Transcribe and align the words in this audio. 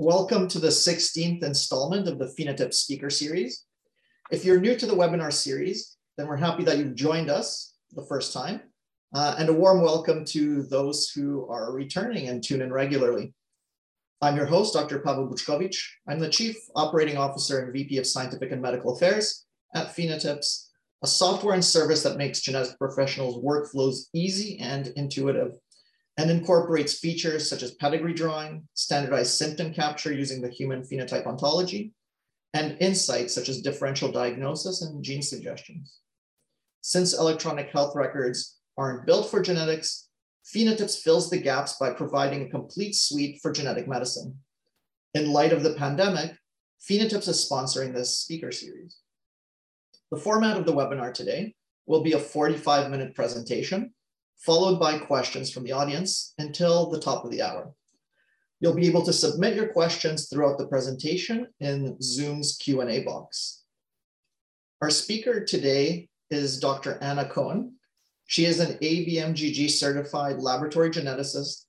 Welcome 0.00 0.48
to 0.48 0.58
the 0.58 0.70
16th 0.70 1.44
installment 1.44 2.08
of 2.08 2.18
the 2.18 2.24
PhenoTips 2.24 2.74
Speaker 2.74 3.10
Series. 3.10 3.64
If 4.32 4.44
you're 4.44 4.60
new 4.60 4.74
to 4.74 4.86
the 4.86 4.96
webinar 4.96 5.32
series, 5.32 5.96
then 6.18 6.26
we're 6.26 6.34
happy 6.34 6.64
that 6.64 6.78
you've 6.78 6.96
joined 6.96 7.30
us 7.30 7.76
the 7.92 8.02
first 8.02 8.32
time. 8.32 8.60
Uh, 9.14 9.36
and 9.38 9.48
a 9.48 9.52
warm 9.52 9.82
welcome 9.82 10.24
to 10.24 10.64
those 10.64 11.10
who 11.10 11.46
are 11.48 11.72
returning 11.72 12.28
and 12.28 12.42
tune 12.42 12.60
in 12.60 12.72
regularly. 12.72 13.34
I'm 14.20 14.34
your 14.34 14.46
host, 14.46 14.74
Dr. 14.74 14.98
Pawel 14.98 15.30
Buczkowicz. 15.30 15.78
I'm 16.08 16.18
the 16.18 16.28
Chief 16.28 16.56
Operating 16.74 17.16
Officer 17.16 17.60
and 17.60 17.72
VP 17.72 17.98
of 17.98 18.06
Scientific 18.08 18.50
and 18.50 18.60
Medical 18.60 18.96
Affairs 18.96 19.46
at 19.76 19.94
PhenoTips, 19.94 20.70
a 21.04 21.06
software 21.06 21.54
and 21.54 21.64
service 21.64 22.02
that 22.02 22.16
makes 22.16 22.40
genetic 22.40 22.76
professionals' 22.78 23.40
workflows 23.44 24.08
easy 24.12 24.58
and 24.58 24.88
intuitive 24.96 25.52
and 26.16 26.30
incorporates 26.30 26.98
features 26.98 27.48
such 27.48 27.62
as 27.62 27.74
pedigree 27.74 28.14
drawing, 28.14 28.68
standardized 28.74 29.32
symptom 29.32 29.72
capture 29.72 30.12
using 30.12 30.40
the 30.40 30.48
human 30.48 30.82
phenotype 30.82 31.26
ontology, 31.26 31.92
and 32.52 32.76
insights 32.80 33.34
such 33.34 33.48
as 33.48 33.60
differential 33.60 34.12
diagnosis 34.12 34.82
and 34.82 35.02
gene 35.02 35.22
suggestions. 35.22 35.98
Since 36.82 37.18
electronic 37.18 37.70
health 37.70 37.96
records 37.96 38.58
aren't 38.76 39.06
built 39.06 39.30
for 39.30 39.42
genetics, 39.42 40.08
PhenoTips 40.54 41.00
fills 41.00 41.30
the 41.30 41.38
gaps 41.38 41.76
by 41.80 41.90
providing 41.90 42.42
a 42.42 42.50
complete 42.50 42.94
suite 42.94 43.40
for 43.42 43.50
genetic 43.50 43.88
medicine. 43.88 44.38
In 45.14 45.32
light 45.32 45.52
of 45.52 45.62
the 45.62 45.74
pandemic, 45.74 46.36
PhenoTips 46.88 47.28
is 47.28 47.48
sponsoring 47.48 47.94
this 47.94 48.18
speaker 48.18 48.52
series. 48.52 48.98
The 50.10 50.20
format 50.20 50.58
of 50.58 50.66
the 50.66 50.74
webinar 50.74 51.14
today 51.14 51.54
will 51.86 52.02
be 52.02 52.12
a 52.12 52.18
45 52.18 52.90
minute 52.90 53.14
presentation 53.14 53.93
followed 54.44 54.78
by 54.78 54.98
questions 54.98 55.50
from 55.50 55.64
the 55.64 55.72
audience 55.72 56.34
until 56.38 56.90
the 56.90 57.00
top 57.00 57.24
of 57.24 57.30
the 57.30 57.42
hour. 57.42 57.72
You'll 58.60 58.74
be 58.74 58.86
able 58.86 59.04
to 59.04 59.12
submit 59.12 59.56
your 59.56 59.68
questions 59.68 60.28
throughout 60.28 60.58
the 60.58 60.66
presentation 60.66 61.48
in 61.60 61.96
Zoom's 62.02 62.56
Q&A 62.56 63.02
box. 63.04 63.62
Our 64.82 64.90
speaker 64.90 65.44
today 65.44 66.08
is 66.30 66.60
Dr. 66.60 67.02
Ana 67.02 67.28
Cohen. 67.28 67.74
She 68.26 68.44
is 68.44 68.60
an 68.60 68.78
ABMGG 68.78 69.70
certified 69.70 70.38
laboratory 70.38 70.90
geneticist 70.90 71.64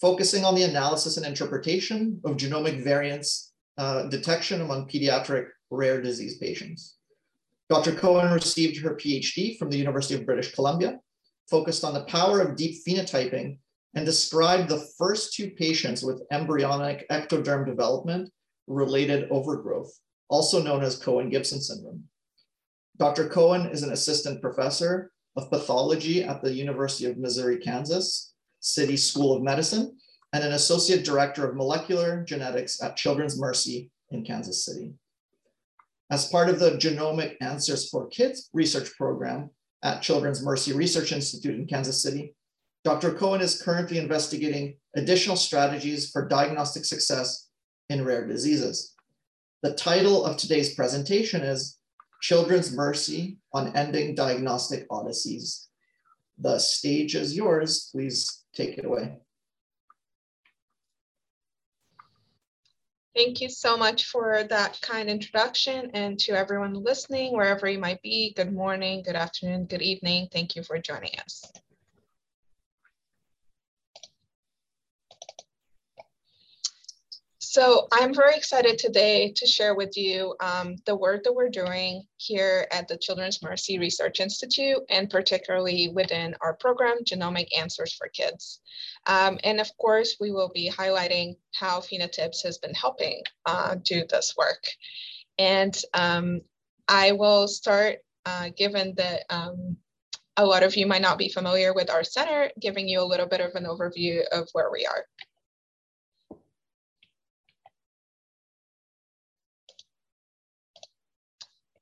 focusing 0.00 0.44
on 0.44 0.54
the 0.54 0.64
analysis 0.64 1.16
and 1.16 1.26
interpretation 1.26 2.20
of 2.24 2.36
genomic 2.36 2.82
variants 2.82 3.52
uh, 3.78 4.04
detection 4.04 4.60
among 4.60 4.88
pediatric 4.88 5.46
rare 5.70 6.00
disease 6.02 6.38
patients. 6.38 6.96
Dr. 7.68 7.92
Cohen 7.92 8.32
received 8.32 8.80
her 8.82 8.96
PhD 8.96 9.58
from 9.58 9.70
the 9.70 9.78
University 9.78 10.14
of 10.14 10.26
British 10.26 10.52
Columbia 10.54 10.98
focused 11.48 11.84
on 11.84 11.94
the 11.94 12.04
power 12.04 12.40
of 12.40 12.56
deep 12.56 12.84
phenotyping 12.86 13.58
and 13.94 14.06
described 14.06 14.68
the 14.68 14.86
first 14.98 15.34
two 15.34 15.50
patients 15.50 16.02
with 16.02 16.22
embryonic 16.30 17.06
ectoderm 17.10 17.66
development 17.66 18.30
related 18.66 19.28
overgrowth, 19.30 19.92
also 20.28 20.62
known 20.62 20.82
as 20.82 20.96
Cohen-Gibson 20.96 21.60
syndrome. 21.60 22.04
Dr. 22.98 23.28
Cohen 23.28 23.66
is 23.66 23.82
an 23.82 23.92
assistant 23.92 24.40
professor 24.40 25.10
of 25.36 25.50
pathology 25.50 26.22
at 26.22 26.42
the 26.42 26.52
University 26.52 27.06
of 27.06 27.18
Missouri, 27.18 27.58
Kansas 27.58 28.34
City 28.60 28.96
School 28.96 29.34
of 29.34 29.42
Medicine, 29.42 29.96
and 30.32 30.44
an 30.44 30.52
associate 30.52 31.04
director 31.04 31.48
of 31.48 31.56
molecular 31.56 32.24
genetics 32.24 32.82
at 32.82 32.96
Children's 32.96 33.38
Mercy 33.38 33.90
in 34.10 34.24
Kansas 34.24 34.64
City. 34.64 34.92
As 36.10 36.28
part 36.28 36.48
of 36.48 36.58
the 36.58 36.72
Genomic 36.72 37.36
Answers 37.40 37.88
for 37.88 38.06
Kids 38.08 38.50
research 38.52 38.94
program, 38.96 39.50
at 39.82 40.02
Children's 40.02 40.42
Mercy 40.42 40.72
Research 40.72 41.12
Institute 41.12 41.58
in 41.58 41.66
Kansas 41.66 42.02
City. 42.02 42.34
Dr. 42.84 43.14
Cohen 43.14 43.40
is 43.40 43.62
currently 43.62 43.98
investigating 43.98 44.76
additional 44.96 45.36
strategies 45.36 46.10
for 46.10 46.26
diagnostic 46.26 46.84
success 46.84 47.48
in 47.88 48.04
rare 48.04 48.26
diseases. 48.26 48.94
The 49.62 49.74
title 49.74 50.24
of 50.24 50.36
today's 50.36 50.74
presentation 50.74 51.42
is 51.42 51.78
Children's 52.20 52.72
Mercy 52.72 53.38
on 53.52 53.76
Ending 53.76 54.14
Diagnostic 54.14 54.86
Odysseys. 54.90 55.68
The 56.38 56.58
stage 56.58 57.14
is 57.14 57.36
yours. 57.36 57.88
Please 57.92 58.44
take 58.54 58.78
it 58.78 58.84
away. 58.84 59.18
Thank 63.14 63.42
you 63.42 63.50
so 63.50 63.76
much 63.76 64.06
for 64.06 64.44
that 64.48 64.80
kind 64.80 65.10
introduction 65.10 65.90
and 65.92 66.18
to 66.20 66.32
everyone 66.32 66.72
listening, 66.72 67.34
wherever 67.34 67.68
you 67.68 67.78
might 67.78 68.00
be, 68.00 68.32
good 68.34 68.54
morning, 68.54 69.02
good 69.02 69.16
afternoon, 69.16 69.66
good 69.66 69.82
evening. 69.82 70.28
Thank 70.32 70.56
you 70.56 70.62
for 70.62 70.78
joining 70.78 71.18
us. 71.18 71.52
So 77.52 77.86
I'm 77.92 78.14
very 78.14 78.34
excited 78.34 78.78
today 78.78 79.30
to 79.36 79.46
share 79.46 79.74
with 79.74 79.94
you 79.94 80.34
um, 80.40 80.76
the 80.86 80.96
work 80.96 81.22
that 81.24 81.34
we're 81.34 81.50
doing 81.50 82.02
here 82.16 82.66
at 82.72 82.88
the 82.88 82.96
Children's 82.96 83.42
Mercy 83.42 83.78
Research 83.78 84.20
Institute, 84.20 84.78
and 84.88 85.10
particularly 85.10 85.90
within 85.94 86.34
our 86.40 86.54
program, 86.54 87.04
Genomic 87.04 87.48
Answers 87.54 87.92
for 87.92 88.08
Kids. 88.08 88.62
Um, 89.06 89.38
and 89.44 89.60
of 89.60 89.68
course, 89.76 90.16
we 90.18 90.30
will 90.30 90.50
be 90.54 90.70
highlighting 90.70 91.34
how 91.54 91.80
PhenoTips 91.80 92.42
has 92.42 92.56
been 92.56 92.72
helping 92.72 93.20
uh, 93.44 93.74
do 93.84 94.06
this 94.08 94.32
work. 94.34 94.64
And 95.36 95.76
um, 95.92 96.40
I 96.88 97.12
will 97.12 97.48
start, 97.48 97.98
uh, 98.24 98.48
given 98.56 98.94
that 98.96 99.24
um, 99.28 99.76
a 100.38 100.46
lot 100.46 100.62
of 100.62 100.74
you 100.74 100.86
might 100.86 101.02
not 101.02 101.18
be 101.18 101.28
familiar 101.28 101.74
with 101.74 101.90
our 101.90 102.02
center, 102.02 102.50
giving 102.58 102.88
you 102.88 103.02
a 103.02 103.04
little 103.04 103.26
bit 103.26 103.42
of 103.42 103.54
an 103.56 103.64
overview 103.64 104.22
of 104.32 104.48
where 104.54 104.70
we 104.72 104.86
are. 104.86 105.04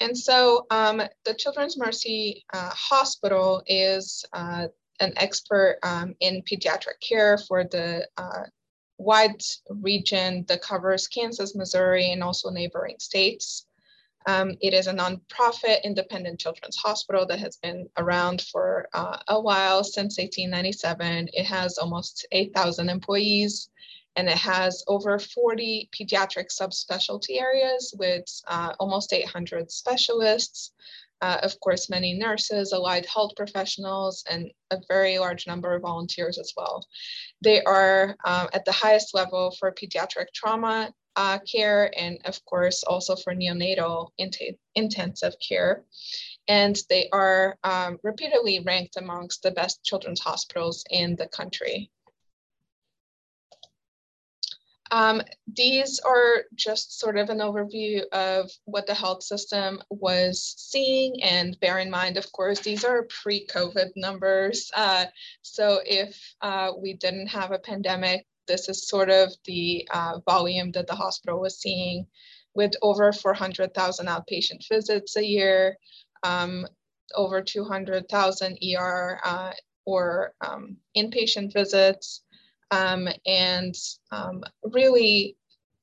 And 0.00 0.16
so 0.16 0.66
um, 0.70 1.02
the 1.24 1.34
Children's 1.34 1.76
Mercy 1.76 2.44
uh, 2.52 2.70
Hospital 2.70 3.62
is 3.66 4.24
uh, 4.32 4.68
an 5.00 5.12
expert 5.16 5.78
um, 5.82 6.14
in 6.20 6.42
pediatric 6.42 7.00
care 7.06 7.36
for 7.36 7.64
the 7.64 8.08
uh, 8.16 8.44
wide 8.98 9.42
region 9.68 10.44
that 10.48 10.62
covers 10.62 11.06
Kansas, 11.06 11.54
Missouri, 11.54 12.12
and 12.12 12.22
also 12.22 12.50
neighboring 12.50 12.96
states. 12.98 13.66
Um, 14.26 14.56
it 14.60 14.74
is 14.74 14.86
a 14.86 14.92
nonprofit 14.92 15.82
independent 15.82 16.38
children's 16.38 16.76
hospital 16.76 17.26
that 17.26 17.38
has 17.38 17.56
been 17.56 17.88
around 17.96 18.42
for 18.42 18.88
uh, 18.92 19.16
a 19.28 19.40
while 19.40 19.82
since 19.82 20.18
1897. 20.18 21.30
It 21.32 21.44
has 21.44 21.78
almost 21.78 22.26
8,000 22.30 22.90
employees 22.90 23.70
and 24.16 24.28
it 24.28 24.37
has 24.37 24.84
over 24.88 25.19
40 25.19 25.88
pediatric 25.93 26.48
subspecialty 26.48 27.41
areas 27.41 27.94
with 27.98 28.25
uh, 28.48 28.72
almost 28.78 29.12
800 29.12 29.71
specialists, 29.71 30.72
uh, 31.21 31.38
of 31.43 31.59
course, 31.60 31.91
many 31.91 32.15
nurses, 32.15 32.72
allied 32.72 33.06
health 33.06 33.32
professionals, 33.37 34.25
and 34.28 34.50
a 34.71 34.78
very 34.88 35.19
large 35.19 35.47
number 35.47 35.75
of 35.75 35.82
volunteers 35.82 36.38
as 36.38 36.53
well. 36.56 36.87
They 37.43 37.62
are 37.62 38.16
um, 38.25 38.48
at 38.53 38.65
the 38.65 38.72
highest 38.72 39.15
level 39.15 39.54
for 39.59 39.72
pediatric 39.72 40.27
trauma 40.34 40.92
uh, 41.16 41.38
care 41.41 41.92
and, 41.98 42.19
of 42.25 42.42
course, 42.44 42.82
also 42.82 43.16
for 43.16 43.34
neonatal 43.34 44.10
int 44.19 44.37
intensive 44.75 45.34
care. 45.47 45.84
And 46.48 46.77
they 46.88 47.09
are 47.12 47.59
um, 47.62 47.98
repeatedly 48.03 48.60
ranked 48.60 48.97
amongst 48.97 49.42
the 49.42 49.50
best 49.50 49.84
children's 49.84 50.21
hospitals 50.21 50.84
in 50.91 51.16
the 51.16 51.28
country. 51.28 51.91
Um, 54.90 55.22
these 55.46 56.00
are 56.00 56.44
just 56.54 56.98
sort 56.98 57.16
of 57.16 57.30
an 57.30 57.38
overview 57.38 58.02
of 58.12 58.50
what 58.64 58.86
the 58.86 58.94
health 58.94 59.22
system 59.22 59.80
was 59.88 60.54
seeing. 60.58 61.22
And 61.22 61.58
bear 61.60 61.78
in 61.78 61.90
mind, 61.90 62.16
of 62.16 62.30
course, 62.32 62.60
these 62.60 62.84
are 62.84 63.06
pre-COVID 63.22 63.90
numbers. 63.96 64.70
Uh, 64.74 65.06
so 65.42 65.80
if 65.84 66.34
uh, 66.40 66.72
we 66.76 66.94
didn't 66.94 67.28
have 67.28 67.52
a 67.52 67.58
pandemic, 67.58 68.26
this 68.48 68.68
is 68.68 68.88
sort 68.88 69.10
of 69.10 69.32
the 69.44 69.86
uh, 69.92 70.18
volume 70.26 70.72
that 70.72 70.88
the 70.88 70.96
hospital 70.96 71.40
was 71.40 71.60
seeing 71.60 72.06
with 72.54 72.72
over 72.82 73.12
400,000 73.12 74.06
outpatient 74.06 74.66
visits 74.68 75.16
a 75.16 75.24
year, 75.24 75.76
um, 76.24 76.66
over 77.15 77.42
200,000 77.42 78.59
ER 78.76 79.20
uh, 79.24 79.53
or 79.84 80.34
um, 80.41 80.76
inpatient 80.97 81.53
visits, 81.53 82.22
um, 82.70 83.08
and 83.26 83.74
um, 84.10 84.42
really, 84.64 85.36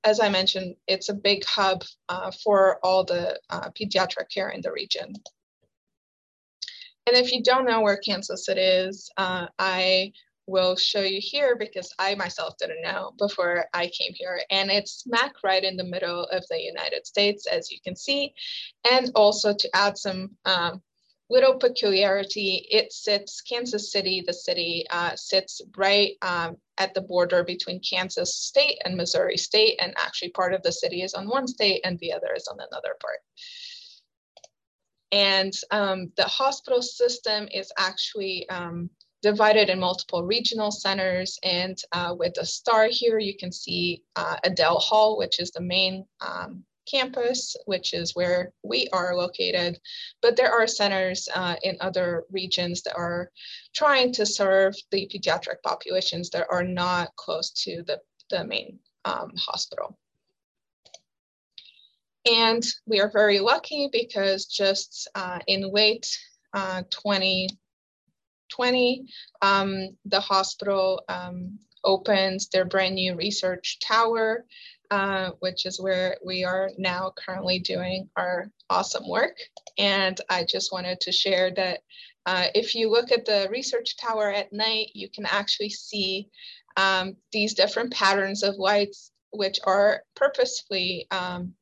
as 0.04 0.20
I 0.20 0.30
mentioned, 0.30 0.76
it's 0.88 1.10
a 1.10 1.14
big 1.14 1.44
hub 1.46 1.84
uh, 2.10 2.32
for 2.44 2.80
all 2.84 3.04
the 3.04 3.40
uh, 3.50 3.70
pediatric 3.72 4.30
care 4.34 4.50
in 4.50 4.62
the 4.62 4.72
region. 4.72 5.14
And 7.08 7.16
if 7.16 7.32
you 7.32 7.42
don't 7.42 7.66
know 7.66 7.82
where 7.82 7.98
Kansas 7.98 8.46
City 8.46 8.62
is, 8.62 9.10
uh, 9.18 9.48
I 9.58 10.12
will 10.46 10.76
show 10.76 11.02
you 11.02 11.20
here 11.22 11.56
because 11.58 11.94
I 12.00 12.16
myself 12.16 12.56
didn't 12.58 12.82
know 12.82 13.12
before 13.18 13.66
I 13.74 13.88
came 13.88 14.14
here. 14.14 14.42
And 14.50 14.72
it's 14.72 15.04
smack 15.04 15.34
right 15.44 15.64
in 15.64 15.78
the 15.78 15.84
middle 15.84 16.24
of 16.24 16.44
the 16.50 16.60
United 16.60 17.06
States, 17.06 17.46
as 17.46 17.70
you 17.72 17.80
can 17.84 17.96
see. 17.96 18.34
And 18.90 19.12
also 19.16 19.54
to 19.54 19.70
add 19.76 19.98
some 19.98 20.32
um, 20.46 20.82
little 21.30 21.56
peculiarity, 21.56 22.66
it 22.72 22.94
sits, 22.94 23.42
Kansas 23.42 23.92
City, 23.92 24.24
the 24.26 24.34
city, 24.34 24.86
uh, 24.90 25.16
sits 25.16 25.62
right 25.76 26.14
um, 26.22 26.58
at 26.78 26.94
the 26.94 27.02
border 27.02 27.44
between 27.44 27.80
Kansas 27.80 28.36
state 28.36 28.78
and 28.86 28.96
Missouri 28.96 29.38
state, 29.38 29.80
and 29.82 29.94
actually 29.98 30.30
part 30.30 30.54
of 30.54 30.64
the 30.64 30.72
city 30.72 31.02
is 31.02 31.14
on 31.14 31.28
one 31.28 31.48
state 31.48 31.82
and 31.84 31.98
the 32.00 32.14
other 32.14 32.30
is 32.36 32.48
on 32.48 32.58
another 32.60 32.96
part. 33.02 33.20
And 35.12 35.54
um, 35.72 36.12
the 36.18 36.26
hospital 36.26 36.82
system 36.82 37.48
is 37.52 37.72
actually 37.78 38.48
um, 38.50 38.90
divided 39.22 39.70
in 39.70 39.80
multiple 39.80 40.24
regional 40.24 40.72
centers. 40.72 41.40
And 41.44 41.78
uh, 41.92 42.16
with 42.18 42.34
the 42.34 42.46
star 42.46 42.88
here, 42.90 43.20
you 43.20 43.36
can 43.38 43.52
see 43.52 44.04
uh, 44.16 44.38
Adele 44.44 44.80
Hall, 44.80 45.18
which 45.18 45.40
is 45.40 45.52
the 45.52 45.62
main 45.62 46.06
um, 46.22 46.64
campus, 46.90 47.56
which 47.66 47.94
is 47.94 48.16
where 48.16 48.54
we 48.64 48.88
are 48.94 49.16
located. 49.16 49.80
But 50.22 50.36
there 50.36 50.52
are 50.52 50.68
centers 50.68 51.28
uh, 51.34 51.56
in 51.64 51.78
other 51.82 52.26
regions 52.32 52.84
that 52.84 52.96
are 52.96 53.32
trying 53.74 54.14
to 54.14 54.26
serve 54.26 54.76
the 54.92 55.10
pediatric 55.14 55.62
populations 55.64 56.30
that 56.32 56.48
are 56.50 56.64
not 56.64 57.16
close 57.16 57.52
to 57.64 57.84
the, 57.84 58.00
the 58.30 58.46
main 58.46 58.80
um, 59.06 59.34
hospital. 59.38 59.98
And 62.30 62.66
we 62.86 63.00
are 63.00 63.10
very 63.12 63.40
lucky 63.40 63.90
because 63.92 64.46
just 64.46 65.10
uh, 65.16 65.40
in 65.48 65.72
late 65.72 66.16
uh, 66.54 66.84
2020, 66.90 69.06
um, 69.42 69.98
the 70.06 70.20
hospital 70.20 71.02
um, 71.08 71.58
opens 71.84 72.50
their 72.50 72.66
brand 72.66 72.96
new 72.96 73.16
research 73.16 73.78
tower, 73.80 74.46
uh, 74.92 75.32
which 75.40 75.66
is 75.66 75.80
where 75.80 76.18
we 76.26 76.44
are 76.44 76.70
now 76.78 77.14
currently 77.18 77.60
doing 77.60 78.10
our 78.16 78.50
awesome 78.70 79.08
work. 79.08 79.36
And 79.78 80.20
I 80.30 80.44
just 80.44 80.72
wanted 80.72 81.00
to 81.02 81.12
share 81.12 81.52
that 81.56 81.80
uh, 82.26 82.46
if 82.54 82.76
you 82.76 82.90
look 82.90 83.12
at 83.12 83.26
the 83.26 83.48
research 83.52 83.98
tower 83.98 84.32
at 84.32 84.52
night, 84.52 84.92
you 84.94 85.10
can 85.10 85.26
actually 85.26 85.70
see 85.70 86.30
um, 86.76 87.16
these 87.32 87.54
different 87.54 87.94
patterns 87.94 88.44
of 88.44 88.56
lights, 88.58 89.12
which 89.32 89.60
are 89.66 90.04
purposefully 90.16 91.08
um, 91.12 91.54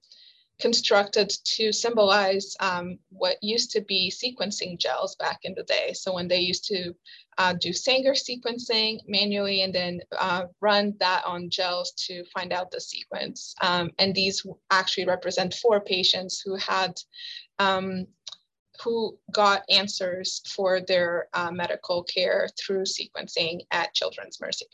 constructed 0.60 1.32
to 1.44 1.72
symbolize 1.72 2.56
um, 2.60 2.98
what 3.10 3.38
used 3.42 3.72
to 3.72 3.82
be 3.82 4.12
sequencing 4.12 4.80
gels 4.80 5.16
back 5.18 5.40
in 5.44 5.54
the 5.54 5.64
day. 5.64 5.94
So 5.94 6.14
when 6.14 6.28
they 6.28 6.40
used 6.40 6.66
to 6.66 6.96
uh, 7.38 7.54
do 7.54 7.74
Sanger 7.74 8.14
sequencing 8.14 9.00
manually 9.08 9.62
and 9.62 9.74
then 9.74 10.02
uh, 10.18 10.46
run 10.62 10.94
that 11.00 11.24
on 11.26 11.50
gels 11.50 11.92
to 12.08 12.24
find 12.34 12.54
out 12.54 12.72
the 12.72 12.80
sequence. 12.80 13.54
Um, 13.62 13.92
and 14.00 14.14
these 14.16 14.46
actually 14.72 15.06
represent 15.06 15.54
four 15.56 15.82
patients 15.82 16.42
who 16.44 16.56
had 16.56 17.00
um, 17.60 18.08
who 18.84 19.18
got 19.32 19.64
answers 19.70 20.42
for 20.54 20.82
their 20.82 21.28
uh, 21.34 21.52
medical 21.52 22.04
care 22.04 22.50
through 22.60 22.84
sequencing 22.84 23.62
at 23.72 23.94
Children's 23.94 24.42
Mercy. 24.42 24.66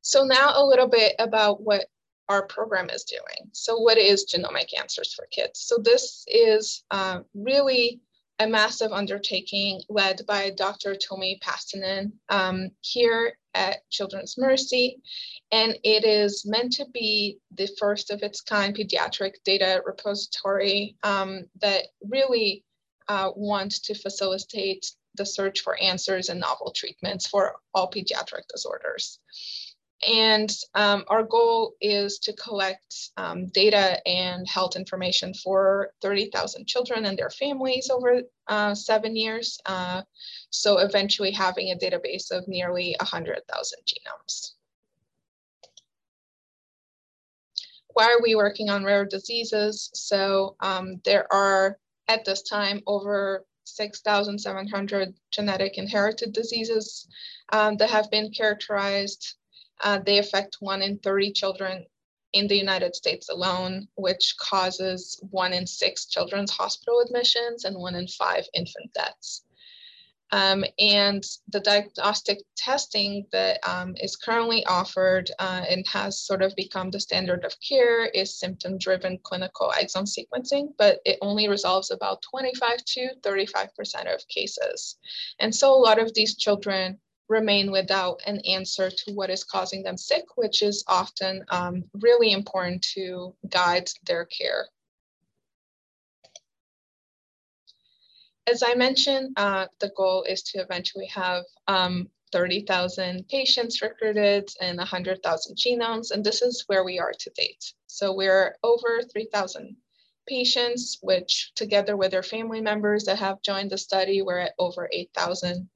So 0.00 0.24
now 0.24 0.52
a 0.54 0.64
little 0.64 0.88
bit 0.88 1.14
about 1.18 1.62
what 1.62 1.86
our 2.28 2.46
program 2.46 2.90
is 2.90 3.04
doing. 3.04 3.50
So 3.52 3.78
what 3.78 3.98
is 3.98 4.26
Genomic 4.26 4.68
Answers 4.78 5.14
for 5.14 5.26
Kids? 5.30 5.60
So 5.60 5.78
this 5.78 6.24
is 6.26 6.84
uh, 6.90 7.20
really 7.34 8.00
a 8.42 8.48
massive 8.48 8.92
undertaking 8.92 9.80
led 9.88 10.22
by 10.26 10.50
Dr. 10.50 10.96
Tomi 10.96 11.38
Pastinen 11.42 12.12
um, 12.28 12.70
here 12.80 13.38
at 13.54 13.88
Children's 13.90 14.36
Mercy. 14.36 15.00
And 15.52 15.78
it 15.84 16.04
is 16.04 16.44
meant 16.44 16.72
to 16.74 16.86
be 16.92 17.38
the 17.56 17.68
first 17.78 18.10
of 18.10 18.22
its 18.22 18.40
kind 18.40 18.74
pediatric 18.74 19.34
data 19.44 19.82
repository 19.84 20.96
um, 21.02 21.44
that 21.60 21.84
really 22.08 22.64
uh, 23.08 23.30
wants 23.36 23.78
to 23.80 23.94
facilitate 23.94 24.86
the 25.14 25.26
search 25.26 25.60
for 25.60 25.80
answers 25.80 26.28
and 26.28 26.40
novel 26.40 26.72
treatments 26.74 27.26
for 27.26 27.56
all 27.74 27.90
pediatric 27.90 28.42
disorders. 28.52 29.20
And 30.08 30.50
um, 30.74 31.04
our 31.08 31.22
goal 31.22 31.74
is 31.80 32.18
to 32.20 32.32
collect 32.32 33.10
um, 33.16 33.46
data 33.48 34.04
and 34.06 34.48
health 34.48 34.74
information 34.74 35.32
for 35.32 35.90
30,000 36.02 36.66
children 36.66 37.06
and 37.06 37.16
their 37.16 37.30
families 37.30 37.88
over 37.88 38.22
uh, 38.48 38.74
seven 38.74 39.14
years. 39.14 39.60
Uh, 39.64 40.02
so 40.50 40.78
eventually 40.78 41.30
having 41.30 41.70
a 41.70 41.76
database 41.76 42.32
of 42.32 42.48
nearly 42.48 42.96
100,000 42.98 43.78
genomes. 43.86 44.52
Why 47.94 48.06
are 48.06 48.22
we 48.22 48.34
working 48.34 48.70
on 48.70 48.84
rare 48.84 49.04
diseases? 49.04 49.90
So 49.94 50.56
um, 50.60 51.00
there 51.04 51.32
are, 51.32 51.78
at 52.08 52.24
this 52.24 52.42
time, 52.42 52.80
over 52.86 53.44
6,700 53.64 55.14
genetic 55.30 55.78
inherited 55.78 56.32
diseases 56.32 57.06
um, 57.52 57.76
that 57.76 57.90
have 57.90 58.10
been 58.10 58.32
characterized 58.32 59.36
uh, 59.82 59.98
they 59.98 60.18
affect 60.18 60.56
one 60.60 60.82
in 60.82 60.98
30 60.98 61.32
children 61.32 61.84
in 62.32 62.46
the 62.46 62.56
United 62.56 62.94
States 62.94 63.28
alone, 63.28 63.88
which 63.96 64.34
causes 64.38 65.20
one 65.30 65.52
in 65.52 65.66
six 65.66 66.06
children's 66.06 66.50
hospital 66.50 67.00
admissions 67.00 67.64
and 67.64 67.76
one 67.76 67.94
in 67.94 68.08
five 68.08 68.44
infant 68.54 68.92
deaths. 68.94 69.44
Um, 70.32 70.64
and 70.78 71.22
the 71.48 71.60
diagnostic 71.60 72.38
testing 72.56 73.26
that 73.32 73.60
um, 73.68 73.94
is 74.00 74.16
currently 74.16 74.64
offered 74.64 75.30
uh, 75.38 75.66
and 75.68 75.86
has 75.86 76.22
sort 76.22 76.40
of 76.40 76.56
become 76.56 76.90
the 76.90 77.00
standard 77.00 77.44
of 77.44 77.54
care 77.60 78.06
is 78.06 78.38
symptom 78.38 78.78
driven 78.78 79.18
clinical 79.22 79.70
exome 79.78 80.08
sequencing, 80.08 80.68
but 80.78 81.00
it 81.04 81.18
only 81.20 81.48
resolves 81.48 81.90
about 81.90 82.22
25 82.22 82.82
to 82.82 83.10
35% 83.20 84.14
of 84.14 84.26
cases. 84.28 84.96
And 85.38 85.54
so 85.54 85.74
a 85.74 85.76
lot 85.76 86.00
of 86.00 86.14
these 86.14 86.34
children 86.34 86.98
remain 87.32 87.72
without 87.72 88.20
an 88.26 88.38
answer 88.40 88.90
to 88.90 89.12
what 89.12 89.30
is 89.30 89.42
causing 89.42 89.82
them 89.82 89.96
sick, 89.96 90.24
which 90.36 90.62
is 90.62 90.84
often 90.86 91.44
um, 91.48 91.84
really 91.94 92.30
important 92.30 92.82
to 92.94 93.34
guide 93.48 93.90
their 94.06 94.26
care. 94.26 94.68
As 98.46 98.62
I 98.62 98.74
mentioned, 98.74 99.32
uh, 99.36 99.66
the 99.80 99.92
goal 99.96 100.24
is 100.24 100.42
to 100.42 100.58
eventually 100.58 101.06
have 101.06 101.44
um, 101.68 102.08
30,000 102.32 103.26
patients 103.28 103.82
recruited 103.82 104.50
and 104.60 104.78
100,000 104.78 105.56
genomes, 105.56 106.10
and 106.10 106.24
this 106.24 106.42
is 106.42 106.64
where 106.66 106.84
we 106.84 106.98
are 106.98 107.12
to 107.18 107.30
date. 107.30 107.72
So 107.86 108.12
we're 108.12 108.56
over 108.62 109.00
3,000 109.12 109.76
patients, 110.26 110.98
which 111.02 111.52
together 111.54 111.96
with 111.96 112.10
their 112.10 112.22
family 112.22 112.60
members 112.60 113.04
that 113.04 113.18
have 113.18 113.42
joined 113.42 113.70
the 113.70 113.78
study, 113.78 114.22
we're 114.22 114.38
at 114.38 114.54
over 114.58 114.88
8,000 114.92 115.68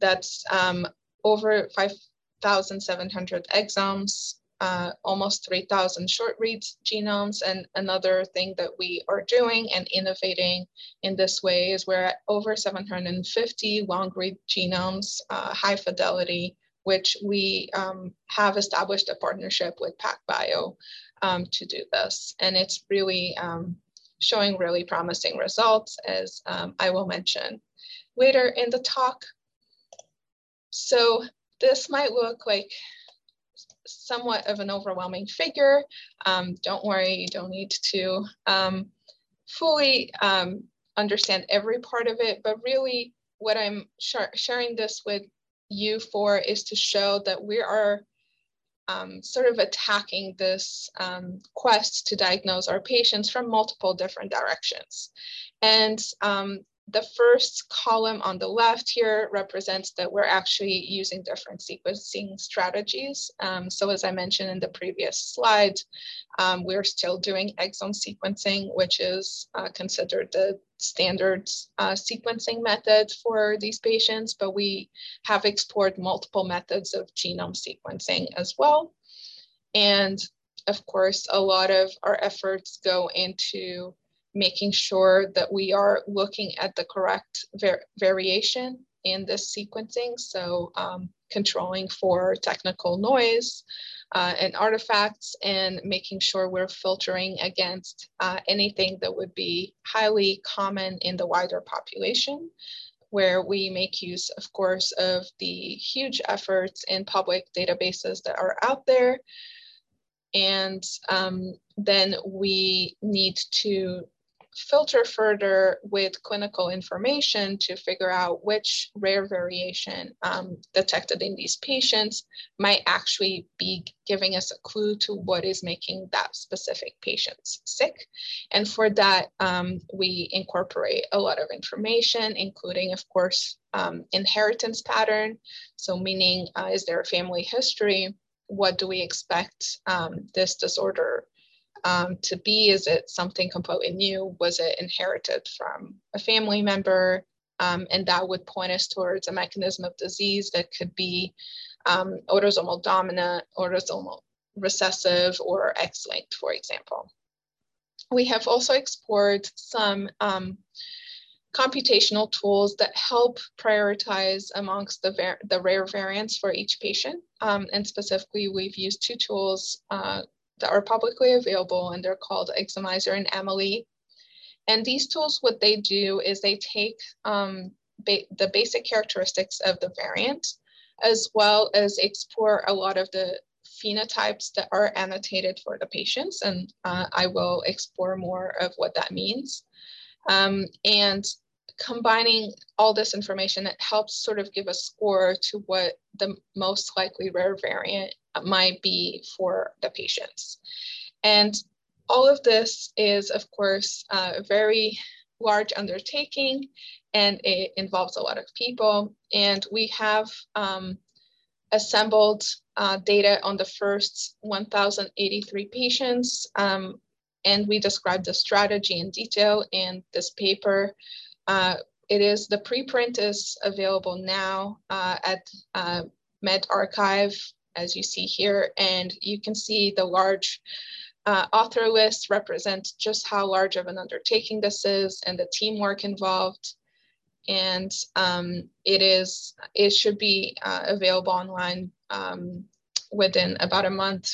that's 0.00 0.44
um, 0.50 0.86
over 1.24 1.68
5,700 1.74 3.46
exomes, 3.54 4.34
uh, 4.60 4.90
almost 5.04 5.46
3,000 5.48 6.10
short 6.10 6.36
reads 6.38 6.78
genomes. 6.84 7.42
And 7.46 7.66
another 7.74 8.24
thing 8.24 8.54
that 8.58 8.70
we 8.78 9.04
are 9.08 9.22
doing 9.22 9.68
and 9.74 9.86
innovating 9.92 10.66
in 11.02 11.16
this 11.16 11.42
way 11.42 11.72
is 11.72 11.86
we're 11.86 11.94
at 12.04 12.22
over 12.26 12.56
750 12.56 13.86
long 13.88 14.10
read 14.16 14.36
genomes, 14.48 15.20
uh, 15.30 15.54
high 15.54 15.76
fidelity, 15.76 16.56
which 16.82 17.16
we 17.24 17.68
um, 17.74 18.12
have 18.28 18.56
established 18.56 19.08
a 19.08 19.16
partnership 19.16 19.74
with 19.80 19.98
PacBio 19.98 20.76
um, 21.22 21.46
to 21.52 21.66
do 21.66 21.84
this. 21.92 22.34
And 22.40 22.56
it's 22.56 22.84
really 22.90 23.36
um, 23.36 23.76
showing 24.20 24.56
really 24.58 24.84
promising 24.84 25.36
results, 25.36 25.98
as 26.06 26.42
um, 26.46 26.74
I 26.78 26.90
will 26.90 27.06
mention 27.06 27.60
later 28.16 28.48
in 28.48 28.70
the 28.70 28.80
talk. 28.80 29.24
So 30.70 31.24
this 31.60 31.90
might 31.90 32.12
look 32.12 32.46
like 32.46 32.70
somewhat 33.86 34.46
of 34.46 34.60
an 34.60 34.70
overwhelming 34.70 35.26
figure. 35.26 35.82
Um, 36.26 36.54
don't 36.62 36.84
worry, 36.84 37.14
you 37.14 37.28
don't 37.28 37.50
need 37.50 37.70
to 37.90 38.24
um, 38.46 38.86
fully 39.48 40.12
um, 40.20 40.64
understand 40.96 41.46
every 41.48 41.80
part 41.80 42.06
of 42.06 42.18
it, 42.20 42.40
but 42.42 42.62
really 42.62 43.14
what 43.38 43.56
I'm 43.56 43.86
sh 44.00 44.16
sharing 44.34 44.76
this 44.76 45.02
with 45.06 45.22
you 45.68 46.00
for 46.00 46.38
is 46.38 46.64
to 46.64 46.76
show 46.76 47.20
that 47.24 47.42
we 47.42 47.60
are 47.60 48.02
um, 48.88 49.22
sort 49.22 49.46
of 49.46 49.58
attacking 49.58 50.34
this 50.38 50.88
um, 50.98 51.40
quest 51.54 52.06
to 52.08 52.16
diagnose 52.16 52.68
our 52.68 52.80
patients 52.80 53.30
from 53.30 53.50
multiple 53.50 53.94
different 53.94 54.32
directions. 54.32 55.10
And 55.60 56.02
um, 56.22 56.60
the 56.90 57.06
first 57.16 57.68
column 57.68 58.22
on 58.22 58.38
the 58.38 58.48
left 58.48 58.88
here 58.88 59.28
represents 59.32 59.92
that 59.92 60.10
we're 60.10 60.24
actually 60.24 60.84
using 60.88 61.22
different 61.22 61.60
sequencing 61.60 62.38
strategies. 62.40 63.30
Um, 63.40 63.68
so 63.68 63.90
as 63.90 64.04
I 64.04 64.10
mentioned 64.10 64.50
in 64.50 64.60
the 64.60 64.68
previous 64.68 65.18
slide, 65.18 65.78
um, 66.38 66.64
we're 66.64 66.84
still 66.84 67.18
doing 67.18 67.52
exome 67.58 67.94
sequencing, 67.94 68.74
which 68.74 69.00
is 69.00 69.48
uh, 69.54 69.68
considered 69.74 70.30
the 70.32 70.58
standard 70.78 71.48
uh, 71.78 71.92
sequencing 71.92 72.62
method 72.62 73.10
for 73.22 73.56
these 73.60 73.80
patients, 73.80 74.34
but 74.34 74.54
we 74.54 74.88
have 75.24 75.44
explored 75.44 75.98
multiple 75.98 76.44
methods 76.44 76.94
of 76.94 77.12
genome 77.14 77.56
sequencing 77.56 78.26
as 78.36 78.54
well. 78.58 78.94
And 79.74 80.18
of 80.66 80.84
course, 80.86 81.26
a 81.30 81.40
lot 81.40 81.70
of 81.70 81.90
our 82.02 82.18
efforts 82.20 82.78
go 82.84 83.10
into 83.14 83.94
making 84.34 84.72
sure 84.72 85.30
that 85.34 85.52
we 85.52 85.72
are 85.72 86.02
looking 86.06 86.52
at 86.58 86.74
the 86.76 86.86
correct 86.90 87.46
var 87.54 87.80
variation 87.98 88.78
in 89.04 89.24
this 89.24 89.54
sequencing. 89.54 90.18
So 90.18 90.70
um, 90.76 91.08
controlling 91.30 91.88
for 91.88 92.34
technical 92.36 92.98
noise 92.98 93.64
uh, 94.14 94.34
and 94.40 94.56
artifacts 94.56 95.36
and 95.42 95.80
making 95.84 96.20
sure 96.20 96.48
we're 96.48 96.68
filtering 96.68 97.38
against 97.40 98.08
uh, 98.20 98.38
anything 98.48 98.98
that 99.00 99.14
would 99.14 99.34
be 99.34 99.74
highly 99.86 100.40
common 100.44 100.98
in 101.02 101.16
the 101.16 101.26
wider 101.26 101.60
population 101.60 102.50
where 103.10 103.42
we 103.42 103.70
make 103.70 104.02
use, 104.02 104.28
of 104.30 104.52
course, 104.52 104.92
of 104.92 105.24
the 105.38 105.74
huge 105.74 106.20
efforts 106.28 106.84
in 106.88 107.04
public 107.04 107.44
databases 107.56 108.22
that 108.22 108.38
are 108.38 108.56
out 108.62 108.84
there. 108.86 109.18
And 110.34 110.82
um, 111.08 111.54
then 111.78 112.16
we 112.26 112.96
need 113.00 113.38
to 113.62 114.04
filter 114.68 115.04
further 115.04 115.78
with 115.82 116.22
clinical 116.22 116.68
information 116.68 117.58
to 117.58 117.76
figure 117.76 118.10
out 118.10 118.44
which 118.44 118.90
rare 118.94 119.26
variation 119.26 120.12
um, 120.22 120.56
detected 120.74 121.22
in 121.22 121.34
these 121.34 121.56
patients 121.56 122.26
might 122.58 122.82
actually 122.86 123.46
be 123.58 123.84
giving 124.06 124.34
us 124.36 124.50
a 124.50 124.58
clue 124.62 124.96
to 124.96 125.14
what 125.14 125.44
is 125.44 125.62
making 125.62 126.08
that 126.12 126.34
specific 126.34 126.94
patient 127.02 127.38
sick. 127.42 127.94
And 128.50 128.68
for 128.68 128.90
that, 128.90 129.28
um, 129.40 129.80
we 129.94 130.28
incorporate 130.32 131.06
a 131.12 131.20
lot 131.20 131.38
of 131.38 131.48
information, 131.52 132.36
including, 132.36 132.92
of 132.92 133.08
course, 133.08 133.58
um, 133.72 134.04
inheritance 134.12 134.82
pattern. 134.82 135.38
So 135.76 135.98
meaning, 135.98 136.48
uh, 136.56 136.70
is 136.72 136.84
there 136.84 137.00
a 137.00 137.04
family 137.04 137.42
history? 137.42 138.14
What 138.46 138.78
do 138.78 138.88
we 138.88 139.02
expect 139.02 139.78
um, 139.86 140.28
this 140.34 140.56
disorder 140.56 141.24
um, 141.84 142.16
to 142.22 142.36
be? 142.38 142.70
Is 142.70 142.86
it 142.86 143.10
something 143.10 143.50
completely 143.50 143.90
new? 143.90 144.36
Was 144.40 144.60
it 144.60 144.76
inherited 144.80 145.48
from 145.56 145.96
a 146.14 146.18
family 146.18 146.62
member? 146.62 147.24
Um, 147.60 147.86
and 147.90 148.06
that 148.06 148.28
would 148.28 148.46
point 148.46 148.72
us 148.72 148.86
towards 148.86 149.28
a 149.28 149.32
mechanism 149.32 149.84
of 149.84 149.96
disease 149.96 150.50
that 150.52 150.72
could 150.76 150.94
be 150.94 151.34
um, 151.86 152.18
autosomal 152.28 152.82
dominant, 152.82 153.44
autosomal 153.56 154.20
recessive, 154.56 155.36
or 155.40 155.76
X-linked, 155.78 156.34
for 156.34 156.52
example. 156.52 157.10
We 158.10 158.24
have 158.26 158.46
also 158.48 158.74
explored 158.74 159.48
some 159.54 160.08
um, 160.20 160.58
computational 161.54 162.30
tools 162.30 162.76
that 162.76 162.96
help 162.96 163.38
prioritize 163.58 164.50
amongst 164.54 165.02
the, 165.02 165.36
the 165.48 165.60
rare 165.60 165.86
variants 165.86 166.38
for 166.38 166.52
each 166.52 166.78
patient. 166.80 167.22
Um, 167.40 167.66
and 167.72 167.86
specifically, 167.86 168.48
we've 168.48 168.76
used 168.76 169.02
two 169.02 169.16
tools 169.16 169.82
uh, 169.90 170.22
that 170.60 170.70
are 170.70 170.82
publicly 170.82 171.34
available 171.34 171.90
and 171.90 172.04
they're 172.04 172.16
called 172.16 172.50
Exomiser 172.58 173.16
and 173.16 173.28
AMELIE. 173.32 173.86
And 174.68 174.84
these 174.84 175.08
tools, 175.08 175.38
what 175.40 175.60
they 175.60 175.76
do 175.76 176.20
is 176.20 176.40
they 176.40 176.56
take 176.56 176.98
um, 177.24 177.72
ba 178.04 178.18
the 178.36 178.50
basic 178.52 178.84
characteristics 178.84 179.60
of 179.60 179.80
the 179.80 179.92
variant, 179.96 180.46
as 181.02 181.28
well 181.34 181.70
as 181.74 181.98
explore 181.98 182.64
a 182.66 182.74
lot 182.74 182.96
of 182.96 183.10
the 183.12 183.40
phenotypes 183.66 184.52
that 184.54 184.68
are 184.72 184.92
annotated 184.96 185.60
for 185.64 185.78
the 185.78 185.86
patients. 185.86 186.42
And 186.42 186.72
uh, 186.84 187.06
I 187.12 187.26
will 187.26 187.62
explore 187.66 188.16
more 188.16 188.54
of 188.60 188.72
what 188.76 188.94
that 188.94 189.10
means. 189.10 189.64
Um, 190.28 190.66
and 190.84 191.24
combining 191.78 192.52
all 192.76 192.92
this 192.92 193.14
information, 193.14 193.66
it 193.66 193.76
helps 193.78 194.22
sort 194.22 194.38
of 194.38 194.52
give 194.52 194.66
a 194.66 194.74
score 194.74 195.34
to 195.50 195.58
what 195.66 195.94
the 196.18 196.36
most 196.56 196.92
likely 196.96 197.30
rare 197.30 197.56
variant 197.60 198.14
might 198.44 198.80
be 198.82 199.24
for 199.36 199.72
the 199.82 199.90
patients. 199.90 200.58
And 201.22 201.54
all 202.08 202.26
of 202.28 202.42
this 202.42 202.92
is, 202.96 203.30
of 203.30 203.50
course, 203.50 204.04
a 204.10 204.42
very 204.42 204.98
large 205.40 205.72
undertaking 205.76 206.68
and 207.14 207.40
it 207.44 207.72
involves 207.76 208.16
a 208.16 208.22
lot 208.22 208.38
of 208.38 208.44
people. 208.54 209.14
And 209.32 209.64
we 209.72 209.88
have 209.88 210.28
um, 210.54 210.98
assembled 211.72 212.44
uh, 212.76 212.98
data 212.98 213.40
on 213.42 213.56
the 213.56 213.64
first 213.64 214.36
1,083 214.40 215.66
patients. 215.72 216.46
Um, 216.56 217.00
and 217.44 217.66
we 217.66 217.78
described 217.78 218.26
the 218.26 218.34
strategy 218.34 219.00
in 219.00 219.10
detail 219.10 219.64
in 219.72 220.02
this 220.12 220.30
paper. 220.30 220.94
Uh, 221.46 221.76
it 222.08 222.20
is 222.20 222.48
the 222.48 222.58
preprint 222.58 223.18
is 223.18 223.56
available 223.62 224.18
now 224.18 224.78
uh, 224.90 225.16
at 225.24 225.48
uh, 225.74 226.02
medRxiv 226.44 227.52
as 227.78 227.96
you 227.96 228.02
see 228.02 228.26
here. 228.26 228.72
And 228.76 229.14
you 229.20 229.40
can 229.40 229.54
see 229.54 229.92
the 229.96 230.04
large 230.04 230.60
uh, 231.26 231.46
author 231.52 231.88
list 231.88 232.30
represents 232.30 232.92
just 232.92 233.28
how 233.28 233.46
large 233.46 233.76
of 233.76 233.86
an 233.86 233.98
undertaking 233.98 234.60
this 234.60 234.84
is 234.84 235.20
and 235.26 235.38
the 235.38 235.48
teamwork 235.52 236.04
involved. 236.04 236.74
And 237.48 237.92
um, 238.16 238.68
it 238.84 239.00
is, 239.02 239.54
it 239.74 239.90
should 239.90 240.18
be 240.18 240.56
uh, 240.62 240.84
available 240.86 241.32
online 241.32 241.90
um, 242.10 242.64
within 243.12 243.56
about 243.60 243.86
a 243.86 243.90
month 243.90 244.32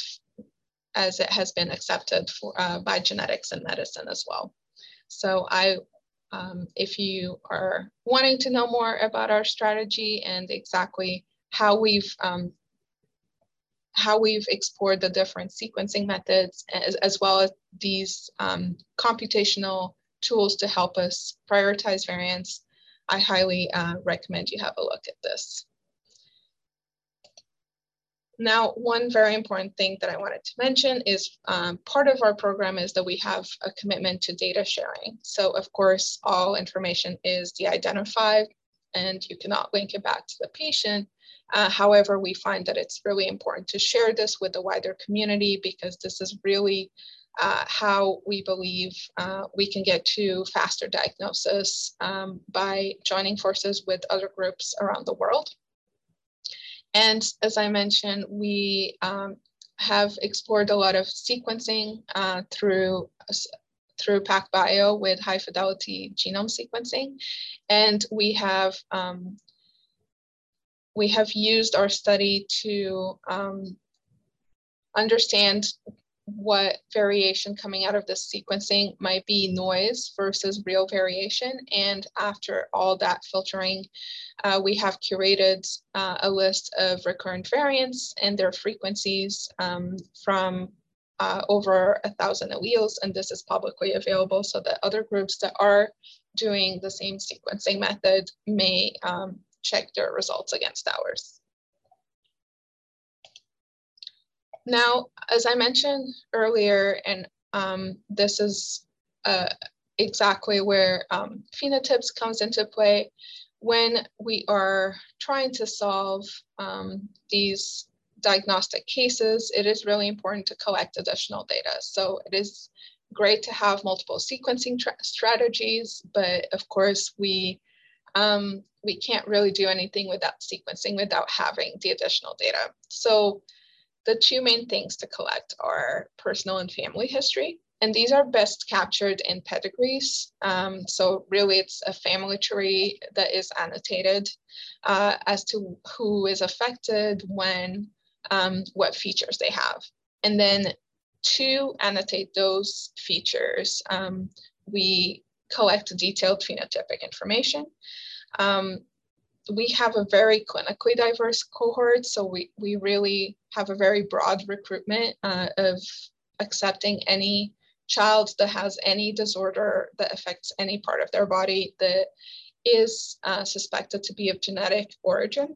as 0.94 1.20
it 1.20 1.30
has 1.30 1.52
been 1.52 1.70
accepted 1.70 2.30
for, 2.30 2.54
uh, 2.56 2.78
by 2.80 2.98
genetics 3.00 3.52
and 3.52 3.62
medicine 3.64 4.06
as 4.08 4.24
well. 4.28 4.54
So 5.08 5.46
I, 5.50 5.76
um, 6.32 6.66
if 6.76 6.98
you 6.98 7.40
are 7.50 7.90
wanting 8.04 8.38
to 8.38 8.50
know 8.50 8.66
more 8.66 8.96
about 8.98 9.30
our 9.30 9.44
strategy 9.44 10.22
and 10.24 10.50
exactly 10.50 11.24
how 11.50 11.78
we've 11.78 12.14
um, 12.20 12.52
how 13.94 14.18
we've 14.18 14.46
explored 14.48 15.00
the 15.00 15.08
different 15.08 15.52
sequencing 15.52 16.06
methods 16.06 16.64
as, 16.72 16.94
as 16.96 17.18
well 17.20 17.40
as 17.40 17.52
these 17.80 18.28
um, 18.38 18.76
computational 18.98 19.94
tools 20.20 20.56
to 20.56 20.66
help 20.66 20.98
us 20.98 21.36
prioritize 21.50 22.06
variants, 22.06 22.62
I 23.08 23.20
highly 23.20 23.70
uh, 23.72 23.94
recommend 24.04 24.50
you 24.50 24.62
have 24.62 24.74
a 24.78 24.82
look 24.82 25.02
at 25.06 25.14
this. 25.22 25.66
Now, 28.38 28.70
one 28.70 29.12
very 29.12 29.34
important 29.34 29.76
thing 29.76 29.96
that 30.00 30.10
I 30.10 30.16
wanted 30.16 30.42
to 30.44 30.52
mention 30.58 31.02
is 31.02 31.38
um, 31.46 31.78
part 31.86 32.08
of 32.08 32.20
our 32.22 32.34
program 32.34 32.78
is 32.78 32.92
that 32.94 33.04
we 33.04 33.16
have 33.18 33.46
a 33.62 33.70
commitment 33.72 34.22
to 34.22 34.34
data 34.34 34.64
sharing. 34.64 35.18
So 35.22 35.52
of 35.52 35.70
course, 35.72 36.18
all 36.24 36.56
information 36.56 37.16
is 37.22 37.52
de-identified 37.52 38.46
and 38.94 39.24
you 39.28 39.36
cannot 39.36 39.72
link 39.72 39.94
it 39.94 40.02
back 40.02 40.26
to 40.26 40.34
the 40.40 40.48
patient, 40.48 41.08
uh, 41.52 41.68
however, 41.68 42.18
we 42.18 42.34
find 42.34 42.66
that 42.66 42.76
it's 42.76 43.02
really 43.04 43.28
important 43.28 43.68
to 43.68 43.78
share 43.78 44.12
this 44.12 44.40
with 44.40 44.52
the 44.52 44.62
wider 44.62 44.96
community 45.04 45.60
because 45.62 45.96
this 45.98 46.20
is 46.20 46.38
really 46.44 46.90
uh, 47.40 47.64
how 47.66 48.20
we 48.26 48.42
believe 48.42 48.92
uh, 49.16 49.42
we 49.56 49.70
can 49.70 49.82
get 49.82 50.04
to 50.04 50.44
faster 50.52 50.86
diagnosis 50.86 51.96
um, 52.00 52.40
by 52.50 52.92
joining 53.04 53.36
forces 53.36 53.84
with 53.86 54.00
other 54.08 54.30
groups 54.36 54.74
around 54.80 55.04
the 55.04 55.14
world. 55.14 55.48
And 56.94 57.24
as 57.42 57.56
I 57.56 57.68
mentioned, 57.68 58.24
we 58.28 58.96
um, 59.02 59.36
have 59.78 60.12
explored 60.22 60.70
a 60.70 60.76
lot 60.76 60.94
of 60.94 61.06
sequencing 61.06 62.02
uh, 62.14 62.42
through 62.50 63.10
through 64.00 64.20
PacBio 64.20 64.98
with 64.98 65.20
high 65.20 65.38
fidelity 65.38 66.12
genome 66.16 66.50
sequencing. 66.50 67.16
And 67.68 68.04
we 68.10 68.32
have 68.32 68.76
um, 68.90 69.36
we 70.94 71.08
have 71.08 71.32
used 71.32 71.74
our 71.74 71.88
study 71.88 72.46
to 72.62 73.18
um, 73.28 73.76
understand 74.96 75.66
what 76.26 76.78
variation 76.92 77.54
coming 77.54 77.84
out 77.84 77.94
of 77.94 78.06
this 78.06 78.32
sequencing 78.32 78.96
might 78.98 79.26
be 79.26 79.52
noise 79.52 80.12
versus 80.16 80.62
real 80.64 80.86
variation. 80.86 81.52
And 81.70 82.06
after 82.18 82.68
all 82.72 82.96
that 82.98 83.24
filtering, 83.24 83.84
uh, 84.42 84.60
we 84.62 84.74
have 84.76 85.00
curated 85.00 85.66
uh, 85.94 86.18
a 86.22 86.30
list 86.30 86.74
of 86.78 87.00
recurrent 87.04 87.48
variants 87.50 88.14
and 88.22 88.38
their 88.38 88.52
frequencies 88.52 89.48
um, 89.58 89.96
from 90.24 90.70
uh, 91.20 91.42
over 91.48 92.00
a 92.04 92.10
thousand 92.14 92.52
alleles. 92.52 92.94
And 93.02 93.12
this 93.12 93.30
is 93.30 93.42
publicly 93.42 93.92
available 93.92 94.42
so 94.42 94.60
that 94.64 94.78
other 94.82 95.02
groups 95.02 95.38
that 95.38 95.54
are 95.60 95.90
doing 96.36 96.80
the 96.82 96.90
same 96.90 97.18
sequencing 97.18 97.78
method 97.78 98.30
may 98.46 98.94
um, 99.02 99.38
check 99.64 99.92
their 99.94 100.12
results 100.12 100.52
against 100.52 100.88
ours. 100.88 101.40
Now, 104.66 105.06
as 105.30 105.46
I 105.46 105.54
mentioned 105.54 106.14
earlier, 106.32 107.00
and 107.04 107.28
um, 107.52 107.98
this 108.08 108.40
is 108.40 108.86
uh, 109.24 109.48
exactly 109.98 110.60
where 110.60 111.04
um, 111.10 111.44
PhenoTips 111.54 112.14
comes 112.18 112.40
into 112.40 112.64
play, 112.64 113.10
when 113.60 114.06
we 114.18 114.44
are 114.48 114.94
trying 115.20 115.50
to 115.52 115.66
solve 115.66 116.24
um, 116.58 117.08
these 117.30 117.86
diagnostic 118.20 118.86
cases, 118.86 119.52
it 119.54 119.66
is 119.66 119.86
really 119.86 120.08
important 120.08 120.46
to 120.46 120.56
collect 120.56 120.96
additional 120.96 121.44
data. 121.44 121.72
So 121.80 122.20
it 122.26 122.34
is 122.34 122.70
great 123.12 123.42
to 123.44 123.52
have 123.52 123.84
multiple 123.84 124.18
sequencing 124.18 124.78
strategies, 125.02 126.02
but 126.12 126.46
of 126.52 126.68
course 126.68 127.12
we 127.18 127.60
um, 128.14 128.62
we 128.82 128.96
can't 128.98 129.26
really 129.26 129.50
do 129.50 129.66
anything 129.68 130.08
without 130.08 130.40
sequencing 130.40 130.96
without 130.96 131.30
having 131.30 131.74
the 131.80 131.90
additional 131.90 132.36
data. 132.38 132.72
So 132.88 133.42
the 134.06 134.16
two 134.16 134.42
main 134.42 134.66
things 134.66 134.96
to 134.98 135.06
collect 135.06 135.54
are 135.60 136.08
personal 136.18 136.58
and 136.58 136.70
family 136.70 137.06
history. 137.06 137.58
And 137.80 137.92
these 137.92 138.12
are 138.12 138.24
best 138.24 138.68
captured 138.68 139.20
in 139.28 139.42
pedigrees. 139.42 140.32
Um, 140.42 140.86
so 140.86 141.26
really 141.28 141.58
it's 141.58 141.82
a 141.86 141.92
family 141.92 142.38
tree 142.38 142.98
that 143.14 143.36
is 143.36 143.50
annotated 143.58 144.28
uh, 144.84 145.16
as 145.26 145.44
to 145.46 145.76
who 145.96 146.26
is 146.26 146.40
affected, 146.40 147.22
when, 147.26 147.88
um, 148.30 148.64
what 148.74 148.94
features 148.94 149.38
they 149.38 149.50
have. 149.50 149.82
And 150.22 150.38
then 150.38 150.72
to 151.24 151.74
annotate 151.80 152.32
those 152.34 152.90
features, 152.96 153.82
um, 153.90 154.30
we 154.66 155.24
collect 155.54 155.96
detailed 155.96 156.40
phenotypic 156.40 157.02
information. 157.02 157.66
Um, 158.38 158.80
we 159.52 159.68
have 159.78 159.96
a 159.96 160.06
very 160.10 160.44
clinically 160.44 160.96
diverse 160.96 161.42
cohort, 161.42 162.06
so 162.06 162.24
we, 162.24 162.50
we 162.58 162.76
really 162.76 163.36
have 163.52 163.70
a 163.70 163.74
very 163.74 164.02
broad 164.02 164.42
recruitment 164.48 165.16
uh, 165.22 165.48
of 165.58 165.78
accepting 166.40 167.00
any 167.06 167.52
child 167.86 168.30
that 168.38 168.48
has 168.48 168.78
any 168.82 169.12
disorder 169.12 169.90
that 169.98 170.12
affects 170.12 170.52
any 170.58 170.78
part 170.78 171.02
of 171.02 171.10
their 171.10 171.26
body 171.26 171.74
that 171.78 172.06
is 172.64 173.18
uh, 173.24 173.44
suspected 173.44 174.02
to 174.02 174.14
be 174.14 174.30
of 174.30 174.40
genetic 174.40 174.94
origin. 175.02 175.54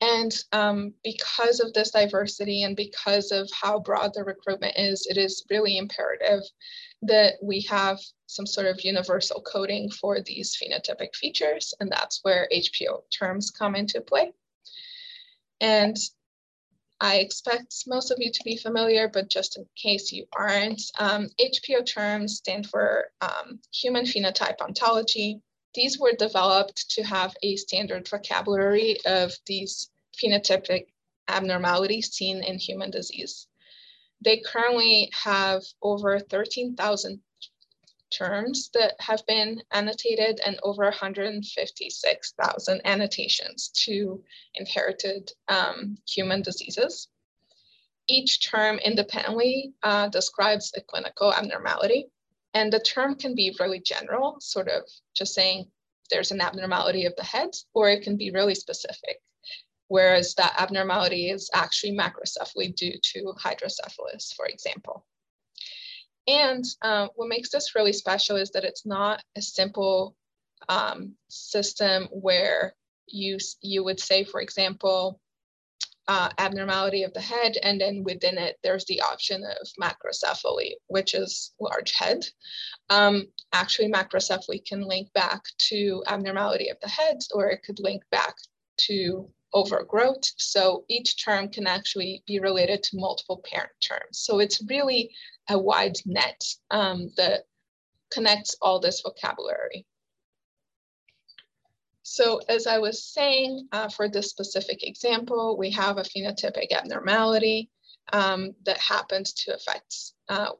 And 0.00 0.32
um, 0.52 0.94
because 1.02 1.58
of 1.58 1.72
this 1.72 1.90
diversity 1.90 2.62
and 2.62 2.76
because 2.76 3.32
of 3.32 3.50
how 3.52 3.80
broad 3.80 4.12
the 4.14 4.22
recruitment 4.22 4.74
is, 4.76 5.06
it 5.10 5.16
is 5.16 5.44
really 5.50 5.78
imperative 5.78 6.42
that 7.02 7.34
we 7.42 7.60
have 7.62 8.00
some 8.26 8.46
sort 8.46 8.66
of 8.66 8.84
universal 8.84 9.40
coding 9.40 9.90
for 9.90 10.20
these 10.20 10.56
phenotypic 10.56 11.14
features. 11.14 11.74
And 11.80 11.90
that's 11.90 12.20
where 12.22 12.48
HPO 12.52 13.02
terms 13.10 13.50
come 13.50 13.74
into 13.74 14.00
play. 14.00 14.32
And 15.60 15.96
I 17.00 17.16
expect 17.16 17.84
most 17.86 18.10
of 18.10 18.18
you 18.20 18.32
to 18.32 18.44
be 18.44 18.56
familiar, 18.56 19.08
but 19.08 19.30
just 19.30 19.56
in 19.56 19.66
case 19.76 20.10
you 20.10 20.26
aren't, 20.36 20.82
um, 20.98 21.28
HPO 21.40 21.86
terms 21.86 22.36
stand 22.36 22.68
for 22.68 23.10
um, 23.20 23.60
Human 23.72 24.04
Phenotype 24.04 24.60
Ontology. 24.60 25.40
These 25.74 25.98
were 25.98 26.12
developed 26.18 26.90
to 26.90 27.04
have 27.04 27.36
a 27.42 27.54
standard 27.56 28.08
vocabulary 28.08 28.96
of 29.06 29.32
these 29.46 29.90
phenotypic 30.20 30.86
abnormalities 31.28 32.12
seen 32.12 32.42
in 32.42 32.58
human 32.58 32.90
disease. 32.90 33.46
They 34.20 34.42
currently 34.44 35.10
have 35.12 35.62
over 35.82 36.18
13,000 36.18 37.20
terms 38.10 38.70
that 38.74 38.94
have 39.00 39.24
been 39.26 39.62
annotated 39.70 40.40
and 40.44 40.58
over 40.62 40.84
156,000 40.84 42.80
annotations 42.84 43.68
to 43.68 44.22
inherited 44.54 45.32
um, 45.48 45.98
human 46.06 46.42
diseases. 46.42 47.08
Each 48.08 48.48
term 48.48 48.78
independently 48.78 49.74
uh, 49.82 50.08
describes 50.08 50.72
a 50.74 50.80
clinical 50.80 51.32
abnormality. 51.32 52.06
And 52.54 52.72
the 52.72 52.80
term 52.80 53.14
can 53.14 53.34
be 53.34 53.54
really 53.60 53.80
general, 53.80 54.40
sort 54.40 54.68
of 54.68 54.84
just 55.14 55.34
saying 55.34 55.70
there's 56.10 56.30
an 56.30 56.40
abnormality 56.40 57.04
of 57.04 57.14
the 57.16 57.24
head, 57.24 57.50
or 57.74 57.90
it 57.90 58.02
can 58.02 58.16
be 58.16 58.30
really 58.30 58.54
specific, 58.54 59.20
whereas 59.88 60.34
that 60.34 60.54
abnormality 60.58 61.30
is 61.30 61.50
actually 61.54 61.92
macrocephaly 61.92 62.74
due 62.74 62.94
to 63.02 63.32
hydrocephalus, 63.38 64.32
for 64.34 64.46
example. 64.46 65.04
And 66.26 66.64
um, 66.82 67.08
what 67.16 67.28
makes 67.28 67.50
this 67.50 67.74
really 67.74 67.94
special 67.94 68.36
is 68.36 68.50
that 68.50 68.64
it's 68.64 68.84
not 68.84 69.22
a 69.36 69.42
simple 69.42 70.14
um, 70.68 71.14
system 71.28 72.08
where 72.10 72.74
you, 73.06 73.38
you 73.62 73.82
would 73.82 73.98
say, 73.98 74.24
for 74.24 74.42
example, 74.42 75.20
uh, 76.06 76.30
abnormality 76.38 77.02
of 77.02 77.12
the 77.12 77.20
head, 77.20 77.56
and 77.62 77.78
then 77.80 78.02
within 78.02 78.38
it, 78.38 78.56
there's 78.62 78.86
the 78.86 79.00
option 79.02 79.44
of 79.44 79.68
macrocephaly, 79.80 80.72
which 80.86 81.14
is 81.14 81.52
large 81.60 81.92
head. 81.92 82.24
Um, 82.88 83.26
actually, 83.52 83.92
macrocephaly 83.92 84.64
can 84.66 84.80
link 84.80 85.12
back 85.12 85.42
to 85.58 86.02
abnormality 86.06 86.70
of 86.70 86.78
the 86.80 86.88
head, 86.88 87.18
or 87.34 87.50
it 87.50 87.62
could 87.62 87.78
link 87.78 88.02
back 88.10 88.34
to 88.78 89.30
overgrowth. 89.52 90.24
So 90.36 90.84
each 90.88 91.24
term 91.24 91.48
can 91.48 91.66
actually 91.66 92.22
be 92.26 92.40
related 92.40 92.82
to 92.84 92.98
multiple 92.98 93.42
parent 93.44 93.72
terms. 93.80 94.18
So 94.18 94.38
it's 94.40 94.62
really 94.68 95.10
a 95.48 95.58
wide 95.58 95.96
net 96.04 96.44
um, 96.70 97.10
that 97.16 97.44
connects 98.10 98.56
all 98.60 98.80
this 98.80 99.00
vocabulary. 99.00 99.86
So 102.02 102.40
as 102.48 102.66
I 102.66 102.78
was 102.78 103.04
saying, 103.04 103.68
uh, 103.72 103.88
for 103.90 104.08
this 104.08 104.30
specific 104.30 104.82
example, 104.82 105.58
we 105.58 105.70
have 105.72 105.98
a 105.98 106.02
phenotypic 106.02 106.72
abnormality 106.72 107.70
um, 108.12 108.54
that 108.64 108.78
happens 108.78 109.32
to 109.34 109.54
affect 109.54 109.94
uh, 110.28 110.52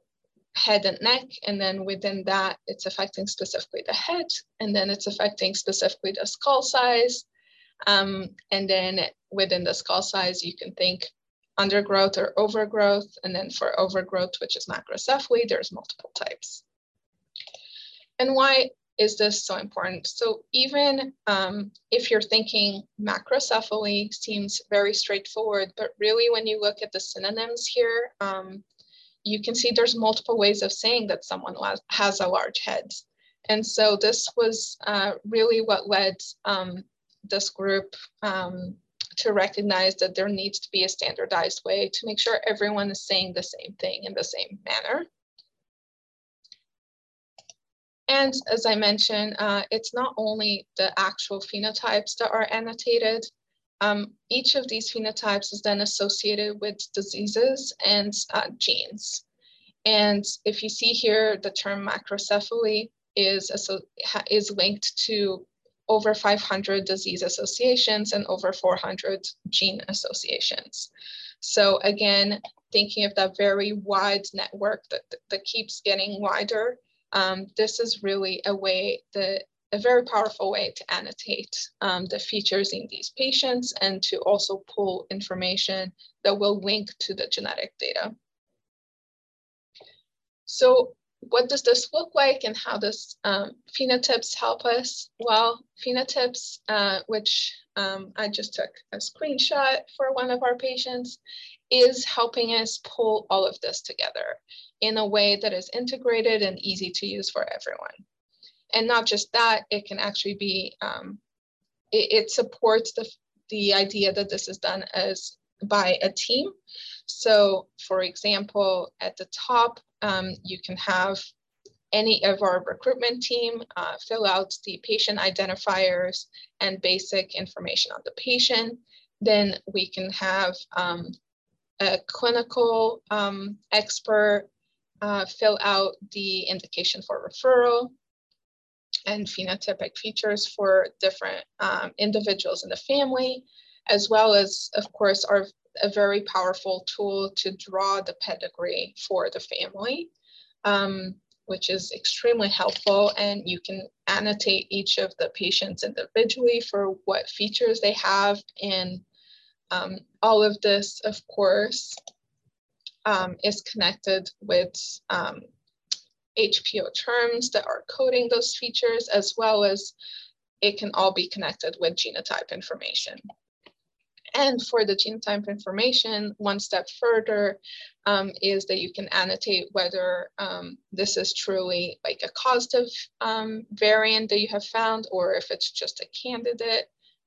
head 0.54 0.84
and 0.84 0.98
neck. 1.00 1.24
And 1.46 1.58
then 1.58 1.86
within 1.86 2.22
that, 2.26 2.58
it's 2.66 2.84
affecting 2.84 3.26
specifically 3.26 3.82
the 3.86 3.94
head. 3.94 4.26
And 4.60 4.76
then 4.76 4.90
it's 4.90 5.06
affecting 5.06 5.54
specifically 5.54 6.12
the 6.18 6.26
skull 6.26 6.62
size. 6.62 7.24
Um, 7.86 8.30
and 8.50 8.68
then 8.68 9.00
within 9.30 9.64
the 9.64 9.74
skull 9.74 10.02
size, 10.02 10.44
you 10.44 10.56
can 10.56 10.72
think 10.72 11.06
undergrowth 11.56 12.18
or 12.18 12.32
overgrowth. 12.36 13.18
And 13.24 13.34
then 13.34 13.50
for 13.50 13.78
overgrowth, 13.78 14.32
which 14.40 14.56
is 14.56 14.66
macrocephaly, 14.66 15.48
there's 15.48 15.72
multiple 15.72 16.10
types. 16.14 16.64
And 18.18 18.34
why 18.34 18.70
is 18.98 19.16
this 19.16 19.44
so 19.44 19.56
important? 19.56 20.06
So 20.06 20.42
even 20.52 21.12
um, 21.26 21.70
if 21.90 22.10
you're 22.10 22.20
thinking 22.20 22.82
macrocephaly 23.00 24.12
seems 24.12 24.60
very 24.70 24.92
straightforward, 24.92 25.72
but 25.76 25.90
really 25.98 26.30
when 26.30 26.46
you 26.46 26.60
look 26.60 26.82
at 26.82 26.90
the 26.92 27.00
synonyms 27.00 27.66
here, 27.66 28.12
um, 28.20 28.64
you 29.24 29.42
can 29.42 29.54
see 29.54 29.70
there's 29.70 29.96
multiple 29.96 30.38
ways 30.38 30.62
of 30.62 30.72
saying 30.72 31.06
that 31.08 31.24
someone 31.24 31.54
has 31.88 32.20
a 32.20 32.26
large 32.26 32.60
head. 32.64 32.90
And 33.48 33.64
so 33.64 33.96
this 34.00 34.28
was 34.36 34.76
uh, 34.86 35.12
really 35.28 35.60
what 35.60 35.88
led 35.88 36.16
um, 36.44 36.84
this 37.30 37.50
group 37.50 37.94
um, 38.22 38.76
to 39.18 39.32
recognize 39.32 39.96
that 39.96 40.14
there 40.14 40.28
needs 40.28 40.60
to 40.60 40.68
be 40.70 40.84
a 40.84 40.88
standardized 40.88 41.62
way 41.64 41.90
to 41.92 42.06
make 42.06 42.20
sure 42.20 42.40
everyone 42.46 42.90
is 42.90 43.06
saying 43.06 43.32
the 43.32 43.42
same 43.42 43.74
thing 43.78 44.04
in 44.04 44.14
the 44.14 44.24
same 44.24 44.58
manner. 44.64 45.06
And 48.08 48.32
as 48.50 48.64
I 48.64 48.74
mentioned, 48.74 49.36
uh, 49.38 49.64
it's 49.70 49.92
not 49.92 50.14
only 50.16 50.66
the 50.78 50.92
actual 50.98 51.40
phenotypes 51.40 52.16
that 52.16 52.30
are 52.30 52.48
annotated. 52.50 53.24
Um, 53.80 54.12
each 54.30 54.54
of 54.54 54.66
these 54.66 54.90
phenotypes 54.90 55.52
is 55.52 55.60
then 55.62 55.82
associated 55.82 56.60
with 56.60 56.78
diseases 56.94 57.74
and 57.84 58.12
uh, 58.32 58.48
genes. 58.56 59.24
And 59.84 60.24
if 60.44 60.62
you 60.62 60.68
see 60.68 60.92
here, 60.92 61.36
the 61.36 61.50
term 61.50 61.86
macrocephaly 61.86 62.90
is, 63.14 63.50
is 64.30 64.50
linked 64.50 64.96
to 65.06 65.46
over 65.88 66.14
500 66.14 66.84
disease 66.84 67.22
associations 67.22 68.12
and 68.12 68.26
over 68.26 68.52
400 68.52 69.26
gene 69.48 69.80
associations. 69.88 70.90
So 71.40 71.78
again, 71.82 72.40
thinking 72.72 73.04
of 73.04 73.14
that 73.14 73.36
very 73.36 73.72
wide 73.72 74.26
network 74.34 74.84
that, 74.90 75.02
that 75.30 75.44
keeps 75.44 75.80
getting 75.84 76.20
wider, 76.20 76.78
um, 77.12 77.46
this 77.56 77.80
is 77.80 78.02
really 78.02 78.42
a 78.44 78.54
way 78.54 79.02
that 79.14 79.44
a 79.72 79.78
very 79.78 80.02
powerful 80.04 80.50
way 80.50 80.72
to 80.74 80.94
annotate 80.94 81.54
um, 81.82 82.06
the 82.06 82.18
features 82.18 82.72
in 82.72 82.86
these 82.90 83.12
patients 83.16 83.74
and 83.82 84.02
to 84.02 84.16
also 84.20 84.62
pull 84.74 85.06
information 85.10 85.92
that 86.24 86.38
will 86.38 86.60
link 86.60 86.88
to 86.98 87.14
the 87.14 87.28
genetic 87.28 87.74
data. 87.78 88.14
So 90.46 90.94
what 91.20 91.48
does 91.48 91.62
this 91.62 91.88
look 91.92 92.14
like 92.14 92.44
and 92.44 92.56
how 92.56 92.78
does 92.78 93.16
um, 93.24 93.52
PhenoTips 93.78 94.34
help 94.34 94.64
us? 94.64 95.10
Well, 95.18 95.64
PhenoTips, 95.84 96.60
uh, 96.68 97.00
which 97.06 97.54
um, 97.76 98.12
I 98.16 98.28
just 98.28 98.54
took 98.54 98.70
a 98.92 98.98
screenshot 98.98 99.80
for 99.96 100.12
one 100.12 100.30
of 100.30 100.42
our 100.42 100.56
patients, 100.56 101.18
is 101.70 102.04
helping 102.04 102.50
us 102.50 102.80
pull 102.84 103.26
all 103.30 103.46
of 103.46 103.60
this 103.60 103.82
together 103.82 104.36
in 104.80 104.96
a 104.96 105.06
way 105.06 105.38
that 105.42 105.52
is 105.52 105.70
integrated 105.74 106.42
and 106.42 106.58
easy 106.64 106.90
to 106.94 107.06
use 107.06 107.30
for 107.30 107.42
everyone. 107.42 107.90
And 108.74 108.86
not 108.86 109.06
just 109.06 109.32
that, 109.32 109.64
it 109.70 109.86
can 109.86 109.98
actually 109.98 110.34
be, 110.34 110.74
um, 110.80 111.18
it, 111.90 112.24
it 112.24 112.30
supports 112.30 112.92
the, 112.92 113.08
the 113.50 113.74
idea 113.74 114.12
that 114.12 114.30
this 114.30 114.48
is 114.48 114.58
done 114.58 114.84
as 114.94 115.36
by 115.64 115.98
a 116.02 116.12
team. 116.12 116.50
So 117.08 117.68
for 117.86 118.02
example, 118.02 118.92
at 119.00 119.16
the 119.16 119.26
top, 119.26 119.80
um, 120.02 120.30
you 120.44 120.58
can 120.60 120.76
have 120.76 121.18
any 121.92 122.22
of 122.24 122.42
our 122.42 122.62
recruitment 122.64 123.22
team 123.22 123.62
uh, 123.76 123.96
fill 124.06 124.26
out 124.26 124.54
the 124.64 124.80
patient 124.82 125.18
identifiers 125.18 126.26
and 126.60 126.82
basic 126.82 127.34
information 127.34 127.92
on 127.92 128.02
the 128.04 128.12
patient. 128.16 128.78
Then 129.20 129.56
we 129.72 129.90
can 129.90 130.10
have 130.10 130.54
um, 130.76 131.08
a 131.80 131.98
clinical 132.06 133.02
um, 133.10 133.56
expert 133.72 134.48
uh, 135.00 135.24
fill 135.26 135.58
out 135.62 135.94
the 136.12 136.42
indication 136.42 137.02
for 137.02 137.28
referral 137.28 137.88
and 139.06 139.26
phenotypic 139.26 139.96
features 139.96 140.46
for 140.46 140.88
different 141.00 141.44
um, 141.60 141.92
individuals 141.98 142.64
in 142.64 142.70
the 142.70 142.76
family, 142.76 143.44
as 143.88 144.10
well 144.10 144.34
as, 144.34 144.70
of 144.74 144.92
course, 144.92 145.24
our 145.24 145.46
a 145.82 145.90
very 145.90 146.22
powerful 146.22 146.86
tool 146.86 147.30
to 147.36 147.56
draw 147.56 148.00
the 148.00 148.14
pedigree 148.20 148.94
for 149.06 149.30
the 149.30 149.40
family, 149.40 150.10
um, 150.64 151.14
which 151.46 151.70
is 151.70 151.92
extremely 151.92 152.48
helpful. 152.48 153.12
And 153.16 153.42
you 153.44 153.60
can 153.60 153.88
annotate 154.06 154.66
each 154.70 154.98
of 154.98 155.12
the 155.18 155.30
patients 155.34 155.84
individually 155.84 156.60
for 156.60 156.96
what 157.04 157.28
features 157.28 157.80
they 157.80 157.92
have. 157.92 158.40
And 158.62 159.00
um, 159.70 159.98
all 160.22 160.42
of 160.42 160.60
this, 160.60 161.00
of 161.04 161.20
course, 161.28 161.94
um, 163.04 163.36
is 163.42 163.62
connected 163.62 164.30
with 164.40 164.72
um, 165.10 165.40
HPO 166.38 166.94
terms 166.94 167.50
that 167.50 167.66
are 167.66 167.84
coding 167.88 168.28
those 168.30 168.56
features, 168.56 169.08
as 169.08 169.34
well 169.36 169.64
as 169.64 169.94
it 170.60 170.78
can 170.78 170.90
all 170.94 171.12
be 171.12 171.28
connected 171.28 171.76
with 171.80 171.96
genotype 171.96 172.50
information. 172.52 173.18
And 174.38 174.64
for 174.64 174.84
the 174.84 174.94
genotype 174.94 175.48
information, 175.48 176.32
one 176.38 176.60
step 176.60 176.86
further 177.00 177.58
um, 178.06 178.30
is 178.40 178.66
that 178.66 178.78
you 178.78 178.92
can 178.92 179.08
annotate 179.08 179.66
whether 179.72 180.30
um, 180.38 180.78
this 180.92 181.16
is 181.16 181.34
truly 181.34 181.98
like 182.04 182.20
a 182.22 182.28
causative 182.28 182.88
um, 183.20 183.66
variant 183.72 184.30
that 184.30 184.38
you 184.38 184.46
have 184.52 184.64
found, 184.64 185.08
or 185.10 185.34
if 185.34 185.50
it's 185.50 185.72
just 185.72 185.98
a 185.98 186.06
candidate 186.22 186.84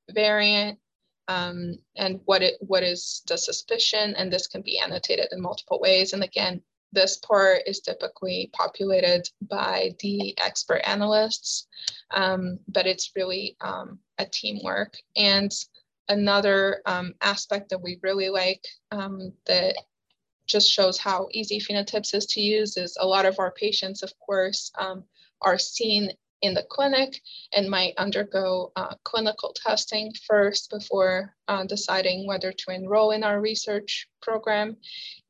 variant, 0.09 0.79
um, 1.27 1.75
and 1.97 2.21
what 2.23 2.43
it 2.43 2.53
what 2.61 2.81
is 2.81 3.23
the 3.27 3.37
suspicion. 3.37 4.15
And 4.15 4.31
this 4.31 4.47
can 4.47 4.61
be 4.61 4.79
annotated 4.79 5.27
in 5.33 5.41
multiple 5.41 5.81
ways. 5.81 6.13
And 6.13 6.23
again, 6.23 6.61
this 6.93 7.17
part 7.17 7.63
is 7.65 7.81
typically 7.81 8.49
populated 8.53 9.27
by 9.41 9.95
the 9.99 10.33
expert 10.39 10.81
analysts, 10.85 11.67
um, 12.11 12.59
but 12.69 12.87
it's 12.87 13.11
really 13.17 13.57
um, 13.59 13.99
a 14.17 14.25
teamwork. 14.25 14.95
And 15.17 15.51
another 16.09 16.81
um, 16.85 17.13
aspect 17.21 17.69
that 17.69 17.81
we 17.81 17.99
really 18.01 18.29
like 18.29 18.65
um, 18.91 19.33
that 19.45 19.75
just 20.47 20.69
shows 20.69 20.97
how 20.97 21.27
easy 21.31 21.59
PhenoTips 21.59 22.13
is 22.13 22.25
to 22.27 22.41
use 22.41 22.77
is 22.77 22.97
a 22.99 23.07
lot 23.07 23.25
of 23.25 23.39
our 23.39 23.51
patients, 23.51 24.03
of 24.03 24.11
course, 24.19 24.71
um, 24.77 25.03
are 25.41 25.57
seen 25.57 26.11
in 26.41 26.53
the 26.53 26.63
clinic 26.63 27.21
and 27.55 27.69
might 27.69 27.93
undergo 27.97 28.71
uh, 28.75 28.95
clinical 29.03 29.55
testing 29.55 30.11
first 30.27 30.69
before 30.71 31.35
uh, 31.47 31.63
deciding 31.65 32.27
whether 32.27 32.51
to 32.51 32.71
enroll 32.71 33.11
in 33.11 33.23
our 33.23 33.39
research 33.39 34.07
program. 34.21 34.75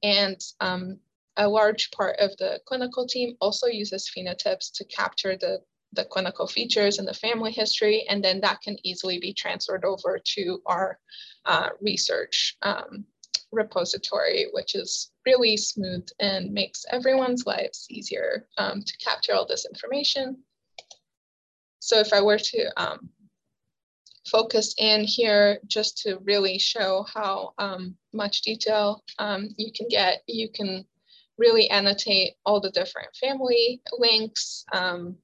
And 0.04 0.40
um, 0.60 1.00
a 1.38 1.48
large 1.48 1.92
part 1.92 2.18
of 2.20 2.36
the 2.38 2.60
clinical 2.66 3.06
team 3.06 3.36
also 3.42 3.68
uses 3.68 4.10
PhenoTips 4.16 4.72
to 4.76 4.86
capture 4.86 5.38
the, 5.38 5.60
the 5.94 6.06
clinical 6.06 6.48
features 6.48 7.00
and 7.00 7.08
the 7.08 7.14
family 7.14 7.52
history, 7.52 8.06
and 8.10 8.24
then 8.24 8.40
that 8.42 8.62
can 8.62 8.78
easily 8.84 9.20
be 9.20 9.34
transferred 9.34 9.86
over 9.86 10.20
to 10.24 10.62
our 10.66 11.00
uh, 11.46 11.70
research 11.82 12.58
um, 12.62 13.06
repository, 13.52 14.48
which 14.54 14.76
is 14.76 15.12
really 15.26 15.58
smooth 15.58 16.08
and 16.20 16.52
makes 16.52 16.86
everyone's 16.92 17.46
lives 17.46 17.86
easier 17.90 18.48
um, 18.58 18.82
to 18.82 18.98
capture 18.98 19.34
all 19.34 19.46
this 19.46 19.66
information. 19.66 20.38
So 21.80 22.00
if 22.00 22.14
I 22.14 22.22
were 22.22 22.38
to 22.38 22.82
um, 22.82 23.10
focus 24.30 24.76
in 24.78 25.04
here 25.04 25.60
just 25.68 25.98
to 26.00 26.20
really 26.24 26.58
show 26.58 27.06
how 27.14 27.54
um, 27.58 27.96
much 28.14 28.44
detail 28.44 29.04
um, 29.20 29.50
you 29.58 29.72
can 29.76 29.88
get, 29.90 30.22
you 30.28 30.50
can 30.50 30.86
really 31.38 31.70
annotate 31.70 32.34
all 32.46 32.62
the 32.62 32.72
different 32.72 33.10
family 33.16 33.82
links 33.98 34.64
um, 34.74 35.16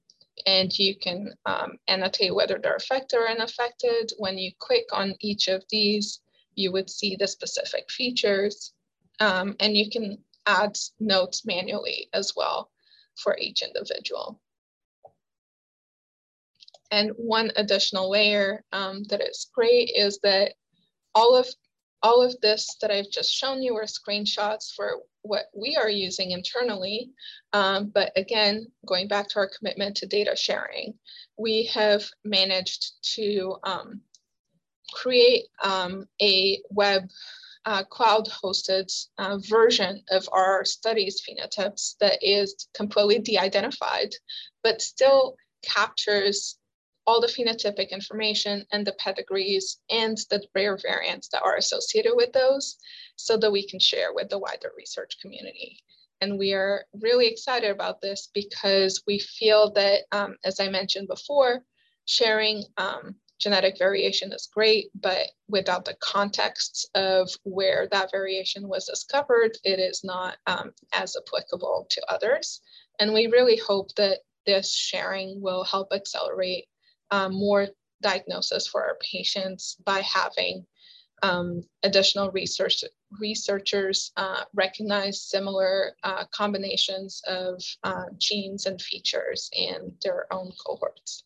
and 0.48 0.78
you 0.78 0.96
can 0.96 1.34
um, 1.44 1.72
annotate 1.88 2.34
whether 2.34 2.58
they're 2.58 2.76
affected 2.76 3.18
or 3.18 3.28
unaffected. 3.28 4.12
When 4.16 4.38
you 4.38 4.50
click 4.58 4.86
on 4.92 5.14
each 5.20 5.46
of 5.48 5.62
these, 5.68 6.20
you 6.54 6.72
would 6.72 6.88
see 6.88 7.16
the 7.16 7.28
specific 7.28 7.90
features 7.90 8.72
um, 9.20 9.56
and 9.60 9.76
you 9.76 9.90
can 9.90 10.16
add 10.46 10.78
notes 10.98 11.44
manually 11.44 12.08
as 12.14 12.32
well 12.34 12.70
for 13.16 13.36
each 13.36 13.60
individual. 13.60 14.40
And 16.90 17.10
one 17.18 17.52
additional 17.56 18.08
layer 18.10 18.64
um, 18.72 19.04
that 19.10 19.20
is 19.20 19.50
great 19.54 19.90
is 19.94 20.18
that 20.22 20.54
all 21.14 21.36
of 21.36 21.46
all 22.02 22.22
of 22.22 22.40
this 22.40 22.76
that 22.80 22.90
I've 22.90 23.10
just 23.10 23.34
shown 23.34 23.62
you 23.62 23.76
are 23.76 23.84
screenshots 23.84 24.74
for 24.74 25.02
what 25.22 25.46
we 25.54 25.76
are 25.76 25.90
using 25.90 26.30
internally. 26.30 27.10
Um, 27.52 27.90
but 27.92 28.12
again, 28.16 28.66
going 28.86 29.08
back 29.08 29.28
to 29.30 29.38
our 29.40 29.50
commitment 29.56 29.96
to 29.96 30.06
data 30.06 30.36
sharing, 30.36 30.94
we 31.36 31.64
have 31.74 32.04
managed 32.24 32.92
to 33.14 33.56
um, 33.64 34.00
create 34.92 35.44
um, 35.62 36.06
a 36.22 36.60
web 36.70 37.08
uh, 37.64 37.84
cloud 37.84 38.28
hosted 38.28 38.90
uh, 39.18 39.38
version 39.48 40.02
of 40.10 40.26
our 40.32 40.64
studies 40.64 41.22
PhenoTips 41.28 41.96
that 42.00 42.18
is 42.22 42.68
completely 42.74 43.18
de-identified, 43.18 44.10
but 44.62 44.80
still 44.80 45.36
captures 45.62 46.56
all 47.08 47.22
the 47.22 47.26
phenotypic 47.26 47.90
information 47.90 48.66
and 48.70 48.86
the 48.86 48.92
pedigrees 48.98 49.78
and 49.88 50.18
the 50.28 50.42
rare 50.54 50.76
variants 50.76 51.28
that 51.28 51.42
are 51.42 51.56
associated 51.56 52.12
with 52.14 52.30
those 52.34 52.76
so 53.16 53.38
that 53.38 53.50
we 53.50 53.66
can 53.66 53.80
share 53.80 54.12
with 54.12 54.28
the 54.28 54.38
wider 54.38 54.70
research 54.76 55.16
community. 55.22 55.82
And 56.20 56.38
we 56.38 56.52
are 56.52 56.84
really 57.00 57.26
excited 57.26 57.70
about 57.70 58.02
this 58.02 58.28
because 58.34 59.02
we 59.06 59.20
feel 59.20 59.72
that, 59.72 60.00
um, 60.12 60.36
as 60.44 60.60
I 60.60 60.68
mentioned 60.68 61.08
before, 61.08 61.62
sharing 62.04 62.62
um, 62.76 63.14
genetic 63.38 63.78
variation 63.78 64.30
is 64.34 64.50
great, 64.52 64.90
but 64.94 65.28
without 65.48 65.86
the 65.86 65.96
context 66.00 66.90
of 66.94 67.30
where 67.44 67.88
that 67.90 68.10
variation 68.10 68.68
was 68.68 68.84
discovered, 68.84 69.56
it 69.64 69.78
is 69.78 70.04
not 70.04 70.36
um, 70.46 70.72
as 70.92 71.16
applicable 71.16 71.86
to 71.88 72.12
others. 72.12 72.60
And 73.00 73.14
we 73.14 73.28
really 73.28 73.56
hope 73.56 73.94
that 73.94 74.18
this 74.44 74.74
sharing 74.74 75.40
will 75.40 75.64
help 75.64 75.88
accelerate 75.90 76.66
um, 77.10 77.34
more 77.34 77.68
diagnosis 78.02 78.66
for 78.66 78.82
our 78.84 78.96
patients 79.00 79.76
by 79.84 80.00
having 80.00 80.66
um, 81.22 81.62
additional 81.82 82.30
research 82.30 82.84
researchers 83.18 84.12
uh, 84.16 84.44
recognize 84.54 85.22
similar 85.22 85.96
uh, 86.02 86.24
combinations 86.30 87.22
of 87.26 87.62
uh, 87.82 88.04
genes 88.18 88.66
and 88.66 88.80
features 88.80 89.50
in 89.52 89.92
their 90.02 90.32
own 90.32 90.52
cohorts. 90.64 91.24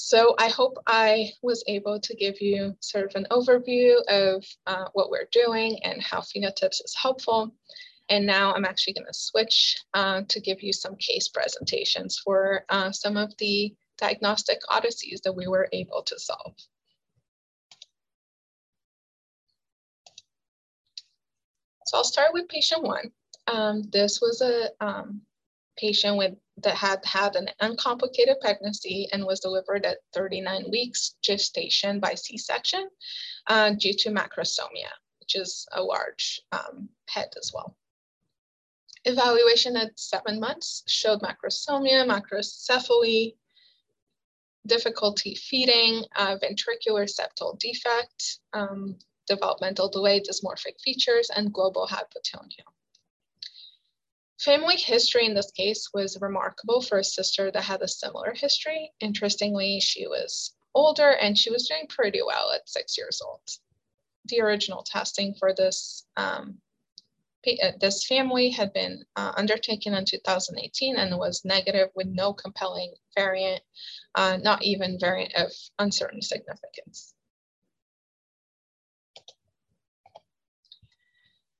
So 0.00 0.36
I 0.38 0.48
hope 0.48 0.78
I 0.86 1.32
was 1.42 1.64
able 1.66 1.98
to 2.00 2.14
give 2.14 2.40
you 2.40 2.76
sort 2.80 3.04
of 3.04 3.16
an 3.16 3.26
overview 3.32 3.96
of 4.06 4.44
uh, 4.66 4.84
what 4.92 5.10
we're 5.10 5.28
doing 5.32 5.80
and 5.82 6.00
how 6.00 6.20
PhenoTips 6.20 6.84
is 6.84 6.94
helpful. 7.00 7.52
And 8.08 8.26
now 8.26 8.54
I'm 8.54 8.64
actually 8.64 8.94
going 8.94 9.06
to 9.06 9.14
switch 9.14 9.76
uh, 9.94 10.22
to 10.28 10.40
give 10.40 10.62
you 10.62 10.72
some 10.72 10.96
case 10.96 11.28
presentations 11.28 12.18
for 12.18 12.64
uh, 12.68 12.90
some 12.90 13.16
of 13.16 13.36
the 13.38 13.74
diagnostic 13.98 14.60
odysseys 14.70 15.20
that 15.22 15.34
we 15.34 15.46
were 15.46 15.68
able 15.72 16.02
to 16.02 16.18
solve. 16.18 16.54
So 21.86 21.96
I'll 21.96 22.04
start 22.04 22.32
with 22.32 22.48
patient 22.48 22.82
one. 22.82 23.10
Um, 23.46 23.82
this 23.90 24.20
was 24.20 24.42
a 24.42 24.70
um, 24.84 25.22
patient 25.78 26.18
with 26.18 26.34
that 26.62 26.74
had 26.74 27.04
had 27.04 27.36
an 27.36 27.48
uncomplicated 27.60 28.36
pregnancy 28.40 29.08
and 29.12 29.24
was 29.24 29.40
delivered 29.40 29.86
at 29.86 29.98
39 30.12 30.66
weeks 30.70 31.14
gestation 31.22 32.00
by 32.00 32.14
C-section 32.14 32.88
uh, 33.46 33.70
due 33.78 33.94
to 33.94 34.10
macrosomia, 34.10 34.90
which 35.20 35.34
is 35.34 35.66
a 35.72 35.82
large 35.82 36.40
um, 36.52 36.88
head 37.08 37.28
as 37.38 37.52
well. 37.54 37.76
Evaluation 39.04 39.76
at 39.76 39.98
seven 39.98 40.40
months 40.40 40.82
showed 40.86 41.20
macrosomia, 41.20 42.04
macrocephaly, 42.06 43.34
difficulty 44.66 45.34
feeding, 45.34 46.04
uh, 46.16 46.36
ventricular 46.36 47.08
septal 47.08 47.58
defect, 47.58 48.40
um, 48.52 48.98
developmental 49.26 49.88
delay, 49.88 50.20
dysmorphic 50.20 50.80
features, 50.82 51.30
and 51.34 51.52
global 51.52 51.86
hypotonia. 51.86 52.64
Family 54.40 54.76
history 54.76 55.26
in 55.26 55.34
this 55.34 55.50
case 55.50 55.88
was 55.92 56.20
remarkable 56.20 56.80
for 56.80 56.98
a 56.98 57.04
sister 57.04 57.50
that 57.50 57.64
had 57.64 57.82
a 57.82 57.88
similar 57.88 58.32
history. 58.34 58.92
Interestingly, 59.00 59.80
she 59.80 60.06
was 60.06 60.54
older 60.74 61.10
and 61.10 61.36
she 61.36 61.50
was 61.50 61.66
doing 61.66 61.86
pretty 61.88 62.22
well 62.24 62.52
at 62.52 62.68
six 62.68 62.96
years 62.96 63.20
old. 63.24 63.40
The 64.26 64.40
original 64.40 64.82
testing 64.82 65.34
for 65.34 65.52
this 65.54 66.06
um, 66.16 66.58
this 67.80 68.06
family 68.06 68.50
had 68.50 68.72
been 68.72 69.04
uh, 69.16 69.32
undertaken 69.36 69.94
in 69.94 70.04
2018 70.04 70.96
and 70.96 71.16
was 71.16 71.44
negative 71.44 71.88
with 71.94 72.06
no 72.08 72.32
compelling 72.32 72.92
variant, 73.16 73.62
uh, 74.14 74.38
not 74.42 74.62
even 74.62 74.98
variant 74.98 75.34
of 75.34 75.52
uncertain 75.78 76.22
significance. 76.22 77.14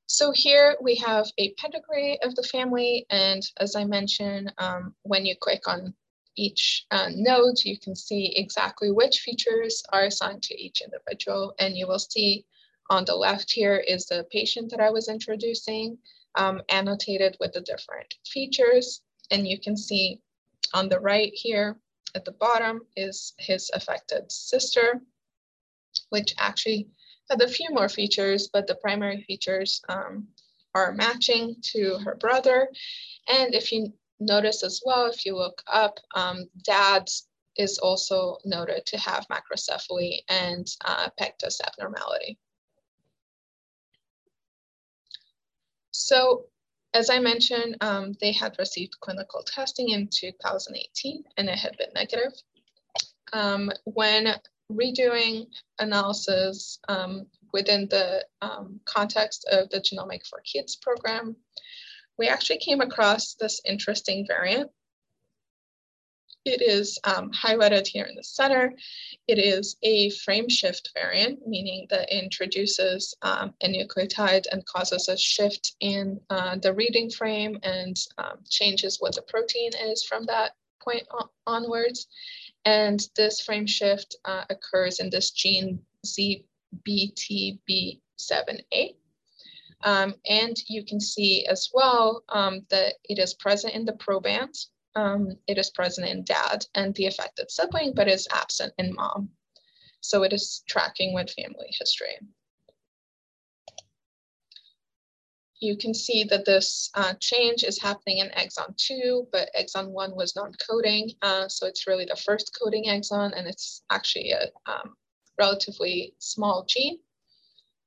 So 0.07 0.33
here 0.33 0.77
we 0.81 0.97
have 0.97 1.27
a 1.39 1.53
pedigree 1.55 2.19
of 2.23 2.35
the 2.35 2.43
family. 2.43 3.07
And 3.11 3.43
as 3.59 3.77
I 3.77 3.85
mentioned, 3.85 4.53
um, 4.59 4.95
when 5.03 5.27
you 5.27 5.37
click 5.39 5.69
on 5.69 5.95
each 6.35 6.87
uh, 6.91 7.11
node, 7.15 7.59
you 7.65 7.79
can 7.79 7.95
see 7.95 8.33
exactly 8.37 8.91
which 8.91 9.21
features 9.21 9.83
are 9.93 10.05
assigned 10.05 10.43
to 10.45 10.61
each 10.61 10.81
individual. 10.81 11.55
And 11.59 11.77
you 11.77 11.87
will 11.87 11.99
see 11.99 12.47
on 12.91 13.05
the 13.05 13.15
left 13.15 13.51
here 13.51 13.77
is 13.77 14.07
the 14.07 14.27
patient 14.31 14.71
that 14.71 14.81
I 14.81 14.91
was 14.91 15.09
introducing, 15.09 15.99
um, 16.35 16.63
annotated 16.69 17.37
with 17.41 17.53
the 17.53 17.61
different 17.61 18.15
features. 18.27 19.03
And 19.31 19.47
you 19.47 19.61
can 19.61 19.77
see 19.77 20.21
on 20.73 20.89
the 20.89 21.01
right 21.01 21.33
here 21.35 21.77
at 22.15 22.25
the 22.25 22.33
bottom 22.33 22.81
is 22.97 23.35
his 23.39 23.71
affected 23.75 24.31
sister, 24.33 25.01
which 26.11 26.35
actually 26.39 26.89
had 27.31 27.43
a 27.43 27.49
few 27.49 27.69
more 27.71 27.89
features, 27.89 28.49
but 28.51 28.67
the 28.67 28.75
primary 28.77 29.23
features 29.23 29.83
um, 29.89 30.29
are 30.75 30.93
matching 30.93 31.57
to 31.63 31.99
her 32.05 32.15
brother. 32.15 32.69
And 33.29 33.55
if 33.55 33.73
you 33.73 33.93
notice 34.19 34.63
as 34.63 34.81
well, 34.85 35.07
if 35.07 35.27
you 35.27 35.37
look 35.37 35.63
up, 35.67 35.99
um, 36.15 36.49
dad 36.63 37.09
is 37.57 37.79
also 37.79 38.39
noted 38.45 38.87
to 38.87 38.99
have 38.99 39.27
macrocephaly 39.29 40.21
and 40.29 40.67
uh, 40.85 41.11
pectus 41.19 41.61
abnormality. 41.61 42.39
So 45.99 46.47
as 46.95 47.11
I 47.11 47.19
mentioned, 47.19 47.77
um, 47.81 48.15
they 48.21 48.33
had 48.33 48.57
received 48.59 49.01
clinical 49.01 49.43
testing 49.43 49.91
in 49.91 50.09
2018 50.09 51.25
and 51.37 51.49
it 51.49 51.59
had 51.59 51.77
been 51.77 51.93
negative. 51.95 52.33
Um, 53.33 53.71
when 53.85 54.35
redoing 54.73 55.47
analysis 55.79 56.79
um, 56.89 57.27
within 57.53 57.89
the 57.91 58.25
um, 58.41 58.81
context 58.85 59.47
of 59.51 59.69
the 59.71 59.81
Genomic 59.81 60.27
for 60.27 60.41
Kids 60.41 60.77
program, 60.77 61.37
we 62.17 62.29
actually 62.29 62.59
came 62.59 62.81
across 62.81 63.35
this 63.35 63.61
interesting 63.67 64.27
variant 64.27 64.71
it 66.45 66.63
is 66.63 66.99
um, 67.05 67.31
highlighted 67.31 67.87
here 67.87 68.05
in 68.05 68.15
the 68.15 68.25
center. 68.25 68.73
It 69.27 69.39
is 69.39 69.77
a 69.83 70.11
frame 70.11 70.49
shift 70.49 70.91
variant, 70.95 71.47
meaning 71.47 71.87
that 71.91 72.13
it 72.13 72.25
introduces 72.25 73.15
um, 73.23 73.55
a 73.63 73.69
nucleotide 73.69 74.47
and 74.51 74.65
causes 74.67 75.09
a 75.09 75.17
shift 75.17 75.77
in 75.81 76.21
uh, 76.31 76.57
the 76.57 76.73
reading 76.73 77.11
frame 77.11 77.59
and 77.63 77.97
um, 78.19 78.39
changes 78.49 79.01
what 79.01 79.15
the 79.15 79.23
protein 79.23 79.73
is 79.75 80.05
from 80.05 80.27
that 80.27 80.53
point 80.83 81.07
on 81.11 81.29
onwards. 81.47 82.07
And 82.65 83.01
this 83.17 83.41
frame 83.41 83.67
shift 83.67 84.17
uh, 84.25 84.45
occurs 84.51 85.01
in 85.01 85.11
this 85.11 85.31
gene 85.31 85.81
ZBTB7A. 86.07 88.95
Um, 89.85 90.15
and 90.29 90.57
you 90.67 90.85
can 90.85 91.01
see 91.01 91.47
as 91.47 91.71
well 91.73 92.25
um, 92.31 92.67
that 92.71 92.95
it 93.05 93.19
is 93.19 93.35
present 93.35 93.75
in 93.75 93.85
the 93.85 93.93
proband 93.93 94.67
um, 94.95 95.37
it 95.47 95.59
is 95.59 95.71
present 95.71 96.09
in 96.09 96.25
dad 96.25 96.67
and 96.75 96.95
the 96.95 97.07
affected 97.07 97.51
sibling, 97.51 97.93
but 97.95 98.09
is 98.09 98.29
absent 98.33 98.73
in 98.79 98.95
mom. 98.95 99.31
So 100.01 100.23
it 100.23 100.33
is 100.33 100.63
tracking 100.69 101.15
with 101.15 101.31
family 101.31 101.75
history. 101.79 102.19
You 105.61 105.77
can 105.77 105.93
see 105.93 106.23
that 106.25 106.45
this 106.45 106.89
uh, 106.95 107.15
change 107.19 107.65
is 107.65 107.83
happening 107.83 108.19
in 108.19 108.29
exon 108.31 108.77
2, 108.77 109.29
but 109.33 109.51
exon 109.59 109.91
1 109.91 110.15
was 110.15 110.37
non-coding. 110.37 111.11
Uh, 111.21 111.49
so 111.49 111.67
it's 111.67 111.87
really 111.87 112.05
the 112.05 112.15
first 112.17 112.57
coding 112.61 112.85
exon, 112.85 113.33
and 113.37 113.49
it's 113.49 113.83
actually 113.91 114.31
a 114.31 114.47
um, 114.67 114.95
relatively 115.37 116.15
small 116.19 116.65
gene. 116.69 117.01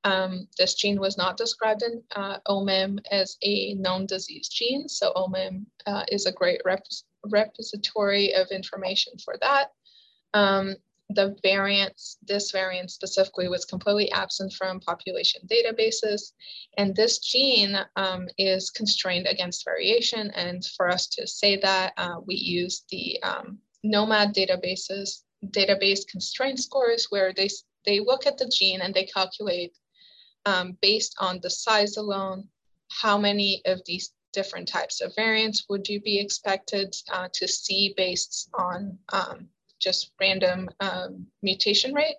Um, 0.03 0.47
this 0.57 0.73
gene 0.73 0.99
was 0.99 1.17
not 1.17 1.37
described 1.37 1.83
in 1.83 2.01
uh, 2.15 2.37
OMIM 2.47 2.99
as 3.11 3.37
a 3.43 3.75
known 3.75 4.05
disease 4.05 4.49
gene. 4.49 4.89
So 4.89 5.13
OMIM 5.15 5.65
uh, 5.85 6.03
is 6.11 6.25
a 6.25 6.31
great 6.31 6.61
rep 6.65 6.83
repository 7.23 8.33
of 8.33 8.47
information 8.47 9.13
for 9.23 9.35
that. 9.41 9.71
Um, 10.33 10.75
the 11.15 11.35
variants, 11.43 12.17
this 12.25 12.51
variant 12.51 12.89
specifically 12.89 13.47
was 13.47 13.65
completely 13.65 14.11
absent 14.11 14.53
from 14.53 14.79
population 14.79 15.41
databases. 15.47 16.31
And 16.77 16.95
this 16.95 17.19
gene 17.19 17.77
um, 17.95 18.27
is 18.37 18.69
constrained 18.69 19.27
against 19.27 19.65
variation. 19.65 20.31
And 20.31 20.65
for 20.77 20.89
us 20.89 21.07
to 21.07 21.27
say 21.27 21.57
that, 21.57 21.93
uh, 21.97 22.15
we 22.25 22.35
use 22.35 22.85
the 22.89 23.21
um, 23.23 23.59
GNOMAD 23.83 24.33
databases, 24.33 25.23
database 25.47 26.07
constraint 26.07 26.59
scores, 26.59 27.07
where 27.09 27.33
they, 27.33 27.49
they 27.85 27.99
look 27.99 28.25
at 28.25 28.37
the 28.37 28.47
gene 28.47 28.81
and 28.81 28.93
they 28.93 29.05
calculate 29.05 29.73
um, 30.45 30.77
based 30.81 31.15
on 31.19 31.39
the 31.41 31.49
size 31.49 31.97
alone, 31.97 32.47
how 32.89 33.17
many 33.17 33.61
of 33.65 33.81
these 33.85 34.13
different 34.33 34.67
types 34.67 35.01
of 35.01 35.13
variants 35.15 35.65
would 35.69 35.87
you 35.87 36.01
be 36.01 36.19
expected 36.19 36.95
uh, 37.11 37.27
to 37.33 37.47
see 37.47 37.93
based 37.97 38.49
on 38.53 38.97
um, 39.13 39.47
just 39.79 40.11
random 40.19 40.69
um, 40.79 41.25
mutation 41.41 41.93
rate? 41.93 42.17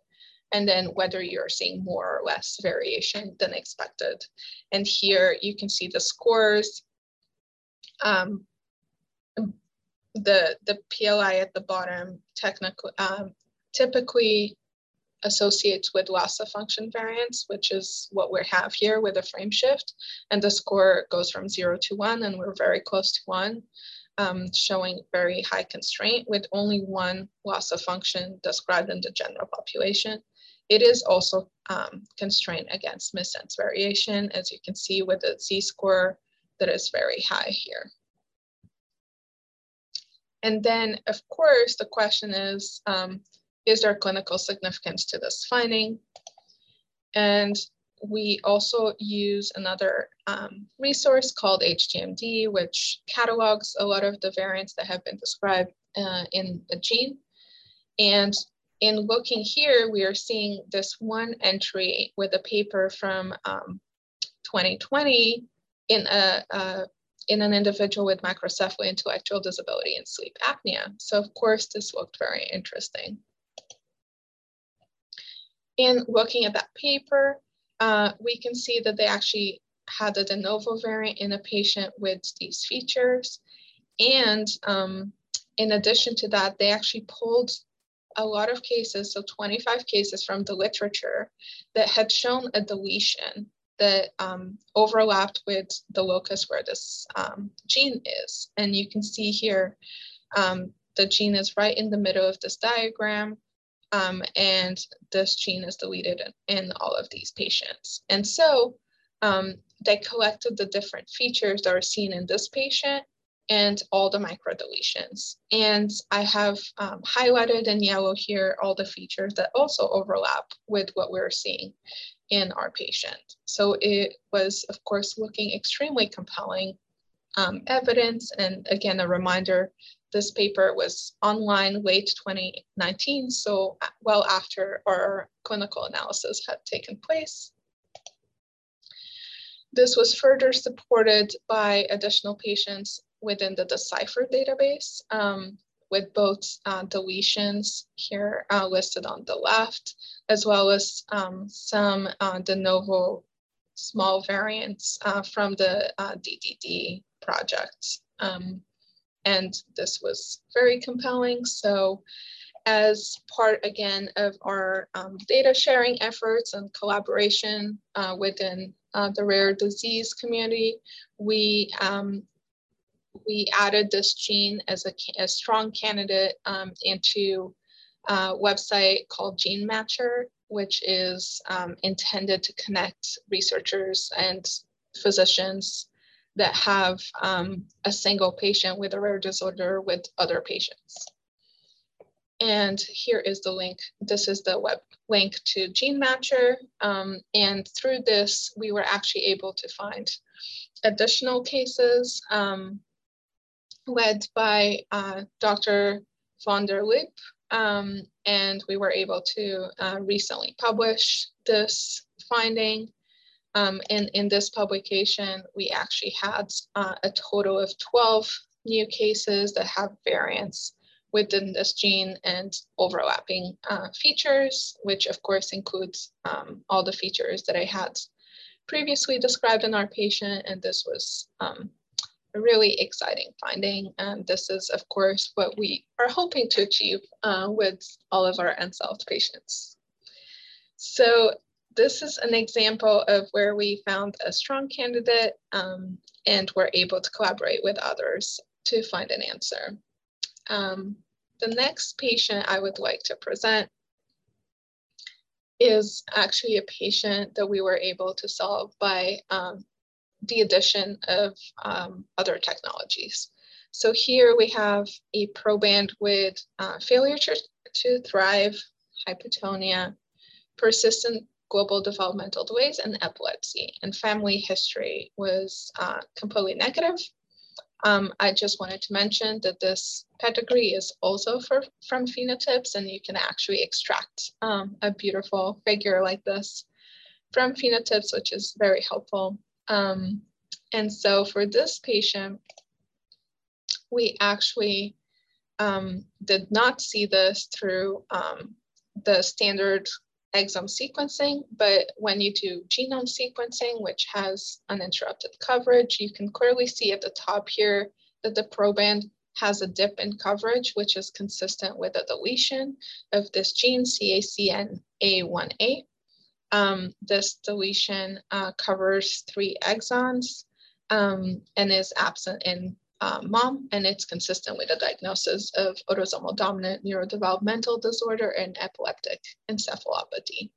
And 0.53 0.69
then 0.69 0.87
whether 0.87 1.23
you're 1.23 1.49
seeing 1.49 1.83
more 1.83 2.19
or 2.19 2.23
less 2.25 2.59
variation 2.63 3.35
than 3.41 3.55
expected. 3.55 4.23
And 4.71 4.87
here 4.87 5.37
you 5.41 5.57
can 5.57 5.69
see 5.69 5.89
the 5.89 6.01
scores. 6.01 6.83
Um, 8.03 8.45
the, 10.15 10.59
the 10.67 10.79
PLI 10.91 11.37
at 11.37 11.55
the 11.55 11.63
bottom 11.63 12.21
technically, 12.37 12.93
um, 12.99 13.33
typically 13.73 14.59
associates 15.25 15.93
with 15.95 16.09
loss 16.09 16.41
of 16.41 16.49
function 16.49 16.91
variance, 16.93 17.45
which 17.49 17.71
is 17.71 18.09
what 18.13 18.33
we 18.33 18.41
have 18.51 18.75
here 18.75 19.01
with 19.01 19.17
a 19.17 19.23
frame 19.23 19.51
shift. 19.51 19.95
And 20.31 20.43
the 20.43 20.51
score 20.51 21.07
goes 21.11 21.31
from 21.31 21.49
zero 21.49 21.79
to 21.83 21.97
one, 21.97 22.23
and 22.25 22.39
we're 22.39 22.55
very 22.57 22.81
close 22.81 23.13
to 23.13 23.21
one, 23.27 23.63
um, 24.19 24.53
showing 24.53 25.01
very 25.13 25.43
high 25.43 25.65
constraint 25.65 26.29
with 26.29 26.47
only 26.53 26.81
one 26.81 27.29
loss 27.45 27.73
of 27.73 27.81
function 27.81 28.41
described 28.43 28.91
in 28.91 29.01
the 29.01 29.13
general 29.13 29.49
population. 29.55 30.23
It 30.69 30.83
is 30.83 31.03
also 31.03 31.51
um, 31.71 32.05
constrained 32.19 32.69
against 32.71 33.15
missense 33.15 33.57
variation, 33.57 34.31
as 34.33 34.51
you 34.51 34.59
can 34.65 34.75
see 34.75 35.03
with 35.03 35.21
the 35.21 35.39
z-score 35.39 36.19
that 36.61 36.69
is 36.69 36.91
very 36.91 37.23
high 37.23 37.51
here. 37.51 37.91
And 40.43 40.63
then, 40.63 40.99
of 41.07 41.21
course, 41.29 41.77
the 41.77 41.85
question 41.85 42.33
is, 42.33 42.81
um, 42.87 43.21
is 43.67 43.83
there 43.83 43.95
clinical 43.95 44.39
significance 44.39 45.05
to 45.07 45.19
this 45.19 45.47
finding? 45.49 45.99
And 47.15 47.57
we 48.03 48.41
also 48.43 48.95
use 48.99 49.53
another 49.55 50.09
um, 50.27 50.67
resource 50.79 51.33
called 51.33 51.63
HGMD, 51.63 52.51
which 52.51 53.01
catalogs 53.09 53.77
a 53.79 53.87
lot 53.87 54.05
of 54.05 54.21
the 54.21 54.33
variants 54.35 54.75
that 54.75 54.87
have 54.87 55.05
been 55.05 55.17
described 55.19 55.71
uh, 55.97 56.25
in 56.33 56.63
the 56.69 56.77
gene. 56.77 57.19
And 57.99 58.35
in 58.81 59.01
looking 59.01 59.43
here, 59.43 59.89
we 59.91 60.03
are 60.03 60.15
seeing 60.15 60.65
this 60.73 60.97
one 60.99 61.35
entry 61.41 62.13
with 62.17 62.35
a 62.35 62.41
paper 62.41 62.91
from 62.91 63.33
um, 63.45 63.81
2020 64.45 65.45
in 65.89 66.07
a, 66.07 66.45
a 66.51 66.87
in 67.29 67.41
an 67.43 67.55
individual 67.55 68.05
with 68.05 68.21
macrocephaly, 68.23 68.89
intellectual 68.89 69.39
disability, 69.41 69.97
and 69.97 70.09
sleep 70.09 70.37
apnea. 70.43 70.93
So 70.99 71.19
of 71.19 71.33
course, 71.35 71.69
this 71.73 71.95
looked 71.95 72.19
very 72.19 72.49
interesting. 72.53 73.19
In 75.77 76.05
looking 76.09 76.45
at 76.45 76.55
that 76.55 76.69
paper, 76.75 77.41
uh, 77.81 78.13
we 78.21 78.39
can 78.39 78.55
see 78.55 78.81
that 78.85 78.97
they 78.97 79.07
actually 79.07 79.61
had 79.89 80.17
a 80.17 80.25
de 80.25 80.37
novo 80.37 80.79
variant 80.79 81.19
in 81.19 81.33
a 81.33 81.39
patient 81.39 81.93
with 81.99 82.21
these 82.39 82.65
features. 82.65 83.41
And 83.99 84.47
um, 84.65 85.13
in 85.57 85.73
addition 85.73 86.15
to 86.17 86.29
that, 86.29 86.59
they 86.59 86.71
actually 86.71 87.07
pulled 87.09 87.51
a 88.17 88.25
lot 88.25 88.51
of 88.51 88.63
cases, 88.63 89.13
so 89.13 89.23
25 89.23 89.87
cases 89.87 90.25
from 90.25 90.45
the 90.45 90.55
literature 90.55 91.31
that 91.75 91.89
had 91.89 92.13
shown 92.13 92.51
a 92.55 92.61
deletion 92.61 93.51
that 93.79 94.11
um, 94.19 94.59
overlapped 94.77 95.43
with 95.47 95.69
the 95.91 96.03
locus 96.03 96.47
where 96.49 96.63
this 96.65 97.07
um, 97.17 97.51
gene 97.67 98.01
is. 98.25 98.51
And 98.57 98.77
you 98.77 98.89
can 98.89 99.03
see 99.03 99.31
here, 99.31 99.77
um, 100.37 100.73
the 100.97 101.07
gene 101.07 101.35
is 101.35 101.57
right 101.57 101.77
in 101.77 101.91
the 101.91 101.99
middle 101.99 102.29
of 102.29 102.39
this 102.41 102.57
diagram 102.57 103.39
um, 103.93 104.23
and 104.37 104.79
this 105.13 105.37
gene 105.37 105.65
is 105.65 105.77
deleted 105.77 106.21
in, 106.49 106.59
in, 106.59 106.73
all 106.81 106.95
of 106.95 107.09
these 107.11 107.33
patients. 107.33 108.03
And 108.09 108.27
so 108.27 108.75
um, 109.21 109.55
they 109.85 109.99
collected 109.99 110.57
the 110.57 110.67
different 110.67 111.09
features 111.11 111.63
that 111.63 111.75
are 111.75 111.83
seen 111.83 112.13
in 112.13 112.27
this 112.27 112.49
patient 112.49 113.05
and 113.49 113.83
all 113.91 114.09
the 114.09 114.19
microdeletions. 114.19 115.37
And 115.51 115.91
I 116.11 116.23
have 116.23 116.59
um, 116.79 117.03
highlighted 117.03 117.65
in 117.65 117.83
yellow 117.83 118.15
here 118.17 118.57
all 118.63 118.75
the 118.75 118.85
features 118.85 119.35
that 119.35 119.51
also 119.55 119.89
overlap 119.89 120.45
with 120.69 120.91
what 120.95 121.11
we're 121.11 121.31
seeing 121.31 121.73
in 122.31 122.51
our 122.53 122.71
patient. 122.71 123.21
So 123.45 123.77
it 123.81 124.15
was, 124.33 124.65
of 124.69 124.83
course, 124.85 125.19
looking 125.19 125.53
extremely 125.55 126.09
compelling 126.09 126.79
um, 127.37 127.63
evidence. 127.67 128.33
And 128.39 128.67
again, 128.71 129.01
a 129.01 129.09
reminder 129.09 129.71
this 130.13 130.31
paper 130.31 130.75
was 130.75 131.15
online 131.23 131.83
late 131.83 132.13
2019, 132.17 133.31
so 133.31 133.77
uh, 133.81 133.89
well 134.01 134.25
after 134.25 134.83
our 134.87 135.29
clinical 135.45 135.85
analysis 135.85 136.45
had 136.47 136.65
taken 136.65 136.97
place. 136.97 137.53
This 139.73 139.97
was 139.97 140.15
further 140.15 140.53
supported 140.53 141.35
by 141.49 141.87
additional 141.89 142.37
patients 142.37 143.01
within 143.23 143.55
the 143.55 143.65
Decipher 143.65 144.29
database, 144.31 145.01
um, 145.11 145.57
with 145.91 146.13
both 146.15 146.41
uh, 146.67 146.85
deletions 146.85 147.85
here 147.95 148.45
uh, 148.51 148.67
listed 148.67 149.07
on 149.07 149.25
the 149.27 149.35
left, 149.35 149.95
as 150.29 150.45
well 150.45 150.71
as 150.71 151.05
um, 151.11 151.49
some 151.49 152.09
uh, 152.21 152.39
de 152.41 152.57
novo 152.57 153.25
small 153.75 154.23
variants 154.23 154.99
uh, 155.03 155.23
from 155.23 155.55
the 155.55 155.93
uh, 155.99 156.15
DDD 156.17 157.03
project. 157.23 158.01
Um, 158.21 158.63
and 159.25 159.55
this 159.77 160.01
was 160.03 160.41
very 160.55 160.81
compelling. 160.81 161.45
So 161.45 162.03
as 162.67 163.19
part, 163.35 163.65
again, 163.65 164.09
of 164.17 164.37
our 164.43 164.89
um, 164.95 165.19
data 165.27 165.53
sharing 165.53 166.01
efforts 166.01 166.55
and 166.55 166.73
collaboration 166.73 167.79
uh, 167.95 168.15
within 168.19 168.73
uh, 168.95 169.11
the 169.15 169.25
rare 169.25 169.55
disease 169.55 170.15
community, 170.15 170.77
we 171.19 171.71
um, 171.81 172.23
we 173.27 173.47
added 173.59 173.91
this 173.91 174.15
gene 174.15 174.61
as 174.69 174.87
a, 174.87 175.23
a 175.23 175.29
strong 175.29 175.71
candidate 175.73 176.35
um, 176.47 176.73
into 176.83 177.55
a 178.09 178.35
website 178.35 179.07
called 179.09 179.39
Gene 179.39 179.69
Matcher, 179.69 180.25
which 180.49 180.83
is 180.87 181.41
um, 181.49 181.75
intended 181.83 182.43
to 182.43 182.55
connect 182.55 183.19
researchers 183.31 184.11
and 184.17 184.49
physicians 185.03 185.89
that 186.37 186.55
have 186.55 187.01
um, 187.21 187.65
a 187.85 187.93
single 187.93 188.33
patient 188.33 188.79
with 188.79 188.95
a 188.95 189.01
rare 189.01 189.19
disorder 189.19 189.81
with 189.81 190.05
other 190.19 190.41
patients. 190.41 191.07
And 192.41 192.81
here 192.81 193.21
is 193.21 193.41
the 193.41 193.53
link. 193.53 193.79
This 194.01 194.27
is 194.27 194.43
the 194.43 194.59
web 194.59 194.79
link 195.09 195.37
to 195.45 195.69
GeneMatcher. 195.69 196.57
Um, 196.81 197.21
and 197.35 197.69
through 197.77 198.01
this, 198.05 198.53
we 198.57 198.73
were 198.73 198.85
actually 198.85 199.27
able 199.27 199.53
to 199.53 199.69
find 199.69 200.11
additional 200.83 201.43
cases 201.43 202.21
um, 202.31 202.81
led 203.87 204.27
by 204.35 204.81
uh, 204.91 205.23
Dr. 205.41 206.03
von 206.45 206.67
der 206.67 206.83
Loop. 206.83 207.13
Um, 207.53 208.03
and 208.25 208.65
we 208.69 208.77
were 208.77 208.91
able 208.91 209.23
to 209.37 209.67
uh, 209.79 209.99
recently 210.01 210.57
publish 210.59 211.29
this 211.47 212.05
finding. 212.29 212.89
Um, 213.55 213.81
and 213.91 214.11
in 214.15 214.29
this 214.29 214.51
publication, 214.51 215.43
we 215.55 215.69
actually 215.71 216.15
had 216.21 216.51
uh, 216.75 216.95
a 217.03 217.11
total 217.11 217.59
of 217.59 217.73
12 217.79 218.31
new 218.65 218.87
cases 218.87 219.53
that 219.55 219.67
have 219.67 219.91
variants 220.05 220.75
within 221.13 221.53
this 221.53 221.75
gene 221.75 222.17
and 222.25 222.53
overlapping 222.79 223.57
uh, 223.69 223.89
features, 224.01 224.75
which 224.83 225.07
of 225.07 225.21
course 225.23 225.53
includes 225.53 226.13
um, 226.25 226.63
all 226.71 226.83
the 226.83 226.93
features 226.93 227.43
that 227.43 227.57
I 227.57 227.65
had 227.65 227.99
previously 228.67 229.19
described 229.19 229.65
in 229.65 229.75
our 229.75 229.87
patient. 229.89 230.45
And 230.47 230.63
this 230.63 230.85
was 230.87 231.29
um, 231.41 231.71
a 232.35 232.41
really 232.41 232.81
exciting 232.81 233.33
finding. 233.39 233.93
And 233.99 234.27
this 234.27 234.49
is, 234.49 234.71
of 234.71 234.89
course, 234.89 235.33
what 235.35 235.59
we 235.59 235.85
are 235.99 236.09
hoping 236.09 236.49
to 236.51 236.63
achieve 236.63 237.01
uh, 237.23 237.49
with 237.51 237.85
all 238.11 238.25
of 238.25 238.39
our 238.39 238.55
unsolved 238.59 239.05
patients. 239.07 239.77
So 240.77 241.35
this 241.77 242.03
is 242.03 242.19
an 242.19 242.35
example 242.35 243.03
of 243.03 243.29
where 243.33 243.55
we 243.55 243.83
found 243.87 244.15
a 244.25 244.33
strong 244.33 244.69
candidate 244.69 245.35
um, 245.53 245.99
and 246.27 246.51
were 246.55 246.71
able 246.75 247.01
to 247.01 247.11
collaborate 247.11 247.61
with 247.63 247.79
others 247.79 248.41
to 248.65 248.83
find 248.83 249.11
an 249.11 249.23
answer. 249.23 249.77
Um, 250.49 250.97
the 251.41 251.49
next 251.49 251.99
patient 251.99 252.47
I 252.49 252.59
would 252.59 252.79
like 252.79 253.01
to 253.05 253.17
present 253.17 253.69
is 255.59 256.03
actually 256.15 256.57
a 256.57 256.63
patient 256.63 257.35
that 257.37 257.47
we 257.47 257.61
were 257.61 257.77
able 257.77 258.15
to 258.15 258.29
solve 258.29 258.73
by 258.81 259.19
um, 259.31 259.65
the 260.23 260.41
addition 260.41 260.99
of 261.09 261.37
um, 261.65 262.05
other 262.19 262.39
technologies. 262.39 263.31
So 263.71 263.93
here 263.93 264.35
we 264.37 264.49
have 264.49 264.87
a 265.15 265.29
proband 265.29 265.91
with 266.01 266.37
uh, 266.59 266.79
failure 266.81 267.17
to, 267.17 267.37
to 267.75 268.01
thrive, 268.03 268.57
hypotonia, 269.09 269.97
persistent 270.59 271.27
global 271.53 271.83
developmental 271.83 272.45
delays, 272.45 272.79
and 272.79 272.99
epilepsy. 273.03 273.75
And 273.83 273.95
family 273.95 274.39
history 274.39 275.13
was 275.19 275.71
uh, 275.79 276.01
completely 276.17 276.55
negative. 276.55 276.99
Um, 277.85 278.15
I 278.19 278.33
just 278.33 278.59
wanted 278.59 278.81
to 278.83 278.95
mention 278.95 279.41
that 279.43 279.61
this 279.61 280.07
pedigree 280.19 280.71
is 280.71 280.97
also 281.03 281.41
for, 281.41 281.63
from 281.89 282.07
PhenoTips, 282.07 282.75
and 282.75 282.89
you 282.89 283.01
can 283.07 283.17
actually 283.17 283.63
extract 283.63 284.33
um, 284.41 284.77
a 284.81 284.93
beautiful 284.93 285.61
figure 285.67 286.03
like 286.03 286.25
this 286.25 286.65
from 287.35 287.53
PhenoTips, 287.53 288.15
which 288.15 288.33
is 288.33 288.55
very 288.59 288.83
helpful. 288.89 289.39
Um, 289.69 290.23
and 290.73 290.91
so 290.91 291.25
for 291.27 291.45
this 291.45 291.81
patient, 291.81 292.41
we 293.91 294.17
actually 294.21 294.97
um, 295.59 296.07
did 296.25 296.47
not 296.51 296.81
see 296.81 297.05
this 297.07 297.49
through 297.55 298.05
um, 298.11 298.55
the 299.05 299.23
standard 299.23 299.87
exome 300.35 300.69
sequencing, 300.69 301.45
but 301.57 301.91
when 301.97 302.21
you 302.21 302.33
do 302.33 302.65
genome 302.69 303.09
sequencing, 303.09 303.83
which 303.83 304.07
has 304.13 304.61
uninterrupted 304.69 305.31
coverage, 305.41 305.99
you 306.01 306.11
can 306.11 306.31
clearly 306.31 306.67
see 306.67 306.93
at 306.93 307.01
the 307.01 307.11
top 307.11 307.49
here 307.49 307.91
that 308.23 308.35
the 308.35 308.45
proband 308.45 309.11
has 309.37 309.63
a 309.63 309.67
dip 309.67 309.99
in 309.99 310.17
coverage, 310.19 310.73
which 310.75 310.97
is 310.97 311.11
consistent 311.11 311.79
with 311.79 311.97
a 311.97 312.05
deletion 312.07 312.77
of 313.13 313.31
this 313.33 313.53
gene, 313.53 313.85
CACNA1A. 313.85 315.85
Um, 316.53 316.95
this 317.01 317.35
deletion 317.35 318.21
uh, 318.31 318.53
covers 318.53 319.23
three 319.23 319.57
exons 319.63 320.45
um, 320.91 321.41
and 321.57 321.73
is 321.73 321.95
absent 321.97 322.43
in 322.45 322.77
uh, 323.03 323.21
mom, 323.25 323.69
and 323.73 323.85
it's 323.85 324.05
consistent 324.05 324.57
with 324.57 324.71
a 324.71 324.79
diagnosis 324.79 325.51
of 325.57 325.77
autosomal 325.91 326.37
dominant 326.37 326.85
neurodevelopmental 326.85 327.83
disorder 327.83 328.29
and 328.31 328.57
epileptic 328.61 329.21
encephalopathy. 329.51 330.51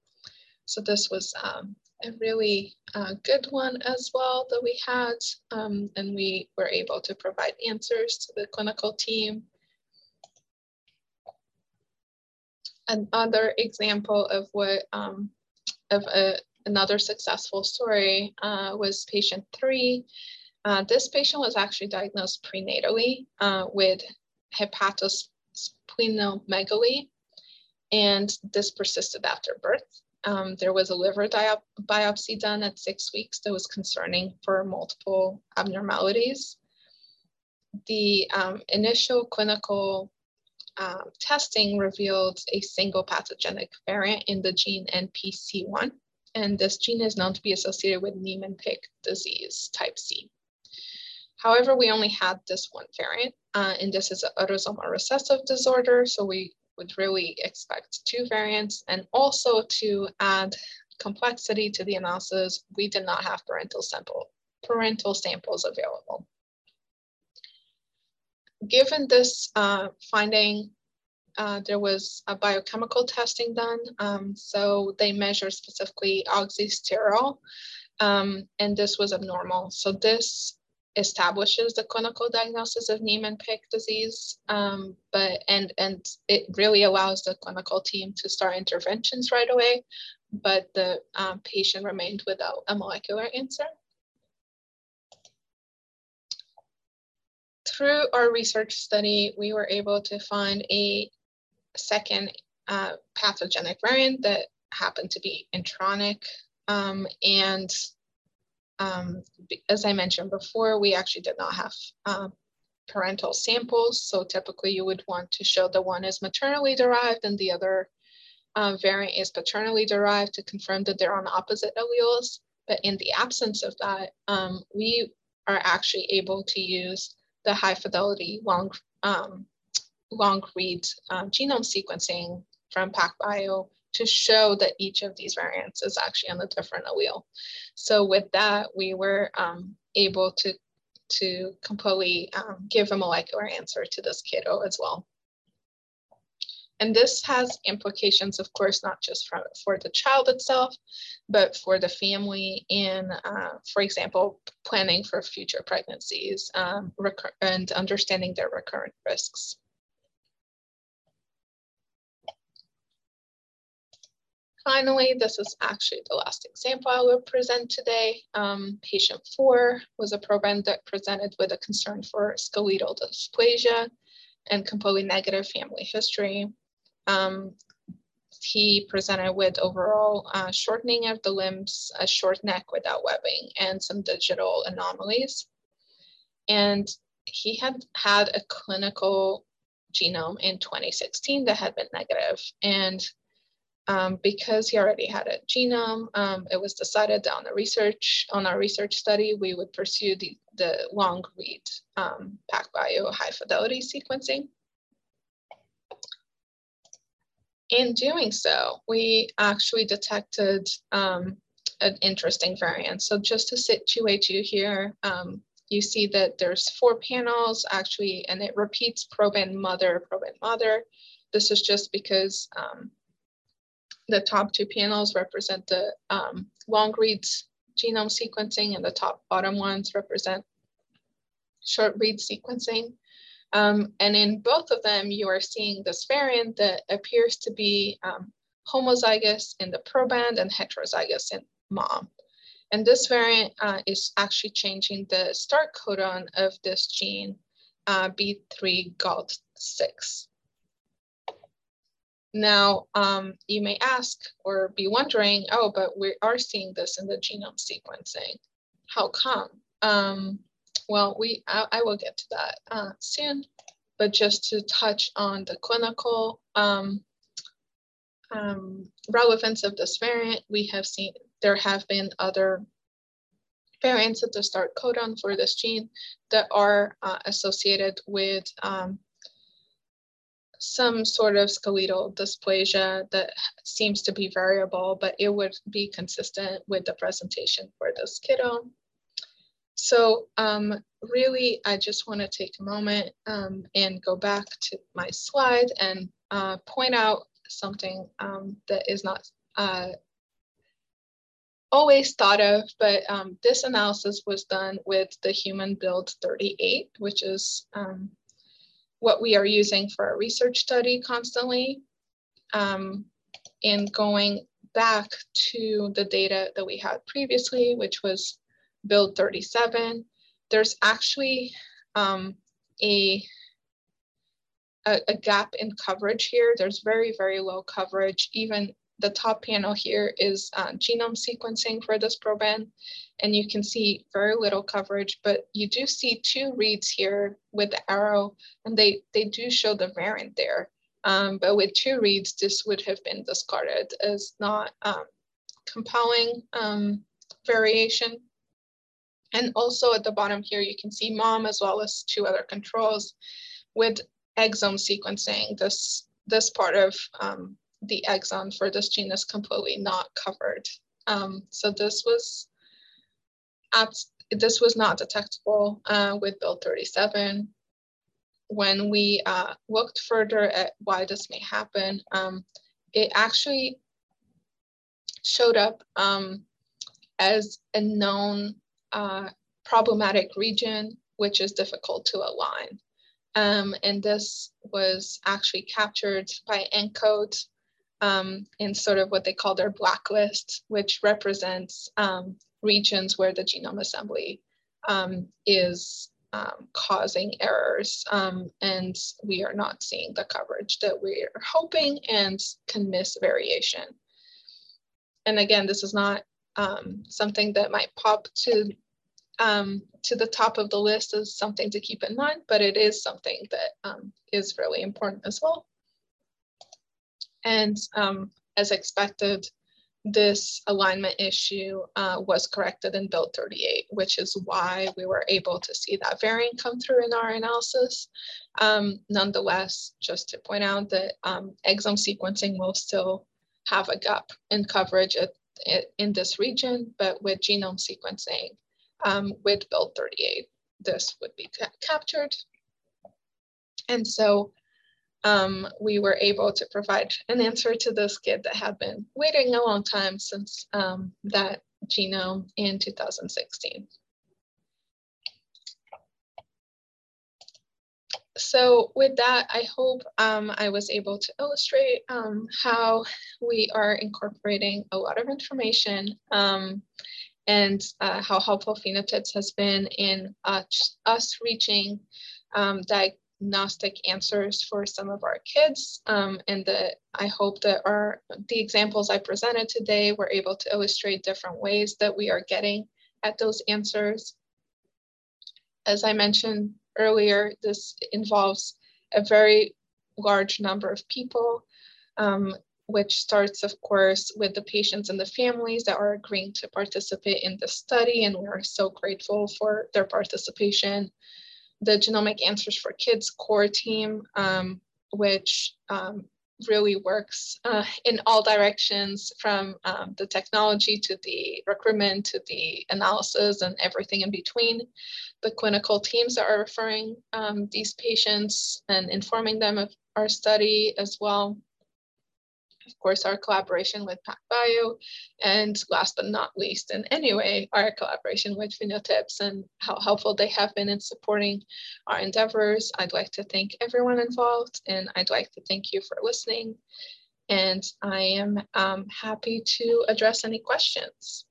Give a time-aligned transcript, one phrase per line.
[0.66, 5.16] So this was um, a really uh, good one as well that we had,
[5.50, 9.42] um, and we were able to provide answers to the clinical team.
[12.88, 15.32] Another example of what um,
[15.90, 16.36] of a,
[16.68, 20.06] another successful story uh, was patient three.
[20.66, 24.02] Uh, this patient was actually diagnosed prenatally uh, with
[24.60, 27.08] hepatosplenomegaly,
[27.92, 30.02] and this persisted after birth.
[30.24, 35.44] Um, there was a liver biopsy done at six weeks that was concerning for multiple
[35.56, 36.58] abnormalities.
[37.86, 40.12] The um, initial clinical
[40.78, 45.92] uh, testing revealed a single pathogenic variant in the gene NPC1,
[46.34, 50.32] and this gene is known to be associated with Niemann-Pick disease type C.
[51.46, 56.06] However, we only had this one variant, uh, and this is an autosomal recessive disorder,
[56.06, 58.84] so we would really expect two variants.
[58.88, 60.56] And also to add
[61.00, 64.32] complexity to the analysis, we did not have parental sample
[64.64, 66.26] parental samples available
[68.68, 70.72] given this uh, finding,
[71.38, 73.80] uh, there was a biochemical testing done.
[74.00, 77.38] Um, so they measured specifically oxysterol,
[78.00, 79.72] um, and this was abnormal.
[79.72, 80.58] So this
[80.96, 87.36] establishes the clinical diagnosis of Niemann-Pick disease, um, but and and it really allows the
[87.42, 89.84] clinical team to start interventions right away.
[90.32, 93.66] But the um, patient remained without a molecular answer.
[97.76, 101.10] through our research study, we were able to find a
[101.76, 102.32] second
[102.68, 106.24] uh, pathogenic variant that happened to be intronic.
[106.68, 107.70] Um, and
[108.80, 109.24] um,
[109.70, 111.74] as I mentioned before, we actually did not have
[112.06, 112.30] uh,
[112.88, 114.04] parental samples.
[114.04, 117.90] So typically you would want to show the one is maternally derived and the other
[118.56, 122.40] uh, variant is paternally derived to confirm that they're on opposite alleles.
[122.68, 125.12] But in the absence of that, um, we
[125.48, 128.72] are actually able to use the high fidelity long,
[129.04, 129.46] um,
[130.12, 135.98] long read um, genome sequencing from PacBio to show that each of these variants is
[135.98, 137.24] actually on a different allele.
[137.76, 140.54] So with that, we were um, able to,
[141.20, 145.06] to completely um, give a molecular answer to this kiddo as well.
[146.82, 150.76] And this has implications, of course, not just for, for the child itself,
[151.30, 156.92] but for the family in, uh, for example, planning for future pregnancies um,
[157.42, 159.58] and understanding their recurrent risks.
[164.66, 168.24] Finally, this is actually the last example I will present today.
[168.34, 173.90] Um, patient four was a proband that presented with a concern for skeletal dysplasia
[174.50, 176.48] and completely negative family history.
[177.06, 177.54] Um,
[178.42, 183.82] he presented with overall uh, shortening of the limbs, a short neck without webbing, and
[183.82, 185.48] some digital anomalies.
[186.50, 186.88] And
[187.26, 189.46] he had had a clinical
[189.94, 192.42] genome in 2016 that had been negative.
[192.64, 193.08] And
[193.88, 198.46] um, because he already had a genome, um, it was decided on the research on
[198.46, 201.62] our research study, we would pursue the, the long read
[201.98, 204.48] um, PacBio high fidelity sequencing.
[207.70, 211.38] In doing so, we actually detected um,
[211.82, 213.02] an interesting variant.
[213.02, 218.42] So just to situate you here, um, you see that there's four panels actually, and
[218.42, 220.84] it repeats proband mother, proband mother.
[221.34, 222.92] This is just because um,
[224.08, 227.48] the top two panels represent the um, long reads
[227.78, 230.46] genome sequencing and the top bottom ones represent
[231.64, 232.94] short read sequencing.
[233.54, 238.00] Um, and in both of them, you are seeing this variant that appears to be
[238.04, 238.32] um,
[238.68, 242.10] homozygous in the proband and heterozygous in mom.
[242.72, 247.38] And this variant uh, is actually changing the start codon of this gene,
[247.88, 250.28] uh, B3GALT6.
[252.36, 257.08] Now, um, you may ask or be wondering, oh, but we are seeing this in
[257.08, 258.36] the genome sequencing.
[258.88, 259.48] How come?
[259.82, 260.40] Um,
[260.90, 263.46] well, we I, I, will get to that uh, soon,
[263.98, 267.06] but just to touch on the clinical um,
[268.32, 272.66] um, relevance of this variant, we have seen there have been other
[273.82, 275.90] variants at the start codon for this gene
[276.32, 279.00] that are uh, associated with um,
[280.60, 283.32] some sort of skeletal dysplasia that
[283.64, 288.66] seems to be variable, but it would be consistent with the presentation for this kiddo.
[289.76, 294.80] So um, really, I just want to take a moment um, and go back to
[294.96, 299.90] my slide and uh, point out something um, that is not uh,
[301.72, 307.22] always thought of, but um, this analysis was done with the human build 38, which
[307.22, 308.10] is um,
[309.06, 311.80] what we are using for our research study constantly
[312.56, 313.06] um,
[313.64, 314.44] and going
[314.74, 315.08] back
[315.52, 318.40] to the data that we had previously, which was
[318.88, 320.04] build 37,
[320.50, 321.52] there's actually
[321.94, 322.34] um,
[322.82, 323.24] a,
[324.88, 326.56] a, a gap in coverage here.
[326.58, 328.30] There's very, very low coverage.
[328.34, 332.68] Even the top panel here is uh, genome sequencing for this proband
[333.20, 337.72] and you can see very little coverage, but you do see two reads here with
[337.72, 338.36] the arrow,
[338.66, 340.70] and they, they do show the variant there.
[341.04, 345.06] Um, but with two reads, this would have been discarded as not um,
[345.72, 347.04] compelling um,
[347.46, 348.18] variation.
[349.34, 352.46] And also at the bottom here, you can see mom as well as two other
[352.50, 353.14] controls
[353.76, 354.00] with
[354.38, 355.58] exome sequencing.
[355.58, 357.56] This, this part of um,
[357.88, 360.68] the exon for this gene is completely not covered.
[361.08, 362.48] Um, so this was
[364.32, 367.48] this was not detectable uh, with Build 37.
[368.48, 372.46] When we uh, looked further at why this may happen, um,
[372.94, 373.78] it actually
[375.24, 376.44] showed up um,
[377.20, 378.56] as a known
[378.92, 379.30] uh,
[379.66, 382.80] problematic region, which is difficult to align.
[383.36, 387.36] Um, and this was actually captured by ENCODE
[388.02, 393.44] um, in sort of what they call their blacklist, which represents um, regions where the
[393.44, 394.42] genome assembly
[394.88, 401.32] um, is um, causing errors um, and we are not seeing the coverage that we're
[401.44, 403.86] hoping and can miss variation.
[405.26, 406.24] And again, this is not
[406.58, 408.72] um, something that might pop to
[409.38, 413.02] to the top of the list is something to keep in mind, but it is
[413.04, 414.00] something that
[414.32, 415.66] is really important as well.
[417.46, 419.48] And um, as expected,
[420.04, 425.60] this alignment issue uh, was corrected in Build 38, which is why we were able
[425.60, 428.08] to see that variant come through in our analysis.
[428.62, 433.26] Um, nonetheless, just to point out that um, exome sequencing will still
[433.68, 435.32] have a gap in coverage at,
[435.68, 438.50] at, in this region, but with genome sequencing,
[439.06, 440.48] um, with Build 38,
[440.82, 442.36] this would be ca captured.
[443.90, 444.52] And so
[445.26, 449.54] um, we were able to provide an answer to this kid that had been waiting
[449.54, 453.88] a long time since um, that genome in 2016.
[458.38, 463.06] So with that, I hope um, I was able to illustrate um, how
[463.42, 466.82] we are incorporating a lot of information um,
[467.48, 470.64] and uh, how helpful PhenoTips has been in uh,
[471.06, 472.00] us reaching
[472.56, 472.82] um,
[473.42, 476.02] diagnostic answers for some of our kids.
[476.08, 476.68] Um, and
[477.14, 481.98] I hope that our the examples I presented today were able to illustrate different ways
[482.00, 482.88] that we are getting
[483.24, 484.36] at those answers.
[485.86, 488.76] As I mentioned earlier, this involves
[489.14, 489.76] a very
[490.18, 491.64] large number of people,
[492.18, 492.56] um,
[492.88, 497.44] which starts, of course, with the patients and the families that are agreeing to participate
[497.44, 498.24] in the study.
[498.24, 501.12] And we are so grateful for their participation
[501.86, 504.82] the Genomic Answers for Kids core team, um,
[505.12, 506.26] which um,
[506.68, 512.86] really works uh, in all directions from um, the technology to the recruitment to the
[512.90, 514.82] analysis and everything in between.
[515.42, 520.94] The clinical teams that are referring um, these patients and informing them of our study
[520.98, 521.58] as well
[522.88, 524.98] of course, our collaboration with PacBio,
[525.44, 530.36] and last but not least, in any way, our collaboration with PhenoTips and how helpful
[530.36, 531.62] they have been in supporting
[532.08, 532.92] our endeavors.
[532.98, 536.76] I'd like to thank everyone involved, and I'd like to thank you for listening.
[537.50, 541.46] And I am um, happy to address any questions.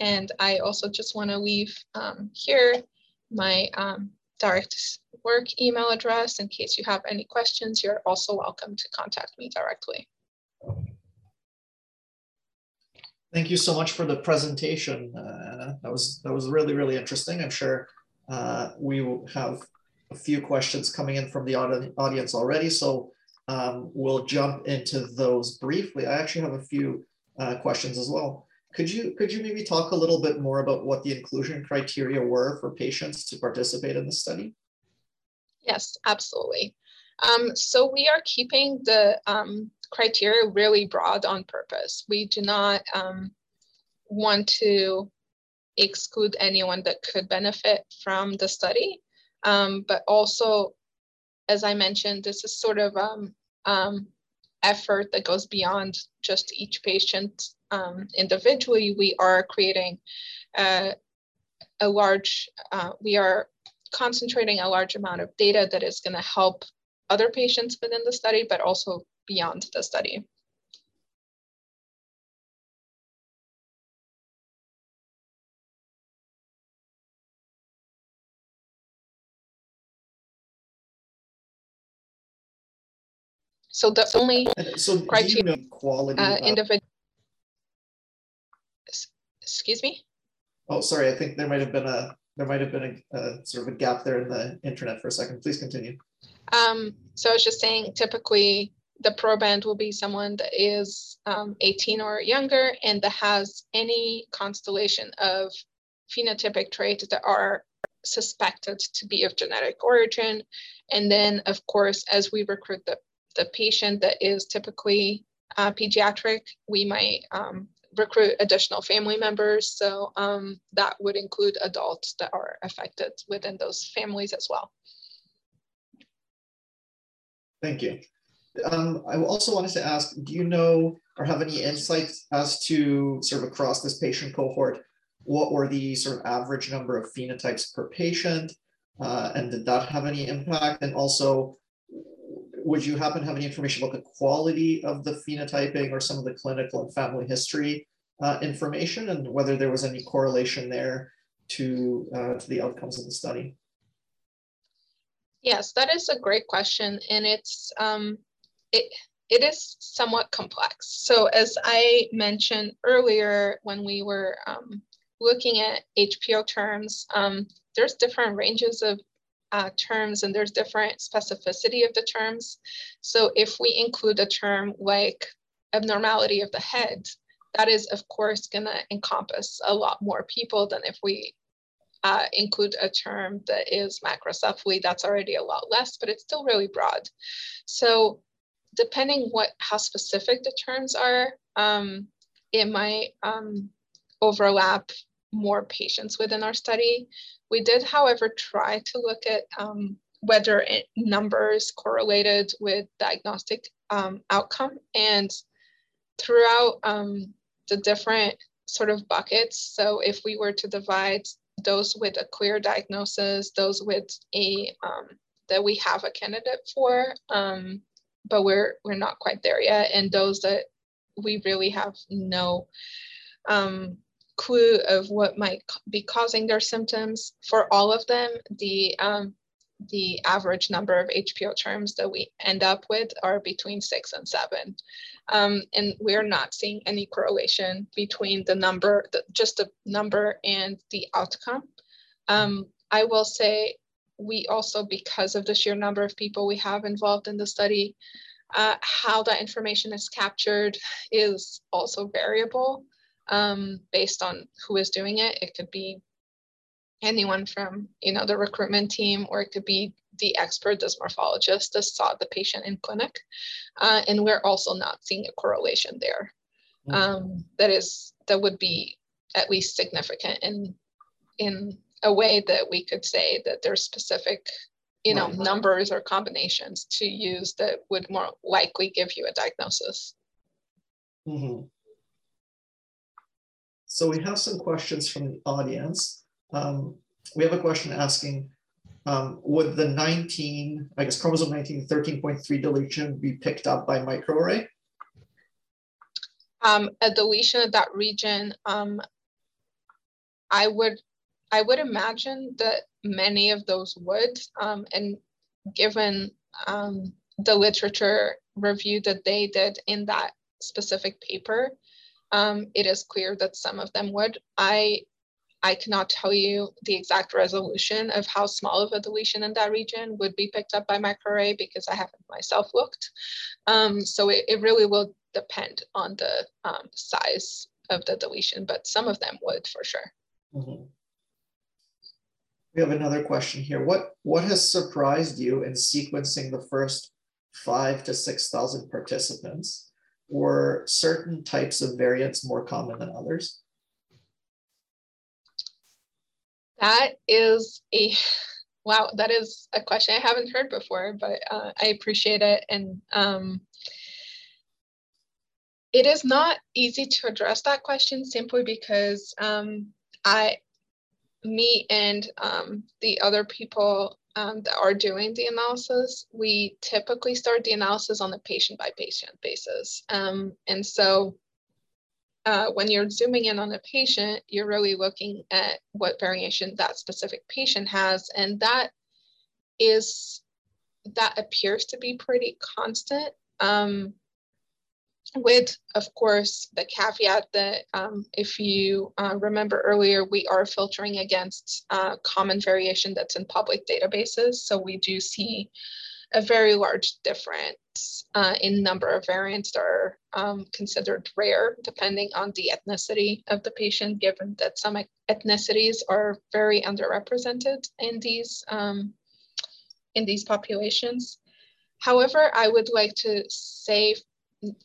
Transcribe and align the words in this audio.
And 0.00 0.30
I 0.38 0.58
also 0.58 0.88
just 0.90 1.14
want 1.14 1.30
to 1.30 1.38
leave 1.38 1.76
um, 1.94 2.30
here 2.34 2.82
my 3.30 3.68
um, 3.74 4.10
direct 4.38 4.98
work 5.24 5.46
email 5.60 5.88
address 5.88 6.38
in 6.38 6.48
case 6.48 6.76
you 6.76 6.84
have 6.84 7.02
any 7.08 7.24
questions. 7.24 7.82
You're 7.82 8.02
also 8.04 8.36
welcome 8.36 8.76
to 8.76 8.88
contact 8.94 9.32
me 9.38 9.48
directly. 9.48 10.08
Thank 13.36 13.50
you 13.50 13.58
so 13.58 13.74
much 13.74 13.92
for 13.92 14.06
the 14.06 14.16
presentation, 14.16 15.14
uh, 15.14 15.74
That 15.82 15.92
was 15.92 16.22
that 16.24 16.32
was 16.32 16.48
really 16.48 16.72
really 16.72 16.96
interesting. 16.96 17.42
I'm 17.42 17.50
sure 17.50 17.86
uh, 18.30 18.70
we 18.78 19.02
will 19.02 19.26
have 19.26 19.60
a 20.10 20.14
few 20.14 20.40
questions 20.40 20.90
coming 20.90 21.16
in 21.16 21.28
from 21.28 21.44
the 21.44 21.54
audience 21.54 22.34
already, 22.34 22.70
so 22.70 23.12
um, 23.48 23.90
we'll 23.92 24.24
jump 24.24 24.66
into 24.66 25.00
those 25.00 25.58
briefly. 25.58 26.06
I 26.06 26.14
actually 26.14 26.46
have 26.48 26.54
a 26.54 26.62
few 26.62 27.04
uh, 27.38 27.56
questions 27.56 27.98
as 27.98 28.08
well. 28.08 28.46
Could 28.74 28.90
you 28.90 29.14
could 29.18 29.30
you 29.30 29.42
maybe 29.42 29.64
talk 29.64 29.92
a 29.92 30.00
little 30.02 30.22
bit 30.22 30.40
more 30.40 30.60
about 30.60 30.86
what 30.86 31.02
the 31.02 31.14
inclusion 31.14 31.62
criteria 31.62 32.22
were 32.22 32.56
for 32.58 32.70
patients 32.70 33.26
to 33.26 33.36
participate 33.36 33.96
in 33.96 34.06
the 34.06 34.12
study? 34.12 34.54
Yes, 35.60 35.98
absolutely. 36.06 36.74
Um, 37.22 37.54
so 37.54 37.90
we 37.92 38.08
are 38.08 38.22
keeping 38.24 38.80
the 38.84 39.20
um, 39.26 39.70
criteria 39.96 40.50
really 40.50 40.86
broad 40.86 41.24
on 41.24 41.44
purpose. 41.44 42.04
We 42.08 42.26
do 42.26 42.42
not 42.42 42.82
um, 42.94 43.30
want 44.08 44.46
to 44.60 45.10
exclude 45.78 46.36
anyone 46.38 46.82
that 46.84 47.02
could 47.02 47.28
benefit 47.28 47.80
from 48.04 48.34
the 48.34 48.48
study, 48.48 49.00
um, 49.44 49.84
but 49.88 50.02
also, 50.06 50.74
as 51.48 51.64
I 51.64 51.74
mentioned, 51.74 52.24
this 52.24 52.44
is 52.44 52.60
sort 52.60 52.78
of 52.78 52.96
um, 52.96 53.34
um, 53.64 54.06
effort 54.62 55.06
that 55.12 55.24
goes 55.24 55.46
beyond 55.46 55.96
just 56.22 56.52
each 56.54 56.82
patient 56.82 57.34
um, 57.70 58.08
individually. 58.16 58.94
We 58.98 59.16
are 59.18 59.46
creating 59.48 59.98
a, 60.58 60.94
a 61.80 61.88
large, 61.88 62.48
uh, 62.72 62.90
we 63.00 63.16
are 63.16 63.48
concentrating 63.92 64.60
a 64.60 64.68
large 64.68 64.94
amount 64.94 65.20
of 65.20 65.36
data 65.36 65.68
that 65.70 65.82
is 65.82 66.00
going 66.00 66.16
to 66.16 66.22
help 66.22 66.64
other 67.08 67.30
patients 67.30 67.78
within 67.80 68.00
the 68.04 68.12
study, 68.12 68.44
but 68.48 68.60
also 68.60 69.02
beyond 69.26 69.66
the 69.72 69.82
study. 69.82 70.24
So 83.76 83.90
the 83.90 84.10
only 84.14 84.48
so 84.76 85.00
criteria 85.02 85.58
quality 85.70 86.18
uh, 86.18 86.36
individual. 86.38 86.80
Excuse 89.42 89.82
me. 89.82 90.06
Oh, 90.70 90.80
sorry. 90.80 91.10
I 91.10 91.14
think 91.14 91.36
there 91.36 91.46
might 91.46 91.60
have 91.60 91.72
been 91.72 91.86
a 91.86 92.16
there 92.38 92.46
might 92.46 92.62
have 92.62 92.72
been 92.72 93.04
a, 93.12 93.18
a 93.18 93.46
sort 93.46 93.68
of 93.68 93.74
a 93.74 93.76
gap 93.76 94.02
there 94.02 94.22
in 94.22 94.28
the 94.28 94.58
internet 94.64 95.02
for 95.02 95.08
a 95.08 95.12
second. 95.12 95.42
Please 95.42 95.58
continue. 95.58 95.98
Um, 96.52 96.94
so 97.14 97.28
I 97.28 97.34
was 97.34 97.44
just 97.44 97.60
saying, 97.60 97.92
typically 97.94 98.72
the 99.06 99.12
proband 99.12 99.64
will 99.64 99.76
be 99.76 99.92
someone 99.92 100.34
that 100.34 100.50
is 100.52 101.18
um, 101.26 101.54
18 101.60 102.00
or 102.00 102.20
younger 102.20 102.72
and 102.82 103.00
that 103.02 103.12
has 103.12 103.62
any 103.72 104.26
constellation 104.32 105.12
of 105.18 105.52
phenotypic 106.10 106.72
traits 106.72 107.06
that 107.06 107.22
are 107.24 107.62
suspected 108.04 108.80
to 108.80 109.06
be 109.06 109.22
of 109.22 109.36
genetic 109.36 109.84
origin. 109.84 110.42
And 110.90 111.08
then, 111.08 111.40
of 111.46 111.64
course, 111.66 112.04
as 112.10 112.32
we 112.32 112.44
recruit 112.48 112.84
the, 112.84 112.98
the 113.36 113.48
patient 113.52 114.00
that 114.00 114.16
is 114.20 114.46
typically 114.46 115.22
uh, 115.56 115.70
pediatric, 115.70 116.40
we 116.68 116.84
might 116.84 117.20
um, 117.30 117.68
recruit 117.96 118.32
additional 118.40 118.82
family 118.82 119.16
members. 119.16 119.70
So 119.70 120.10
um, 120.16 120.60
that 120.72 120.96
would 120.98 121.14
include 121.14 121.56
adults 121.62 122.16
that 122.18 122.30
are 122.32 122.56
affected 122.60 123.12
within 123.28 123.56
those 123.56 123.88
families 123.94 124.32
as 124.32 124.48
well. 124.50 124.72
Thank 127.62 127.82
you. 127.82 128.00
Um, 128.64 129.02
I 129.08 129.16
also 129.16 129.54
wanted 129.54 129.72
to 129.72 129.84
ask, 129.84 130.16
do 130.24 130.32
you 130.32 130.44
know 130.44 130.96
or 131.18 131.24
have 131.24 131.42
any 131.42 131.62
insights 131.62 132.26
as 132.32 132.60
to 132.66 133.18
sort 133.22 133.42
of 133.42 133.48
across 133.48 133.82
this 133.82 133.98
patient 133.98 134.34
cohort, 134.34 134.84
what 135.24 135.52
were 135.52 135.68
the 135.68 135.94
sort 135.94 136.20
of 136.20 136.26
average 136.26 136.70
number 136.70 136.96
of 136.96 137.12
phenotypes 137.12 137.74
per 137.74 137.88
patient? 137.88 138.52
Uh, 139.00 139.32
and 139.34 139.50
did 139.50 139.66
that 139.66 139.88
have 139.88 140.06
any 140.06 140.28
impact? 140.28 140.82
And 140.82 140.94
also, 140.94 141.58
would 142.64 142.84
you 142.84 142.96
happen 142.96 143.20
to 143.20 143.26
have 143.26 143.36
any 143.36 143.46
information 143.46 143.82
about 143.82 143.94
the 143.94 144.04
quality 144.16 144.84
of 144.84 145.04
the 145.04 145.22
phenotyping 145.26 145.92
or 145.92 146.00
some 146.00 146.18
of 146.18 146.24
the 146.24 146.34
clinical 146.34 146.82
and 146.82 146.94
family 146.94 147.26
history 147.26 147.86
uh, 148.22 148.38
information 148.42 149.10
and 149.10 149.28
whether 149.28 149.56
there 149.56 149.70
was 149.70 149.84
any 149.84 150.02
correlation 150.04 150.68
there 150.68 151.12
to, 151.48 152.08
uh, 152.14 152.34
to 152.34 152.48
the 152.48 152.60
outcomes 152.60 152.98
of 152.98 153.04
the 153.04 153.10
study? 153.10 153.54
Yes, 155.42 155.72
that 155.72 155.94
is 155.94 156.08
a 156.08 156.18
great 156.18 156.46
question. 156.46 156.98
And 157.08 157.24
it's, 157.24 157.72
um, 157.78 158.18
it, 158.72 158.92
it 159.28 159.42
is 159.42 159.76
somewhat 159.80 160.30
complex. 160.30 161.04
So 161.04 161.26
as 161.26 161.56
I 161.64 162.08
mentioned 162.12 162.72
earlier, 162.84 163.58
when 163.62 163.84
we 163.84 164.02
were 164.02 164.36
um, 164.46 164.82
looking 165.20 165.60
at 165.60 165.82
HPO 165.98 166.46
terms, 166.46 167.06
um, 167.14 167.46
there's 167.74 167.94
different 167.94 168.36
ranges 168.36 168.82
of 168.82 169.00
uh, 169.52 169.70
terms 169.76 170.22
and 170.22 170.34
there's 170.34 170.50
different 170.50 170.98
specificity 170.98 171.86
of 171.86 171.94
the 171.94 172.02
terms. 172.02 172.58
So 173.00 173.30
if 173.36 173.56
we 173.60 173.82
include 173.84 174.20
a 174.20 174.26
term 174.26 174.74
like 174.78 175.26
abnormality 175.72 176.40
of 176.40 176.50
the 176.52 176.60
head, 176.60 177.06
that 177.54 177.68
is 177.68 177.86
of 177.86 178.06
course 178.08 178.48
gonna 178.48 178.80
encompass 178.90 179.60
a 179.66 179.74
lot 179.74 179.98
more 180.02 180.26
people 180.28 180.66
than 180.68 180.82
if 180.84 180.98
we 181.02 181.34
uh, 182.04 182.24
include 182.32 182.74
a 182.80 182.88
term 182.88 183.40
that 183.46 183.74
is 183.74 184.00
macrocephaly, 184.04 184.80
that's 184.80 185.04
already 185.04 185.34
a 185.36 185.42
lot 185.42 185.64
less, 185.70 185.96
but 185.96 186.08
it's 186.08 186.22
still 186.22 186.44
really 186.44 186.68
broad. 186.68 187.08
So 187.64 188.20
depending 188.76 189.28
what 189.30 189.50
how 189.58 189.76
specific 189.76 190.42
the 190.42 190.52
terms 190.64 190.94
are, 190.94 191.32
um, 191.56 192.08
it 192.52 192.66
might 192.66 193.10
um, 193.22 193.70
overlap 194.20 194.90
more 195.32 195.64
patients 195.64 196.18
within 196.18 196.42
our 196.42 196.54
study. 196.54 197.08
We 197.50 197.62
did, 197.62 197.82
however, 197.82 198.30
try 198.36 198.80
to 198.86 198.98
look 198.98 199.26
at 199.26 199.42
um, 199.58 199.96
whether 200.20 200.66
numbers 200.96 201.72
correlated 201.76 202.52
with 202.60 202.86
diagnostic 202.98 203.68
um, 203.90 204.22
outcome. 204.30 204.78
And 204.94 205.30
throughout 206.18 206.78
um, 206.82 207.34
the 207.68 207.76
different 207.76 208.34
sort 208.66 208.90
of 208.90 209.06
buckets, 209.08 209.58
so 209.58 210.00
if 210.00 210.20
we 210.24 210.36
were 210.36 210.52
to 210.52 210.68
divide 210.68 211.22
those 211.62 211.96
with 211.96 212.16
a 212.20 212.26
clear 212.32 212.58
diagnosis, 212.60 213.52
those 213.56 213.82
with 213.82 214.08
a 214.34 214.74
um, 214.82 215.08
that 215.48 215.62
we 215.62 215.76
have 215.76 216.04
a 216.04 216.10
candidate 216.10 216.68
for, 216.74 217.14
but 218.28 218.44
we're 218.44 218.74
we're 218.84 218.94
not 218.94 219.18
quite 219.18 219.42
there 219.42 219.60
yet, 219.60 219.90
and 219.92 220.10
those 220.10 220.40
that 220.40 220.64
we 221.22 221.42
really 221.44 221.70
have 221.70 221.94
no 222.10 222.66
um, 223.48 223.96
clue 224.36 224.78
of 224.88 225.08
what 225.08 225.38
might 225.38 225.62
be 225.88 226.02
causing 226.02 226.46
their 226.46 226.60
symptoms. 226.60 227.32
For 227.48 227.72
all 227.72 227.92
of 227.92 228.06
them, 228.06 228.30
the 228.50 228.98
um, 228.98 229.34
the 229.90 230.24
average 230.24 230.70
number 230.70 230.98
of 230.98 231.08
HPO 231.08 231.54
terms 231.56 231.94
that 231.94 232.10
we 232.10 232.30
end 232.40 232.62
up 232.62 232.84
with 232.88 233.10
are 233.22 233.40
between 233.40 233.80
six 233.80 234.12
and 234.12 234.26
seven. 234.26 234.76
Um, 235.28 235.62
and 235.74 235.94
we're 236.00 236.22
not 236.22 236.54
seeing 236.54 236.80
any 236.86 237.06
correlation 237.06 237.86
between 237.94 238.44
the 238.46 238.54
number, 238.54 239.04
the, 239.12 239.24
just 239.32 239.58
the 239.58 239.68
number 239.84 240.38
and 240.44 240.78
the 240.90 241.06
outcome. 241.14 241.64
Um, 242.28 242.66
I 242.90 243.04
will 243.04 243.24
say 243.24 243.76
we 244.18 244.46
also, 244.48 244.84
because 244.84 245.34
of 245.34 245.44
the 245.44 245.54
sheer 245.54 245.74
number 245.74 246.02
of 246.02 246.16
people 246.16 246.46
we 246.46 246.56
have 246.58 246.84
involved 246.84 247.28
in 247.28 247.36
the 247.36 247.46
study, 247.46 247.96
uh, 248.54 248.76
how 248.80 249.22
that 249.24 249.40
information 249.40 249.92
is 249.92 250.08
captured 250.08 250.76
is 251.10 251.60
also 251.72 252.08
variable 252.08 252.84
um, 253.28 253.80
based 253.92 254.22
on 254.22 254.46
who 254.66 254.76
is 254.76 254.90
doing 254.90 255.18
it. 255.18 255.38
It 255.42 255.54
could 255.54 255.70
be 255.70 256.00
anyone 257.02 257.44
from 257.44 257.88
you 258.00 258.12
know 258.12 258.24
the 258.24 258.38
recruitment 258.38 258.90
team, 258.90 259.26
or 259.28 259.42
it 259.42 259.50
could 259.52 259.64
be 259.64 259.92
the 260.18 260.36
expert, 260.38 260.80
dysmorphologist 260.80 261.72
that 261.72 261.82
saw 261.82 262.14
the 262.14 262.28
patient 262.30 262.64
in 262.64 262.78
clinic. 262.78 263.18
Uh, 263.80 264.02
and 264.08 264.24
we're 264.24 264.40
also 264.44 264.74
not 264.74 265.04
seeing 265.04 265.26
a 265.26 265.32
correlation 265.32 265.98
there. 266.00 266.32
Mm. 266.88 266.94
Um, 266.94 267.44
that 267.58 267.70
is 267.70 268.12
that 268.28 268.40
would 268.40 268.58
be 268.58 268.96
at 269.34 269.50
least 269.50 269.76
significant 269.76 270.38
in 270.42 270.74
in 271.38 271.78
a 272.02 272.12
way 272.12 272.42
that 272.46 272.68
we 272.70 272.84
could 272.84 273.04
say 273.04 273.42
that 273.44 273.62
there's 273.62 273.82
specific 273.82 274.46
you 275.04 275.14
know 275.14 275.28
right. 275.28 275.38
numbers 275.38 275.92
or 275.92 276.00
combinations 276.00 276.84
to 276.90 277.06
use 277.06 277.54
that 277.54 277.78
would 277.90 278.08
more 278.10 278.30
likely 278.42 278.90
give 278.90 279.08
you 279.16 279.26
a 279.28 279.32
diagnosis. 279.32 280.14
Mm-hmm. 281.28 281.66
So 283.86 284.10
we 284.10 284.22
have 284.24 284.38
some 284.38 284.58
questions 284.58 285.08
from 285.08 285.28
the 285.28 285.40
audience. 285.46 286.24
Um, 286.52 286.96
we 287.34 287.44
have 287.44 287.52
a 287.52 287.58
question 287.58 287.92
asking, 287.92 288.50
um, 289.06 289.40
would 289.42 289.76
the 289.76 289.88
19, 289.88 290.90
I 290.98 291.04
guess 291.04 291.20
chromosome 291.20 291.50
19, 291.50 291.86
13.3 291.86 292.62
deletion 292.62 293.16
be 293.16 293.34
picked 293.34 293.66
up 293.66 293.86
by 293.86 294.00
microarray? 294.00 294.66
Um, 296.62 296.90
a 297.00 297.10
deletion 297.10 297.62
of 297.62 297.72
that 297.72 297.88
region, 297.94 298.52
um, 298.66 299.00
I 300.50 300.66
would 300.66 301.00
I 301.52 301.62
would 301.62 301.78
imagine 301.78 302.54
that 302.58 302.82
many 303.04 303.50
of 303.50 303.64
those 303.66 303.96
would, 303.96 304.38
um, 304.60 304.84
and 304.92 305.16
given 305.74 306.30
um, 306.66 307.12
the 307.38 307.54
literature 307.54 308.36
review 308.56 309.00
that 309.02 309.24
they 309.24 309.46
did 309.46 309.78
in 309.86 310.06
that 310.06 310.32
specific 310.60 311.20
paper, 311.20 311.70
um, 312.32 312.66
it 312.74 312.86
is 312.86 313.04
clear 313.08 313.36
that 313.36 313.56
some 313.56 313.78
of 313.78 313.92
them 313.92 314.12
would. 314.12 314.38
I 314.56 315.02
I 315.62 315.74
cannot 315.74 316.10
tell 316.10 316.32
you 316.32 316.68
the 316.82 316.94
exact 316.94 317.34
resolution 317.34 318.10
of 318.10 318.26
how 318.26 318.46
small 318.46 318.80
of 318.80 318.92
a 318.92 319.00
deletion 319.00 319.42
in 319.42 319.52
that 319.54 319.72
region 319.72 320.16
would 320.18 320.36
be 320.36 320.50
picked 320.52 320.74
up 320.74 320.86
by 320.86 320.98
microarray 320.98 321.56
because 321.58 321.88
I 321.88 321.94
haven't 321.94 322.22
myself 322.30 322.70
looked. 322.72 323.10
Um, 323.66 324.00
so 324.02 324.28
it, 324.28 324.44
it, 324.46 324.60
really 324.60 324.86
will 324.86 325.14
depend 325.34 325.82
on 325.94 326.14
the 326.16 326.46
um, 326.64 326.88
size 326.92 327.66
of 327.90 328.04
the 328.04 328.16
deletion, 328.16 328.64
but 328.64 328.86
some 328.86 329.08
of 329.08 329.18
them 329.18 329.38
would 329.42 329.66
for 329.66 329.82
sure. 329.82 330.12
Mm-hmm. 330.54 330.84
We 332.76 332.82
have 332.82 332.92
another 332.92 333.24
question 333.24 333.62
here. 333.62 333.84
What, 333.84 334.10
what 334.22 334.44
has 334.44 334.70
surprised 334.70 335.40
you 335.40 335.64
in 335.64 335.72
sequencing 335.72 336.50
the 336.50 336.64
first 336.70 337.10
five 337.52 338.04
to 338.04 338.14
6,000 338.14 338.90
participants? 338.90 339.86
were 340.28 340.82
certain 340.86 341.44
types 341.44 341.80
of 341.80 341.96
variants 341.96 342.44
more 342.44 342.64
common 342.64 342.98
than 342.98 343.12
others? 343.14 343.60
That 346.80 347.12
is 347.26 347.82
a 347.94 348.12
wow. 348.84 349.10
That 349.16 349.30
is 349.30 349.68
a 349.72 349.82
question 349.82 350.14
I 350.16 350.26
haven't 350.26 350.52
heard 350.52 350.68
before, 350.68 351.16
but 351.18 351.40
uh, 351.50 351.72
I 351.80 351.86
appreciate 351.86 352.42
it. 352.42 352.64
And 352.68 353.00
um, 353.12 353.62
it 355.92 356.06
is 356.06 356.24
not 356.24 356.58
easy 356.74 357.06
to 357.06 357.28
address 357.28 357.62
that 357.62 357.82
question 357.82 358.24
simply 358.24 358.62
because 358.62 359.34
um, 359.40 359.88
I, 360.24 360.58
me, 361.46 361.86
and 361.90 362.28
um, 362.38 362.82
the 363.00 363.20
other 363.20 363.44
people 363.44 364.18
um, 364.36 364.62
that 364.62 364.76
are 364.80 364.94
doing 364.94 365.32
the 365.32 365.46
analysis, 365.46 366.26
we 366.32 366.76
typically 366.82 367.34
start 367.34 367.64
the 367.64 367.72
analysis 367.72 368.20
on 368.20 368.34
a 368.34 368.38
patient 368.40 368.78
by 368.78 368.90
patient 368.96 369.32
basis. 369.42 370.02
Um, 370.10 370.52
and 370.66 370.84
so 370.84 371.36
uh, 372.44 372.66
when 372.72 372.90
you're 372.90 373.10
zooming 373.10 373.46
in 373.46 373.58
on 373.58 373.72
a 373.72 373.80
patient, 373.80 374.42
you're 374.48 374.68
really 374.68 374.94
looking 374.94 375.42
at 375.50 375.80
what 375.92 376.20
variation 376.20 376.74
that 376.76 376.98
specific 376.98 377.48
patient 377.48 377.88
has. 377.88 378.28
And 378.36 378.60
that 378.60 378.90
is, 379.80 380.42
that 381.14 381.38
appears 381.38 381.86
to 381.86 381.98
be 381.98 382.16
pretty 382.18 382.58
constant. 382.60 383.30
Um, 383.60 384.12
with, 385.42 385.76
of 385.94 386.12
course, 386.14 386.68
the 386.74 386.84
caveat 386.84 387.46
that 387.52 387.84
um, 387.94 388.24
if 388.32 388.58
you 388.58 389.12
uh, 389.18 389.36
remember 389.38 389.80
earlier, 389.80 390.24
we 390.24 390.46
are 390.46 390.66
filtering 390.66 391.18
against 391.18 391.84
uh, 391.90 392.16
common 392.22 392.60
variation 392.60 393.14
that's 393.14 393.36
in 393.36 393.44
public 393.46 393.86
databases. 393.86 394.54
So 394.54 394.78
we 394.78 394.98
do 394.98 395.20
see 395.20 395.70
a 396.34 396.42
very 396.42 396.74
large 396.74 397.14
difference 397.22 398.26
uh, 398.34 398.54
in 398.60 398.82
number 398.82 399.08
of 399.08 399.24
variants 399.26 399.72
that 399.72 399.80
are 399.80 400.18
um, 400.32 400.66
considered 400.72 401.30
rare, 401.36 401.76
depending 401.84 402.30
on 402.34 402.52
the 402.54 402.72
ethnicity 402.74 403.42
of 403.48 403.62
the 403.62 403.70
patient, 403.70 404.18
given 404.18 404.54
that 404.58 404.78
some 404.78 404.98
ethnicities 405.30 405.98
are 406.08 406.38
very 406.52 406.82
underrepresented 406.82 407.88
in 407.98 408.20
these, 408.20 408.64
um, 408.68 409.14
in 410.14 410.24
these 410.24 410.44
populations. 410.44 411.38
However, 411.98 412.50
I 412.54 412.68
would 412.68 412.90
like 412.92 413.14
to 413.16 413.44
say 413.48 414.16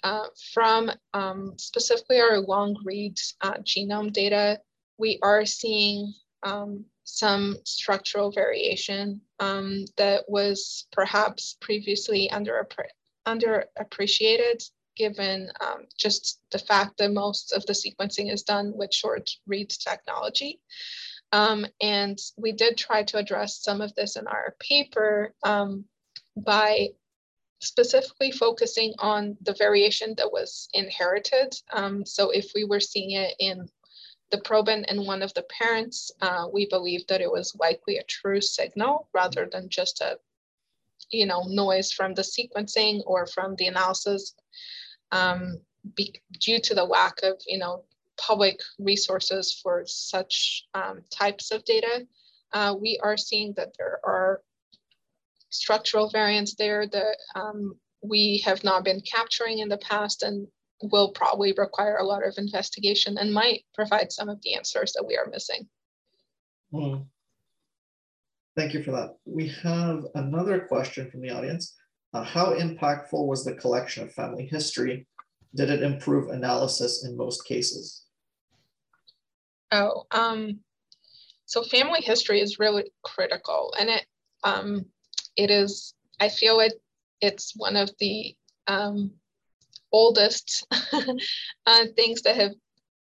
uh, 0.04 0.28
from 0.54 0.92
um, 1.14 1.54
specifically 1.58 2.20
our 2.20 2.40
long 2.40 2.78
read 2.84 3.18
uh, 3.42 3.56
genome 3.60 4.12
data, 4.12 4.60
we 4.98 5.20
are 5.22 5.46
seeing 5.46 6.14
um, 6.44 6.86
some 7.04 7.58
structural 7.66 8.32
variation 8.32 9.22
um, 9.40 9.86
that 9.98 10.24
was 10.28 10.88
perhaps 10.92 11.58
previously 11.62 12.30
under 12.32 12.68
underappreciated 13.28 14.64
given 14.96 15.50
um, 15.62 15.86
just 15.98 16.40
the 16.52 16.60
fact 16.60 16.98
that 16.98 17.12
most 17.12 17.54
of 17.54 17.66
the 17.66 17.74
sequencing 17.74 18.32
is 18.32 18.44
done 18.44 18.74
with 18.76 18.94
short 18.94 19.30
read 19.48 19.70
technology. 19.70 20.60
Um, 21.32 21.66
and 21.82 22.20
we 22.38 22.52
did 22.52 22.78
try 22.78 23.04
to 23.04 23.18
address 23.18 23.64
some 23.64 23.82
of 23.82 23.96
this 23.96 24.18
in 24.18 24.28
our 24.28 24.56
paper 24.60 25.34
um, 25.44 25.86
by 26.36 26.90
specifically 27.62 28.32
focusing 28.32 28.94
on 29.00 29.38
the 29.42 29.56
variation 29.58 30.14
that 30.18 30.32
was 30.32 30.68
inherited. 30.74 31.54
Um, 31.72 32.06
so 32.06 32.32
if 32.32 32.52
we 32.56 32.64
were 32.64 32.80
seeing 32.80 33.12
it 33.12 33.34
in 33.40 33.68
the 34.32 34.40
proband 34.40 34.86
and 34.88 35.06
one 35.06 35.22
of 35.22 35.34
the 35.34 35.44
parents, 35.44 36.12
uh, 36.22 36.48
we 36.52 36.68
believe 36.68 37.06
that 37.08 37.22
it 37.22 37.32
was 37.32 37.56
likely 37.60 37.98
a 37.98 38.04
true 38.04 38.42
signal 38.42 39.08
rather 39.14 39.48
than 39.52 39.70
just 39.70 40.02
a 40.02 40.18
you 41.12 41.26
know, 41.26 41.44
noise 41.48 41.92
from 41.92 42.14
the 42.14 42.22
sequencing 42.22 43.02
or 43.06 43.28
from 43.28 43.56
the 43.58 43.68
analysis 43.68 44.34
um, 45.12 45.60
be, 45.96 46.14
due 46.40 46.60
to 46.60 46.74
the 46.74 46.84
lack 46.84 47.22
of, 47.24 47.42
you 47.48 47.58
know, 47.58 47.84
public 48.18 48.60
resources 48.80 49.60
for 49.62 49.84
such 49.86 50.66
um, 50.74 51.02
types 51.10 51.52
of 51.52 51.64
data, 51.66 52.06
uh, 52.54 52.76
we 52.80 53.00
are 53.04 53.18
seeing 53.18 53.54
that 53.56 53.76
there 53.78 54.00
are 54.04 54.42
structural 55.52 56.10
variants 56.10 56.56
there 56.56 56.88
that 56.88 57.18
um, 57.36 57.76
we 58.02 58.42
have 58.46 58.64
not 58.64 58.84
been 58.84 59.02
capturing 59.02 59.60
in 59.60 59.70
the 59.70 59.78
past 59.78 60.24
and 60.24 60.48
will 60.82 61.12
probably 61.12 61.54
require 61.58 61.98
a 61.98 62.04
lot 62.04 62.26
of 62.26 62.34
investigation 62.38 63.18
and 63.18 63.34
might 63.34 63.64
provide 63.76 64.12
some 64.12 64.30
of 64.30 64.42
the 64.42 64.56
answers 64.56 64.94
that 64.94 65.06
we 65.06 65.16
are 65.16 65.30
missing. 65.30 65.68
Hmm. 66.72 67.02
Thank 68.56 68.74
you 68.74 68.84
for 68.84 68.92
that. 68.92 69.18
We 69.26 69.50
have 69.64 70.06
another 70.16 70.62
question 70.62 71.10
from 71.10 71.22
the 71.22 71.30
audience. 71.30 71.76
Uh, 72.14 72.24
how 72.24 72.54
impactful 72.54 73.26
was 73.26 73.46
the 73.46 73.54
collection 73.54 74.04
of 74.04 74.14
family 74.14 74.46
history? 74.46 75.08
Did 75.56 75.70
it 75.70 75.84
improve 75.84 76.30
analysis 76.30 77.06
in 77.06 77.16
most 77.16 77.46
cases? 77.46 78.06
Oh, 79.72 80.04
um, 80.12 80.60
so 81.46 81.64
family 81.64 82.02
history 82.02 82.42
is 82.42 82.60
really 82.60 82.92
critical, 83.04 83.74
and 83.80 83.90
it 83.90 84.06
um, 84.44 84.86
it 85.36 85.52
is. 85.52 85.94
I 86.20 86.30
feel 86.30 86.60
it. 86.60 86.74
It's 87.22 87.54
one 87.56 87.76
of 87.76 87.92
the 88.00 88.36
um, 88.68 89.12
oldest 89.92 90.66
uh, 91.66 91.86
things 91.96 92.22
that 92.24 92.36
have 92.36 92.54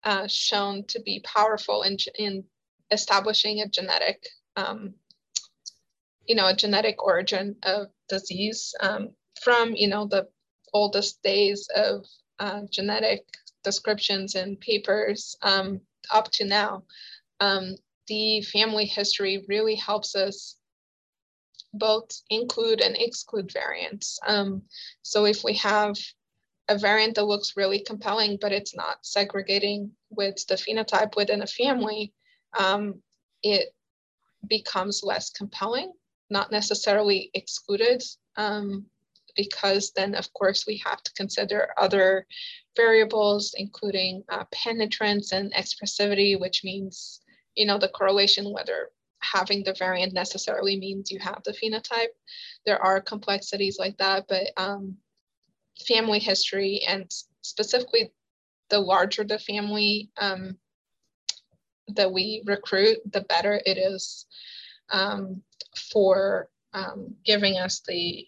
uh, 0.03 0.27
shown 0.27 0.85
to 0.87 1.01
be 1.01 1.23
powerful 1.23 1.83
in 1.83 1.97
in 2.17 2.43
establishing 2.91 3.61
a 3.61 3.67
genetic 3.67 4.25
um, 4.55 4.95
you 6.31 6.35
know, 6.35 6.47
a 6.47 6.55
genetic 6.55 7.03
origin 7.03 7.55
of 7.63 7.87
disease 8.07 8.73
um, 8.79 9.09
from, 9.43 9.73
you 9.75 9.87
know, 9.87 10.05
the 10.05 10.27
oldest 10.73 11.21
days 11.23 11.67
of 11.75 12.05
uh, 12.39 12.61
genetic 12.69 13.25
descriptions 13.63 14.35
and 14.35 14.59
papers 14.59 15.35
um, 15.41 15.81
up 16.13 16.31
to 16.31 16.45
now. 16.45 16.83
Um, 17.39 17.75
the 18.07 18.41
family 18.43 18.85
history 18.85 19.43
really 19.47 19.75
helps 19.75 20.15
us 20.15 20.57
both 21.73 22.09
include 22.29 22.81
and 22.81 22.95
exclude 22.97 23.51
variants. 23.51 24.19
Um, 24.27 24.63
so 25.01 25.25
if 25.25 25.43
we 25.43 25.53
have 25.55 25.95
a 26.67 26.77
variant 26.77 27.15
that 27.15 27.25
looks 27.25 27.57
really 27.57 27.79
compelling, 27.79 28.37
but 28.39 28.51
it's 28.51 28.75
not 28.75 29.05
segregating 29.05 29.91
with 30.09 30.45
the 30.47 30.55
phenotype 30.55 31.15
within 31.15 31.41
a 31.41 31.47
family, 31.47 32.13
um, 32.57 33.01
it 33.43 33.73
becomes 34.47 35.03
less 35.03 35.29
compelling 35.29 35.93
not 36.31 36.51
necessarily 36.51 37.29
excluded 37.33 38.01
um, 38.37 38.85
because 39.35 39.91
then 39.91 40.15
of 40.15 40.33
course 40.33 40.65
we 40.65 40.81
have 40.83 41.03
to 41.03 41.13
consider 41.13 41.69
other 41.77 42.25
variables 42.75 43.53
including 43.57 44.23
uh, 44.29 44.45
penetrance 44.51 45.33
and 45.33 45.53
expressivity 45.53 46.39
which 46.39 46.63
means 46.63 47.21
you 47.55 47.65
know 47.65 47.77
the 47.77 47.89
correlation 47.89 48.51
whether 48.51 48.89
having 49.21 49.63
the 49.63 49.75
variant 49.77 50.13
necessarily 50.13 50.77
means 50.77 51.11
you 51.11 51.19
have 51.19 51.41
the 51.45 51.53
phenotype 51.53 52.13
there 52.65 52.81
are 52.81 53.01
complexities 53.01 53.77
like 53.79 53.97
that 53.97 54.25
but 54.27 54.47
um, 54.57 54.95
family 55.87 56.19
history 56.19 56.81
and 56.87 57.11
specifically 57.41 58.11
the 58.69 58.79
larger 58.79 59.23
the 59.23 59.39
family 59.39 60.09
um, 60.17 60.57
that 61.95 62.11
we 62.11 62.43
recruit 62.45 62.97
the 63.11 63.21
better 63.21 63.61
it 63.65 63.77
is 63.77 64.25
um, 64.91 65.41
for 65.91 66.49
um, 66.73 67.15
giving 67.25 67.57
us 67.57 67.81
the, 67.87 68.25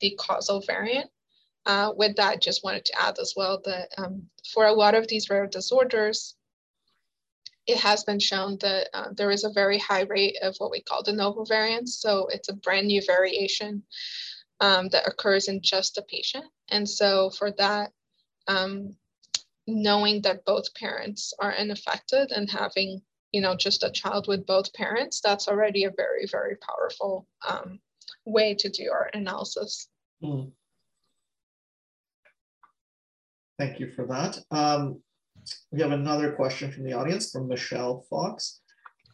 the 0.00 0.16
causal 0.18 0.60
variant. 0.60 1.10
Uh, 1.64 1.92
with 1.96 2.14
that, 2.16 2.40
just 2.40 2.62
wanted 2.62 2.84
to 2.84 3.02
add 3.02 3.18
as 3.20 3.34
well 3.36 3.60
that 3.64 3.88
um, 3.98 4.22
for 4.52 4.66
a 4.66 4.72
lot 4.72 4.94
of 4.94 5.08
these 5.08 5.28
rare 5.28 5.46
disorders, 5.46 6.36
it 7.66 7.78
has 7.78 8.04
been 8.04 8.20
shown 8.20 8.58
that 8.60 8.88
uh, 8.94 9.08
there 9.12 9.30
is 9.30 9.44
a 9.44 9.52
very 9.52 9.78
high 9.78 10.02
rate 10.02 10.36
of 10.42 10.54
what 10.58 10.70
we 10.70 10.80
call 10.80 11.02
de 11.02 11.12
novo 11.12 11.44
variants. 11.44 12.00
So 12.00 12.28
it's 12.32 12.48
a 12.48 12.54
brand 12.54 12.86
new 12.86 13.02
variation 13.06 13.82
um, 14.60 14.88
that 14.90 15.06
occurs 15.06 15.48
in 15.48 15.60
just 15.62 15.98
a 15.98 16.02
patient. 16.02 16.44
And 16.70 16.88
so 16.88 17.30
for 17.30 17.50
that, 17.58 17.90
um, 18.46 18.96
knowing 19.66 20.22
that 20.22 20.44
both 20.44 20.72
parents 20.74 21.32
are 21.40 21.54
unaffected 21.54 22.30
and 22.30 22.48
having 22.48 23.02
you 23.36 23.42
know, 23.42 23.54
just 23.54 23.82
a 23.82 23.90
child 23.90 24.26
with 24.28 24.46
both 24.46 24.72
parents, 24.72 25.20
that's 25.20 25.46
already 25.46 25.84
a 25.84 25.90
very, 25.90 26.26
very 26.26 26.56
powerful 26.56 27.26
um, 27.46 27.78
way 28.24 28.54
to 28.54 28.70
do 28.70 28.90
our 28.90 29.10
analysis. 29.12 29.88
Mm. 30.22 30.52
Thank 33.58 33.78
you 33.78 33.90
for 33.90 34.06
that. 34.06 34.38
Um, 34.50 35.02
we 35.70 35.80
have 35.80 35.92
another 35.92 36.32
question 36.32 36.70
from 36.70 36.84
the 36.84 36.92
audience 36.92 37.30
from 37.30 37.48
Michelle 37.48 38.04
Fox. 38.08 38.60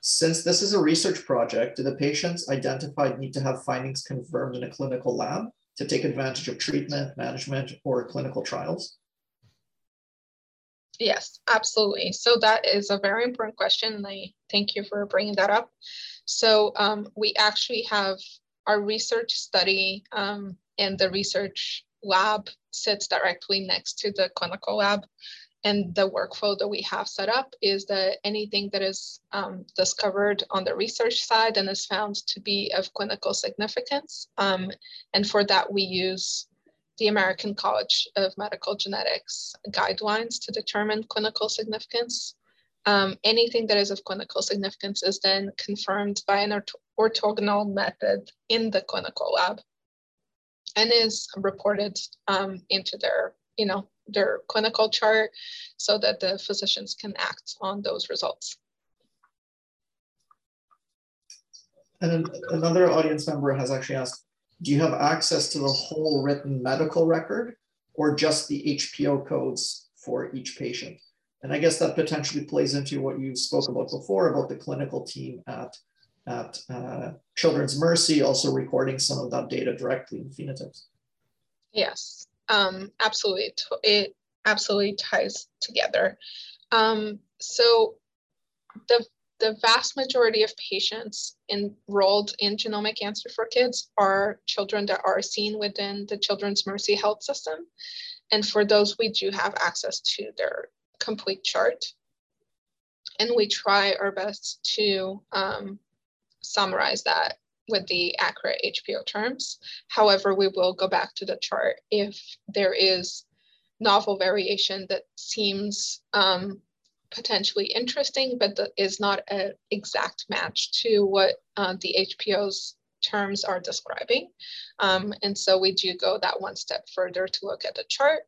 Since 0.00 0.42
this 0.42 0.62
is 0.62 0.74
a 0.74 0.82
research 0.82 1.24
project, 1.24 1.76
do 1.76 1.82
the 1.82 1.94
patients 1.94 2.48
identified 2.48 3.18
need 3.18 3.32
to 3.34 3.40
have 3.40 3.64
findings 3.64 4.02
confirmed 4.02 4.56
in 4.56 4.64
a 4.64 4.70
clinical 4.70 5.16
lab 5.16 5.46
to 5.76 5.86
take 5.86 6.04
advantage 6.04 6.48
of 6.48 6.58
treatment, 6.58 7.16
management, 7.16 7.72
or 7.84 8.08
clinical 8.08 8.42
trials? 8.42 8.98
Yes, 10.98 11.40
absolutely. 11.48 12.12
So 12.12 12.36
that 12.40 12.66
is 12.66 12.90
a 12.90 12.98
very 12.98 13.24
important 13.24 13.56
question, 13.56 13.94
and 13.94 14.06
I 14.06 14.32
thank 14.50 14.74
you 14.74 14.84
for 14.84 15.06
bringing 15.06 15.36
that 15.36 15.50
up. 15.50 15.70
So 16.24 16.72
um, 16.76 17.08
we 17.16 17.34
actually 17.38 17.82
have 17.90 18.18
our 18.66 18.80
research 18.80 19.32
study 19.32 20.04
um, 20.12 20.56
and 20.78 20.98
the 20.98 21.10
research 21.10 21.84
lab 22.02 22.48
sits 22.70 23.06
directly 23.06 23.60
next 23.60 23.98
to 24.00 24.12
the 24.12 24.30
clinical 24.36 24.76
lab. 24.76 25.04
And 25.64 25.94
the 25.94 26.10
workflow 26.10 26.58
that 26.58 26.68
we 26.68 26.82
have 26.82 27.06
set 27.06 27.28
up 27.28 27.54
is 27.62 27.86
that 27.86 28.18
anything 28.24 28.68
that 28.72 28.82
is 28.82 29.20
um, 29.30 29.64
discovered 29.76 30.42
on 30.50 30.64
the 30.64 30.74
research 30.74 31.24
side 31.24 31.56
and 31.56 31.68
is 31.68 31.86
found 31.86 32.16
to 32.26 32.40
be 32.40 32.72
of 32.76 32.92
clinical 32.94 33.32
significance. 33.32 34.28
Um, 34.38 34.70
and 35.14 35.28
for 35.28 35.44
that, 35.44 35.72
we 35.72 35.82
use 35.82 36.48
the 36.98 37.08
American 37.08 37.54
College 37.54 38.08
of 38.16 38.36
Medical 38.36 38.76
Genetics 38.76 39.54
guidelines 39.70 40.44
to 40.44 40.52
determine 40.52 41.04
clinical 41.04 41.48
significance. 41.48 42.34
Um, 42.84 43.16
anything 43.22 43.68
that 43.68 43.76
is 43.76 43.92
of 43.92 44.02
clinical 44.04 44.42
significance 44.42 45.04
is 45.04 45.20
then 45.20 45.52
confirmed 45.56 46.22
by 46.26 46.38
an 46.38 46.60
orthogonal 46.98 47.72
method 47.72 48.30
in 48.48 48.70
the 48.70 48.82
clinical 48.82 49.32
lab 49.32 49.60
and 50.74 50.90
is 50.92 51.28
reported 51.36 51.96
um, 52.28 52.62
into 52.68 52.96
their, 52.98 53.34
you 53.56 53.66
know, 53.66 53.88
their 54.06 54.40
clinical 54.48 54.90
chart 54.90 55.30
so 55.76 55.98
that 55.98 56.20
the 56.20 56.38
physicians 56.38 56.94
can 56.94 57.14
act 57.16 57.56
on 57.60 57.82
those 57.82 58.08
results. 58.10 58.56
And 62.00 62.28
another 62.50 62.90
audience 62.90 63.28
member 63.28 63.52
has 63.52 63.70
actually 63.70 63.96
asked, 63.96 64.24
do 64.60 64.72
you 64.72 64.80
have 64.80 64.92
access 64.92 65.48
to 65.50 65.60
the 65.60 65.68
whole 65.68 66.22
written 66.22 66.62
medical 66.62 67.06
record 67.06 67.54
or 67.94 68.14
just 68.14 68.48
the 68.48 68.76
HPO 68.76 69.26
codes 69.26 69.90
for 69.96 70.34
each 70.34 70.58
patient? 70.58 70.98
And 71.42 71.52
I 71.52 71.58
guess 71.58 71.78
that 71.78 71.94
potentially 71.94 72.44
plays 72.44 72.74
into 72.74 73.00
what 73.00 73.18
you 73.18 73.34
spoke 73.34 73.68
about 73.68 73.90
before 73.90 74.28
about 74.28 74.48
the 74.48 74.56
clinical 74.56 75.04
team 75.04 75.42
at, 75.46 75.76
at 76.26 76.60
uh, 76.68 77.12
Children's 77.36 77.78
Mercy 77.78 78.22
also 78.22 78.52
recording 78.52 78.98
some 78.98 79.18
of 79.18 79.30
that 79.32 79.48
data 79.48 79.76
directly 79.76 80.20
in 80.20 80.30
PhenoTips. 80.30 80.84
Yes, 81.72 82.26
um, 82.52 82.92
absolutely. 83.00 83.54
It 83.82 84.14
absolutely 84.44 84.94
ties 84.94 85.48
together. 85.60 86.18
Um, 86.70 87.18
so 87.40 87.94
the 88.88 89.04
the 89.40 89.56
vast 89.60 89.96
majority 89.96 90.44
of 90.44 90.52
patients 90.56 91.36
enrolled 91.50 92.32
in 92.38 92.56
Genomic 92.56 93.02
Answer 93.02 93.28
for 93.34 93.44
Kids 93.46 93.90
are 93.98 94.38
children 94.46 94.86
that 94.86 95.00
are 95.04 95.20
seen 95.20 95.58
within 95.58 96.06
the 96.08 96.16
Children's 96.16 96.64
Mercy 96.64 96.94
Health 96.94 97.24
System. 97.24 97.66
And 98.30 98.46
for 98.46 98.64
those, 98.64 98.96
we 98.98 99.08
do 99.08 99.30
have 99.32 99.54
access 99.60 99.98
to 100.00 100.30
their 100.36 100.68
complete 101.00 101.42
chart. 101.42 101.84
And 103.18 103.32
we 103.34 103.48
try 103.48 103.94
our 103.94 104.12
best 104.12 104.60
to 104.76 105.20
um, 105.32 105.80
summarize 106.40 107.02
that 107.02 107.38
with 107.68 107.86
the 107.86 108.16
accurate 108.18 108.64
HPO 108.64 109.06
terms. 109.06 109.58
However, 109.88 110.34
we 110.34 110.48
will 110.48 110.72
go 110.72 110.88
back 110.88 111.14
to 111.16 111.24
the 111.24 111.38
chart 111.40 111.76
if 111.90 112.20
there 112.48 112.74
is 112.74 113.24
novel 113.80 114.16
variation 114.16 114.86
that 114.88 115.02
seems 115.16 116.02
um, 116.12 116.60
potentially 117.10 117.66
interesting, 117.66 118.38
but 118.38 118.58
is 118.76 119.00
not 119.00 119.20
an 119.28 119.52
exact 119.70 120.26
match 120.28 120.82
to 120.82 121.04
what 121.04 121.36
uh, 121.56 121.74
the 121.80 121.96
HPO's 121.98 122.76
terms 123.02 123.44
are 123.44 123.60
describing. 123.60 124.30
Um, 124.78 125.12
and 125.22 125.36
so 125.36 125.58
we 125.58 125.72
do 125.72 125.94
go 125.94 126.18
that 126.22 126.40
one 126.40 126.56
step 126.56 126.86
further 126.94 127.26
to 127.26 127.46
look 127.46 127.64
at 127.64 127.74
the 127.74 127.84
chart. 127.88 128.20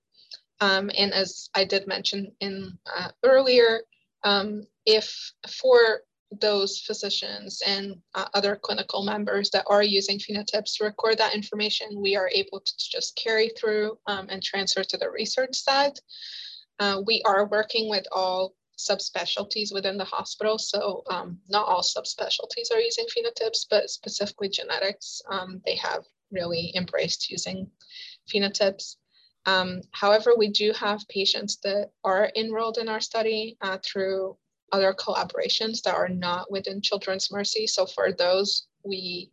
Um, 0.60 0.90
and 0.96 1.12
as 1.12 1.48
I 1.54 1.64
did 1.64 1.86
mention 1.86 2.32
in 2.40 2.78
uh, 2.96 3.10
earlier, 3.22 3.80
um, 4.22 4.66
if 4.86 5.32
for 5.48 6.00
those 6.40 6.80
physicians 6.80 7.62
and 7.66 7.96
uh, 8.14 8.26
other 8.34 8.56
clinical 8.56 9.04
members 9.04 9.50
that 9.50 9.64
are 9.68 9.82
using 9.82 10.18
PhenoTips 10.18 10.76
to 10.76 10.84
record 10.84 11.18
that 11.18 11.34
information, 11.34 12.00
we 12.00 12.16
are 12.16 12.30
able 12.32 12.60
to 12.60 12.72
just 12.78 13.16
carry 13.16 13.50
through 13.58 13.98
um, 14.06 14.26
and 14.30 14.42
transfer 14.42 14.84
to 14.84 14.96
the 14.96 15.10
research 15.10 15.56
side. 15.56 15.98
Uh, 16.78 17.00
we 17.06 17.22
are 17.24 17.46
working 17.46 17.88
with 17.88 18.04
all 18.12 18.54
subspecialties 18.78 19.72
within 19.72 19.96
the 19.96 20.04
hospital. 20.04 20.58
So 20.58 21.04
um, 21.10 21.38
not 21.48 21.68
all 21.68 21.82
subspecialties 21.82 22.72
are 22.72 22.80
using 22.80 23.06
PhenoTips, 23.06 23.66
but 23.70 23.90
specifically 23.90 24.48
genetics, 24.48 25.22
um, 25.30 25.60
they 25.64 25.76
have 25.76 26.04
really 26.30 26.72
embraced 26.74 27.30
using 27.30 27.70
PhenoTips. 28.32 28.96
Um, 29.46 29.82
however, 29.92 30.32
we 30.36 30.48
do 30.48 30.72
have 30.72 31.06
patients 31.08 31.58
that 31.64 31.90
are 32.02 32.30
enrolled 32.34 32.78
in 32.78 32.88
our 32.88 33.00
study 33.00 33.56
uh, 33.60 33.78
through 33.84 34.36
other 34.74 34.92
collaborations 34.92 35.82
that 35.82 35.94
are 35.94 36.08
not 36.08 36.50
within 36.50 36.80
Children's 36.80 37.30
Mercy. 37.30 37.68
So 37.68 37.86
for 37.86 38.10
those, 38.10 38.66
we 38.84 39.30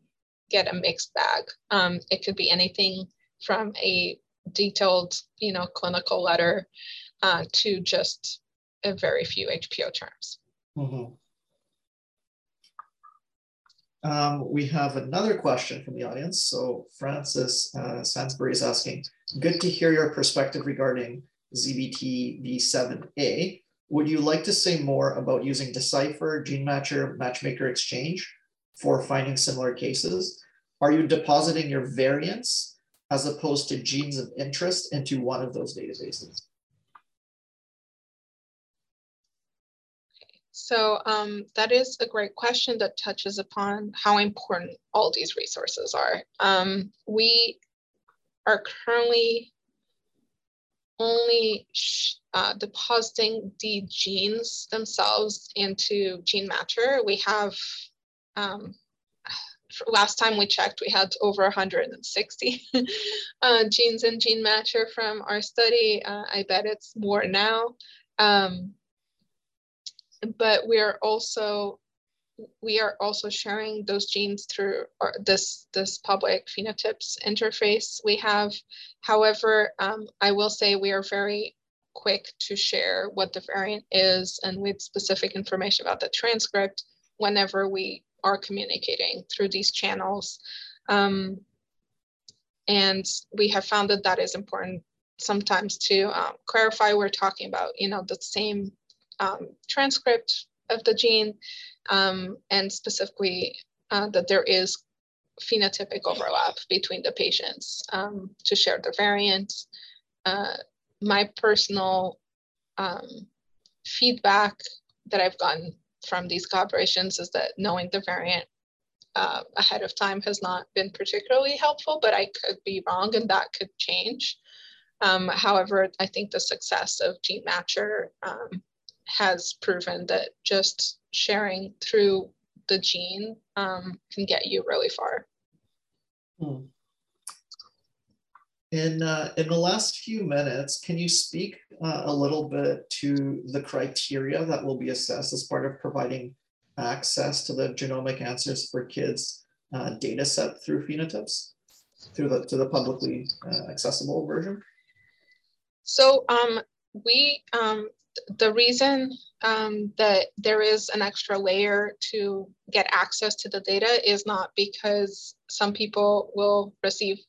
get 0.51 0.71
a 0.71 0.75
mixed 0.75 1.15
bag. 1.15 1.45
Um, 1.71 1.99
it 2.11 2.23
could 2.23 2.35
be 2.35 2.51
anything 2.51 3.07
from 3.43 3.73
a 3.83 4.19
detailed, 4.51 5.19
you 5.39 5.51
know, 5.51 5.65
clinical 5.65 6.21
letter 6.21 6.67
uh, 7.23 7.45
to 7.53 7.79
just 7.79 8.41
a 8.83 8.93
very 8.93 9.25
few 9.25 9.47
HPO 9.47 9.91
terms. 9.93 10.37
Mm-hmm. 10.77 11.13
Um, 14.03 14.51
we 14.51 14.67
have 14.67 14.95
another 14.95 15.37
question 15.37 15.83
from 15.83 15.95
the 15.95 16.03
audience. 16.03 16.43
So 16.43 16.85
Francis 16.97 17.73
uh, 17.75 18.03
Sansbury 18.03 18.51
is 18.51 18.61
asking, 18.61 19.05
good 19.39 19.59
to 19.61 19.69
hear 19.69 19.91
your 19.91 20.13
perspective 20.13 20.67
regarding 20.67 21.23
ZBTB7A. 21.55 23.61
Would 23.91 24.09
you 24.09 24.19
like 24.19 24.45
to 24.45 24.53
say 24.53 24.79
more 24.79 25.15
about 25.15 25.43
using 25.43 25.73
Decipher, 25.73 26.41
GeneMatcher, 26.47 27.17
Matchmaker 27.17 27.67
Exchange 27.67 28.25
for 28.77 29.03
finding 29.03 29.35
similar 29.35 29.73
cases? 29.73 30.41
Are 30.79 30.93
you 30.93 31.05
depositing 31.05 31.69
your 31.69 31.87
variants 31.93 32.79
as 33.11 33.25
opposed 33.25 33.67
to 33.67 33.83
genes 33.83 34.17
of 34.17 34.31
interest 34.37 34.93
into 34.93 35.19
one 35.19 35.41
of 35.41 35.53
those 35.53 35.77
databases? 35.77 36.43
So 40.53 40.99
um, 41.05 41.43
that 41.55 41.73
is 41.73 41.97
a 41.99 42.07
great 42.07 42.33
question 42.35 42.77
that 42.77 42.97
touches 42.97 43.39
upon 43.39 43.91
how 43.93 44.19
important 44.19 44.71
all 44.93 45.11
these 45.13 45.35
resources 45.35 45.93
are. 45.93 46.23
Um, 46.39 46.93
we 47.07 47.59
are 48.47 48.63
currently 48.85 49.51
only 51.01 51.67
uh, 52.33 52.53
depositing 52.53 53.51
the 53.59 53.83
genes 53.87 54.67
themselves 54.71 55.49
into 55.55 56.21
gene 56.23 56.47
GeneMatcher. 56.47 57.05
We 57.05 57.17
have, 57.17 57.55
um, 58.35 58.75
last 59.87 60.15
time 60.15 60.37
we 60.37 60.47
checked, 60.47 60.81
we 60.85 60.91
had 60.91 61.11
over 61.21 61.43
160 61.43 62.61
uh, 63.41 63.63
genes 63.69 64.03
in 64.03 64.19
GeneMatcher 64.19 64.91
from 64.93 65.23
our 65.27 65.41
study. 65.41 66.01
Uh, 66.05 66.23
I 66.31 66.45
bet 66.47 66.65
it's 66.65 66.93
more 66.95 67.25
now. 67.25 67.75
Um, 68.17 68.75
but 70.37 70.67
we 70.67 70.79
are 70.79 70.99
also 71.01 71.79
we 72.61 72.79
are 72.79 72.95
also 72.99 73.29
sharing 73.29 73.85
those 73.85 74.05
genes 74.05 74.45
through 74.45 74.85
this 75.19 75.67
this 75.73 75.97
public 75.97 76.47
PhenoTips 76.47 77.17
interface 77.25 78.01
we 78.03 78.15
have. 78.17 78.53
However, 79.01 79.73
um, 79.79 80.07
I 80.19 80.31
will 80.31 80.49
say 80.49 80.75
we 80.75 80.91
are 80.91 81.03
very 81.03 81.55
quick 81.93 82.33
to 82.39 82.55
share 82.55 83.09
what 83.13 83.33
the 83.33 83.43
variant 83.53 83.85
is 83.91 84.39
and 84.43 84.57
with 84.57 84.81
specific 84.81 85.33
information 85.33 85.85
about 85.85 85.99
the 85.99 86.09
transcript 86.13 86.83
whenever 87.17 87.67
we 87.67 88.03
are 88.23 88.37
communicating 88.37 89.23
through 89.31 89.49
these 89.49 89.71
channels. 89.71 90.39
Um, 90.89 91.41
and 92.67 93.05
we 93.37 93.49
have 93.49 93.65
found 93.65 93.89
that 93.89 94.03
that 94.03 94.19
is 94.19 94.35
important 94.35 94.83
sometimes 95.19 95.77
to 95.77 96.03
um, 96.17 96.33
clarify 96.45 96.93
we're 96.93 97.09
talking 97.09 97.47
about, 97.47 97.71
you 97.77 97.89
know, 97.89 98.03
the 98.07 98.17
same 98.19 98.71
um, 99.19 99.49
transcript 99.67 100.47
of 100.71 100.83
the 100.83 100.93
gene 100.93 101.33
um, 101.89 102.37
and 102.49 102.71
specifically 102.71 103.55
uh, 103.91 104.09
that 104.09 104.27
there 104.27 104.43
is 104.43 104.83
phenotypic 105.41 106.01
overlap 106.05 106.55
between 106.69 107.01
the 107.03 107.11
patients 107.11 107.83
um, 107.93 108.29
to 108.45 108.55
share 108.55 108.79
the 108.83 108.93
variant. 108.97 109.53
Uh, 110.25 110.53
my 111.01 111.29
personal 111.37 112.19
um, 112.77 113.07
feedback 113.85 114.55
that 115.09 115.21
I've 115.21 115.37
gotten 115.37 115.73
from 116.07 116.27
these 116.27 116.47
collaborations 116.47 117.19
is 117.19 117.29
that 117.33 117.53
knowing 117.57 117.89
the 117.91 118.03
variant 118.05 118.45
uh, 119.15 119.41
ahead 119.57 119.81
of 119.81 119.95
time 119.95 120.21
has 120.21 120.41
not 120.41 120.67
been 120.73 120.89
particularly 120.91 121.57
helpful, 121.57 121.99
but 122.01 122.13
I 122.13 122.27
could 122.43 122.57
be 122.65 122.83
wrong 122.87 123.15
and 123.15 123.29
that 123.29 123.47
could 123.57 123.69
change. 123.77 124.37
Um, 125.01 125.27
however, 125.27 125.89
I 125.99 126.05
think 126.05 126.31
the 126.31 126.39
success 126.39 126.99
of 126.99 127.15
GeneMatcher 127.21 128.07
um, 128.23 128.61
has 129.17 129.53
proven 129.61 130.05
that 130.07 130.29
just 130.43 130.99
sharing 131.11 131.73
through 131.81 132.29
the 132.67 132.79
gene 132.79 133.35
um, 133.55 133.99
can 134.13 134.25
get 134.25 134.47
you 134.47 134.63
really 134.67 134.89
far. 134.89 135.27
Hmm. 136.39 136.65
In, 138.71 139.01
uh, 139.01 139.33
in 139.35 139.49
the 139.49 139.57
last 139.57 139.97
few 139.97 140.23
minutes, 140.23 140.79
can 140.79 140.97
you 140.97 141.09
speak 141.09 141.57
uh, 141.83 142.03
a 142.05 142.13
little 142.13 142.47
bit 142.47 142.89
to 143.01 143.41
the 143.47 143.61
criteria 143.61 144.45
that 144.45 144.63
will 144.63 144.77
be 144.77 144.89
assessed 144.89 145.33
as 145.33 145.43
part 145.43 145.65
of 145.65 145.79
providing 145.81 146.33
access 146.77 147.43
to 147.45 147.53
the 147.53 147.69
genomic 147.69 148.21
answers 148.21 148.69
for 148.69 148.85
kids 148.85 149.45
uh, 149.73 149.91
data 149.99 150.23
set 150.23 150.63
through 150.63 150.87
PhenoTips, 150.87 151.51
through 152.15 152.29
the, 152.29 152.45
to 152.45 152.55
the 152.55 152.69
publicly 152.69 153.27
uh, 153.45 153.69
accessible 153.69 154.25
version? 154.25 154.61
So 155.83 156.23
um, 156.29 156.61
we 157.05 157.43
um, 157.59 157.89
the 158.37 158.53
reason 158.53 159.11
um, 159.41 159.91
that 159.97 160.27
there 160.37 160.61
is 160.61 160.89
an 160.89 161.01
extra 161.01 161.37
layer 161.37 161.93
to 162.11 162.47
get 162.71 162.89
access 162.91 163.35
to 163.35 163.49
the 163.49 163.61
data 163.61 164.09
is 164.09 164.25
not 164.25 164.51
because 164.55 165.35
some 165.49 165.73
people 165.73 166.31
will 166.35 166.73
receive 166.83 167.19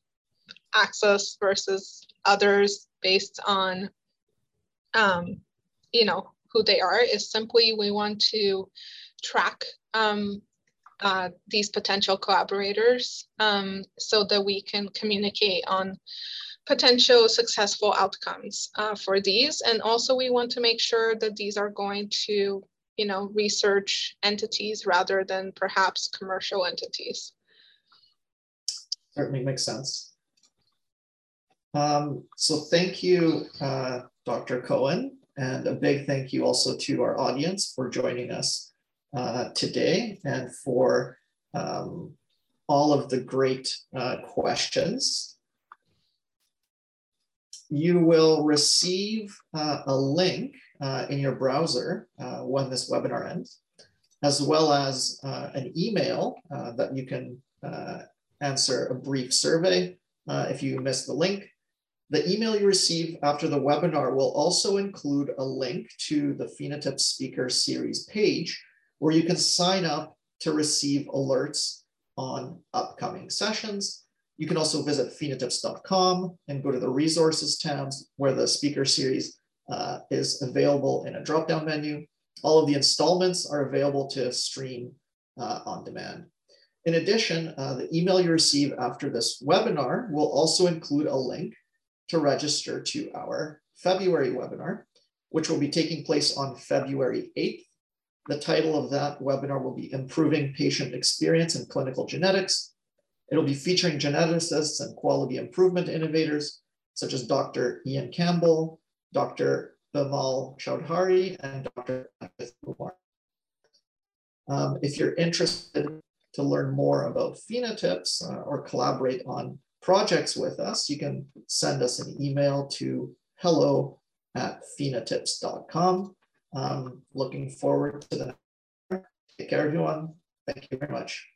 access 0.74 1.36
versus 1.40 2.06
others 2.24 2.88
based 3.00 3.40
on, 3.46 3.90
um, 4.94 5.40
you 5.92 6.04
know, 6.04 6.30
who 6.52 6.62
they 6.62 6.80
are. 6.80 7.00
Is 7.00 7.30
simply 7.30 7.74
we 7.78 7.90
want 7.90 8.20
to 8.30 8.68
track 9.22 9.64
um, 9.94 10.42
uh, 11.00 11.30
these 11.48 11.68
potential 11.68 12.16
collaborators 12.16 13.26
um, 13.38 13.82
so 13.98 14.24
that 14.24 14.44
we 14.44 14.62
can 14.62 14.88
communicate 14.88 15.64
on 15.66 15.98
potential 16.66 17.28
successful 17.28 17.94
outcomes 17.98 18.70
uh, 18.76 18.94
for 18.94 19.20
these. 19.20 19.62
And 19.62 19.82
also 19.82 20.14
we 20.14 20.30
want 20.30 20.50
to 20.52 20.60
make 20.60 20.80
sure 20.80 21.14
that 21.16 21.36
these 21.36 21.56
are 21.56 21.70
going 21.70 22.10
to, 22.26 22.62
you 22.96 23.06
know, 23.06 23.30
research 23.34 24.16
entities 24.22 24.86
rather 24.86 25.24
than 25.24 25.52
perhaps 25.56 26.08
commercial 26.08 26.64
entities. 26.64 27.32
Certainly 29.12 29.44
makes 29.44 29.64
sense. 29.64 30.12
Um, 31.74 32.24
so 32.36 32.60
thank 32.70 33.02
you, 33.02 33.46
uh, 33.60 34.00
Dr. 34.24 34.60
Cohen, 34.60 35.16
and 35.36 35.66
a 35.66 35.74
big 35.74 36.06
thank 36.06 36.32
you 36.32 36.44
also 36.44 36.76
to 36.76 37.02
our 37.02 37.18
audience 37.18 37.72
for 37.74 37.88
joining 37.88 38.30
us 38.30 38.72
uh, 39.16 39.48
today 39.54 40.20
and 40.24 40.54
for 40.54 41.18
um, 41.54 42.12
all 42.68 42.92
of 42.92 43.08
the 43.08 43.20
great 43.20 43.74
uh, 43.96 44.16
questions 44.26 45.31
you 47.72 48.00
will 48.00 48.44
receive 48.44 49.34
uh, 49.54 49.78
a 49.86 49.96
link 49.96 50.54
uh, 50.82 51.06
in 51.08 51.18
your 51.18 51.34
browser 51.34 52.06
uh, 52.20 52.40
when 52.40 52.68
this 52.68 52.90
webinar 52.90 53.30
ends, 53.30 53.60
as 54.22 54.42
well 54.42 54.74
as 54.74 55.18
uh, 55.24 55.48
an 55.54 55.72
email 55.74 56.36
uh, 56.54 56.72
that 56.72 56.94
you 56.94 57.06
can 57.06 57.40
answer 58.42 58.86
a 58.86 58.94
brief 58.94 59.32
survey 59.32 59.96
if 60.28 60.62
you 60.62 60.80
missed 60.80 61.06
the 61.06 61.14
link. 61.14 61.48
The 62.10 62.30
email 62.30 62.60
you 62.60 62.66
receive 62.66 63.16
after 63.22 63.48
the 63.48 63.58
webinar 63.60 64.14
will 64.14 64.32
also 64.32 64.76
include 64.76 65.30
a 65.38 65.44
link 65.44 65.88
to 66.08 66.34
the 66.34 66.52
PhenoTips 66.60 67.00
Speaker 67.00 67.48
Series 67.48 68.04
page, 68.04 68.62
where 68.98 69.14
you 69.14 69.22
can 69.22 69.36
sign 69.36 69.86
up 69.86 70.18
to 70.40 70.52
receive 70.52 71.06
alerts 71.06 71.84
on 72.18 72.60
upcoming 72.74 73.30
sessions 73.30 74.01
you 74.38 74.46
can 74.46 74.56
also 74.56 74.82
visit 74.82 75.12
phenotips.com 75.18 76.36
and 76.48 76.62
go 76.62 76.70
to 76.70 76.80
the 76.80 76.88
resources 76.88 77.58
tabs 77.58 78.10
where 78.16 78.34
the 78.34 78.48
speaker 78.48 78.84
series 78.84 79.38
uh, 79.70 79.98
is 80.10 80.42
available 80.42 81.04
in 81.04 81.16
a 81.16 81.22
drop-down 81.22 81.64
menu. 81.64 82.04
All 82.42 82.58
of 82.58 82.66
the 82.66 82.74
installments 82.74 83.48
are 83.50 83.68
available 83.68 84.08
to 84.08 84.32
stream 84.32 84.92
uh, 85.38 85.60
on 85.64 85.84
demand. 85.84 86.26
In 86.84 86.94
addition, 86.94 87.54
uh, 87.56 87.74
the 87.74 87.96
email 87.96 88.20
you 88.20 88.30
receive 88.30 88.74
after 88.78 89.08
this 89.08 89.42
webinar 89.46 90.10
will 90.10 90.26
also 90.26 90.66
include 90.66 91.06
a 91.06 91.16
link 91.16 91.54
to 92.08 92.18
register 92.18 92.82
to 92.82 93.10
our 93.14 93.60
February 93.76 94.30
webinar, 94.30 94.82
which 95.30 95.48
will 95.48 95.58
be 95.58 95.70
taking 95.70 96.04
place 96.04 96.36
on 96.36 96.56
February 96.56 97.30
8th. 97.38 97.64
The 98.28 98.38
title 98.38 98.82
of 98.82 98.90
that 98.90 99.20
webinar 99.20 99.62
will 99.62 99.74
be 99.74 99.92
Improving 99.92 100.54
Patient 100.54 100.94
Experience 100.94 101.54
in 101.54 101.66
Clinical 101.66 102.06
Genetics, 102.06 102.71
It'll 103.32 103.44
be 103.44 103.54
featuring 103.54 103.98
geneticists 103.98 104.80
and 104.80 104.94
quality 104.94 105.38
improvement 105.38 105.88
innovators, 105.88 106.60
such 106.92 107.14
as 107.14 107.26
Dr. 107.26 107.80
Ian 107.86 108.12
Campbell, 108.12 108.78
Dr. 109.14 109.76
Bimal 109.96 110.60
Chaudhari 110.60 111.36
and 111.40 111.66
Dr. 111.74 112.10
Kumar. 112.62 112.94
Um, 114.48 114.78
if 114.82 114.98
you're 114.98 115.14
interested 115.14 116.02
to 116.34 116.42
learn 116.42 116.74
more 116.74 117.06
about 117.06 117.38
PhenoTips 117.50 118.30
uh, 118.30 118.42
or 118.42 118.60
collaborate 118.62 119.22
on 119.26 119.58
projects 119.80 120.36
with 120.36 120.60
us, 120.60 120.90
you 120.90 120.98
can 120.98 121.26
send 121.46 121.82
us 121.82 122.00
an 122.00 122.14
email 122.20 122.66
to 122.68 123.16
hello 123.36 123.98
at 124.34 124.60
phenotips.com. 124.78 126.14
Um, 126.54 127.02
looking 127.14 127.48
forward 127.48 128.02
to 128.10 128.18
the 128.18 128.26
next. 128.90 129.06
Take 129.38 129.48
care, 129.48 129.66
everyone. 129.66 130.14
Thank 130.46 130.68
you 130.70 130.76
very 130.76 130.92
much. 130.92 131.31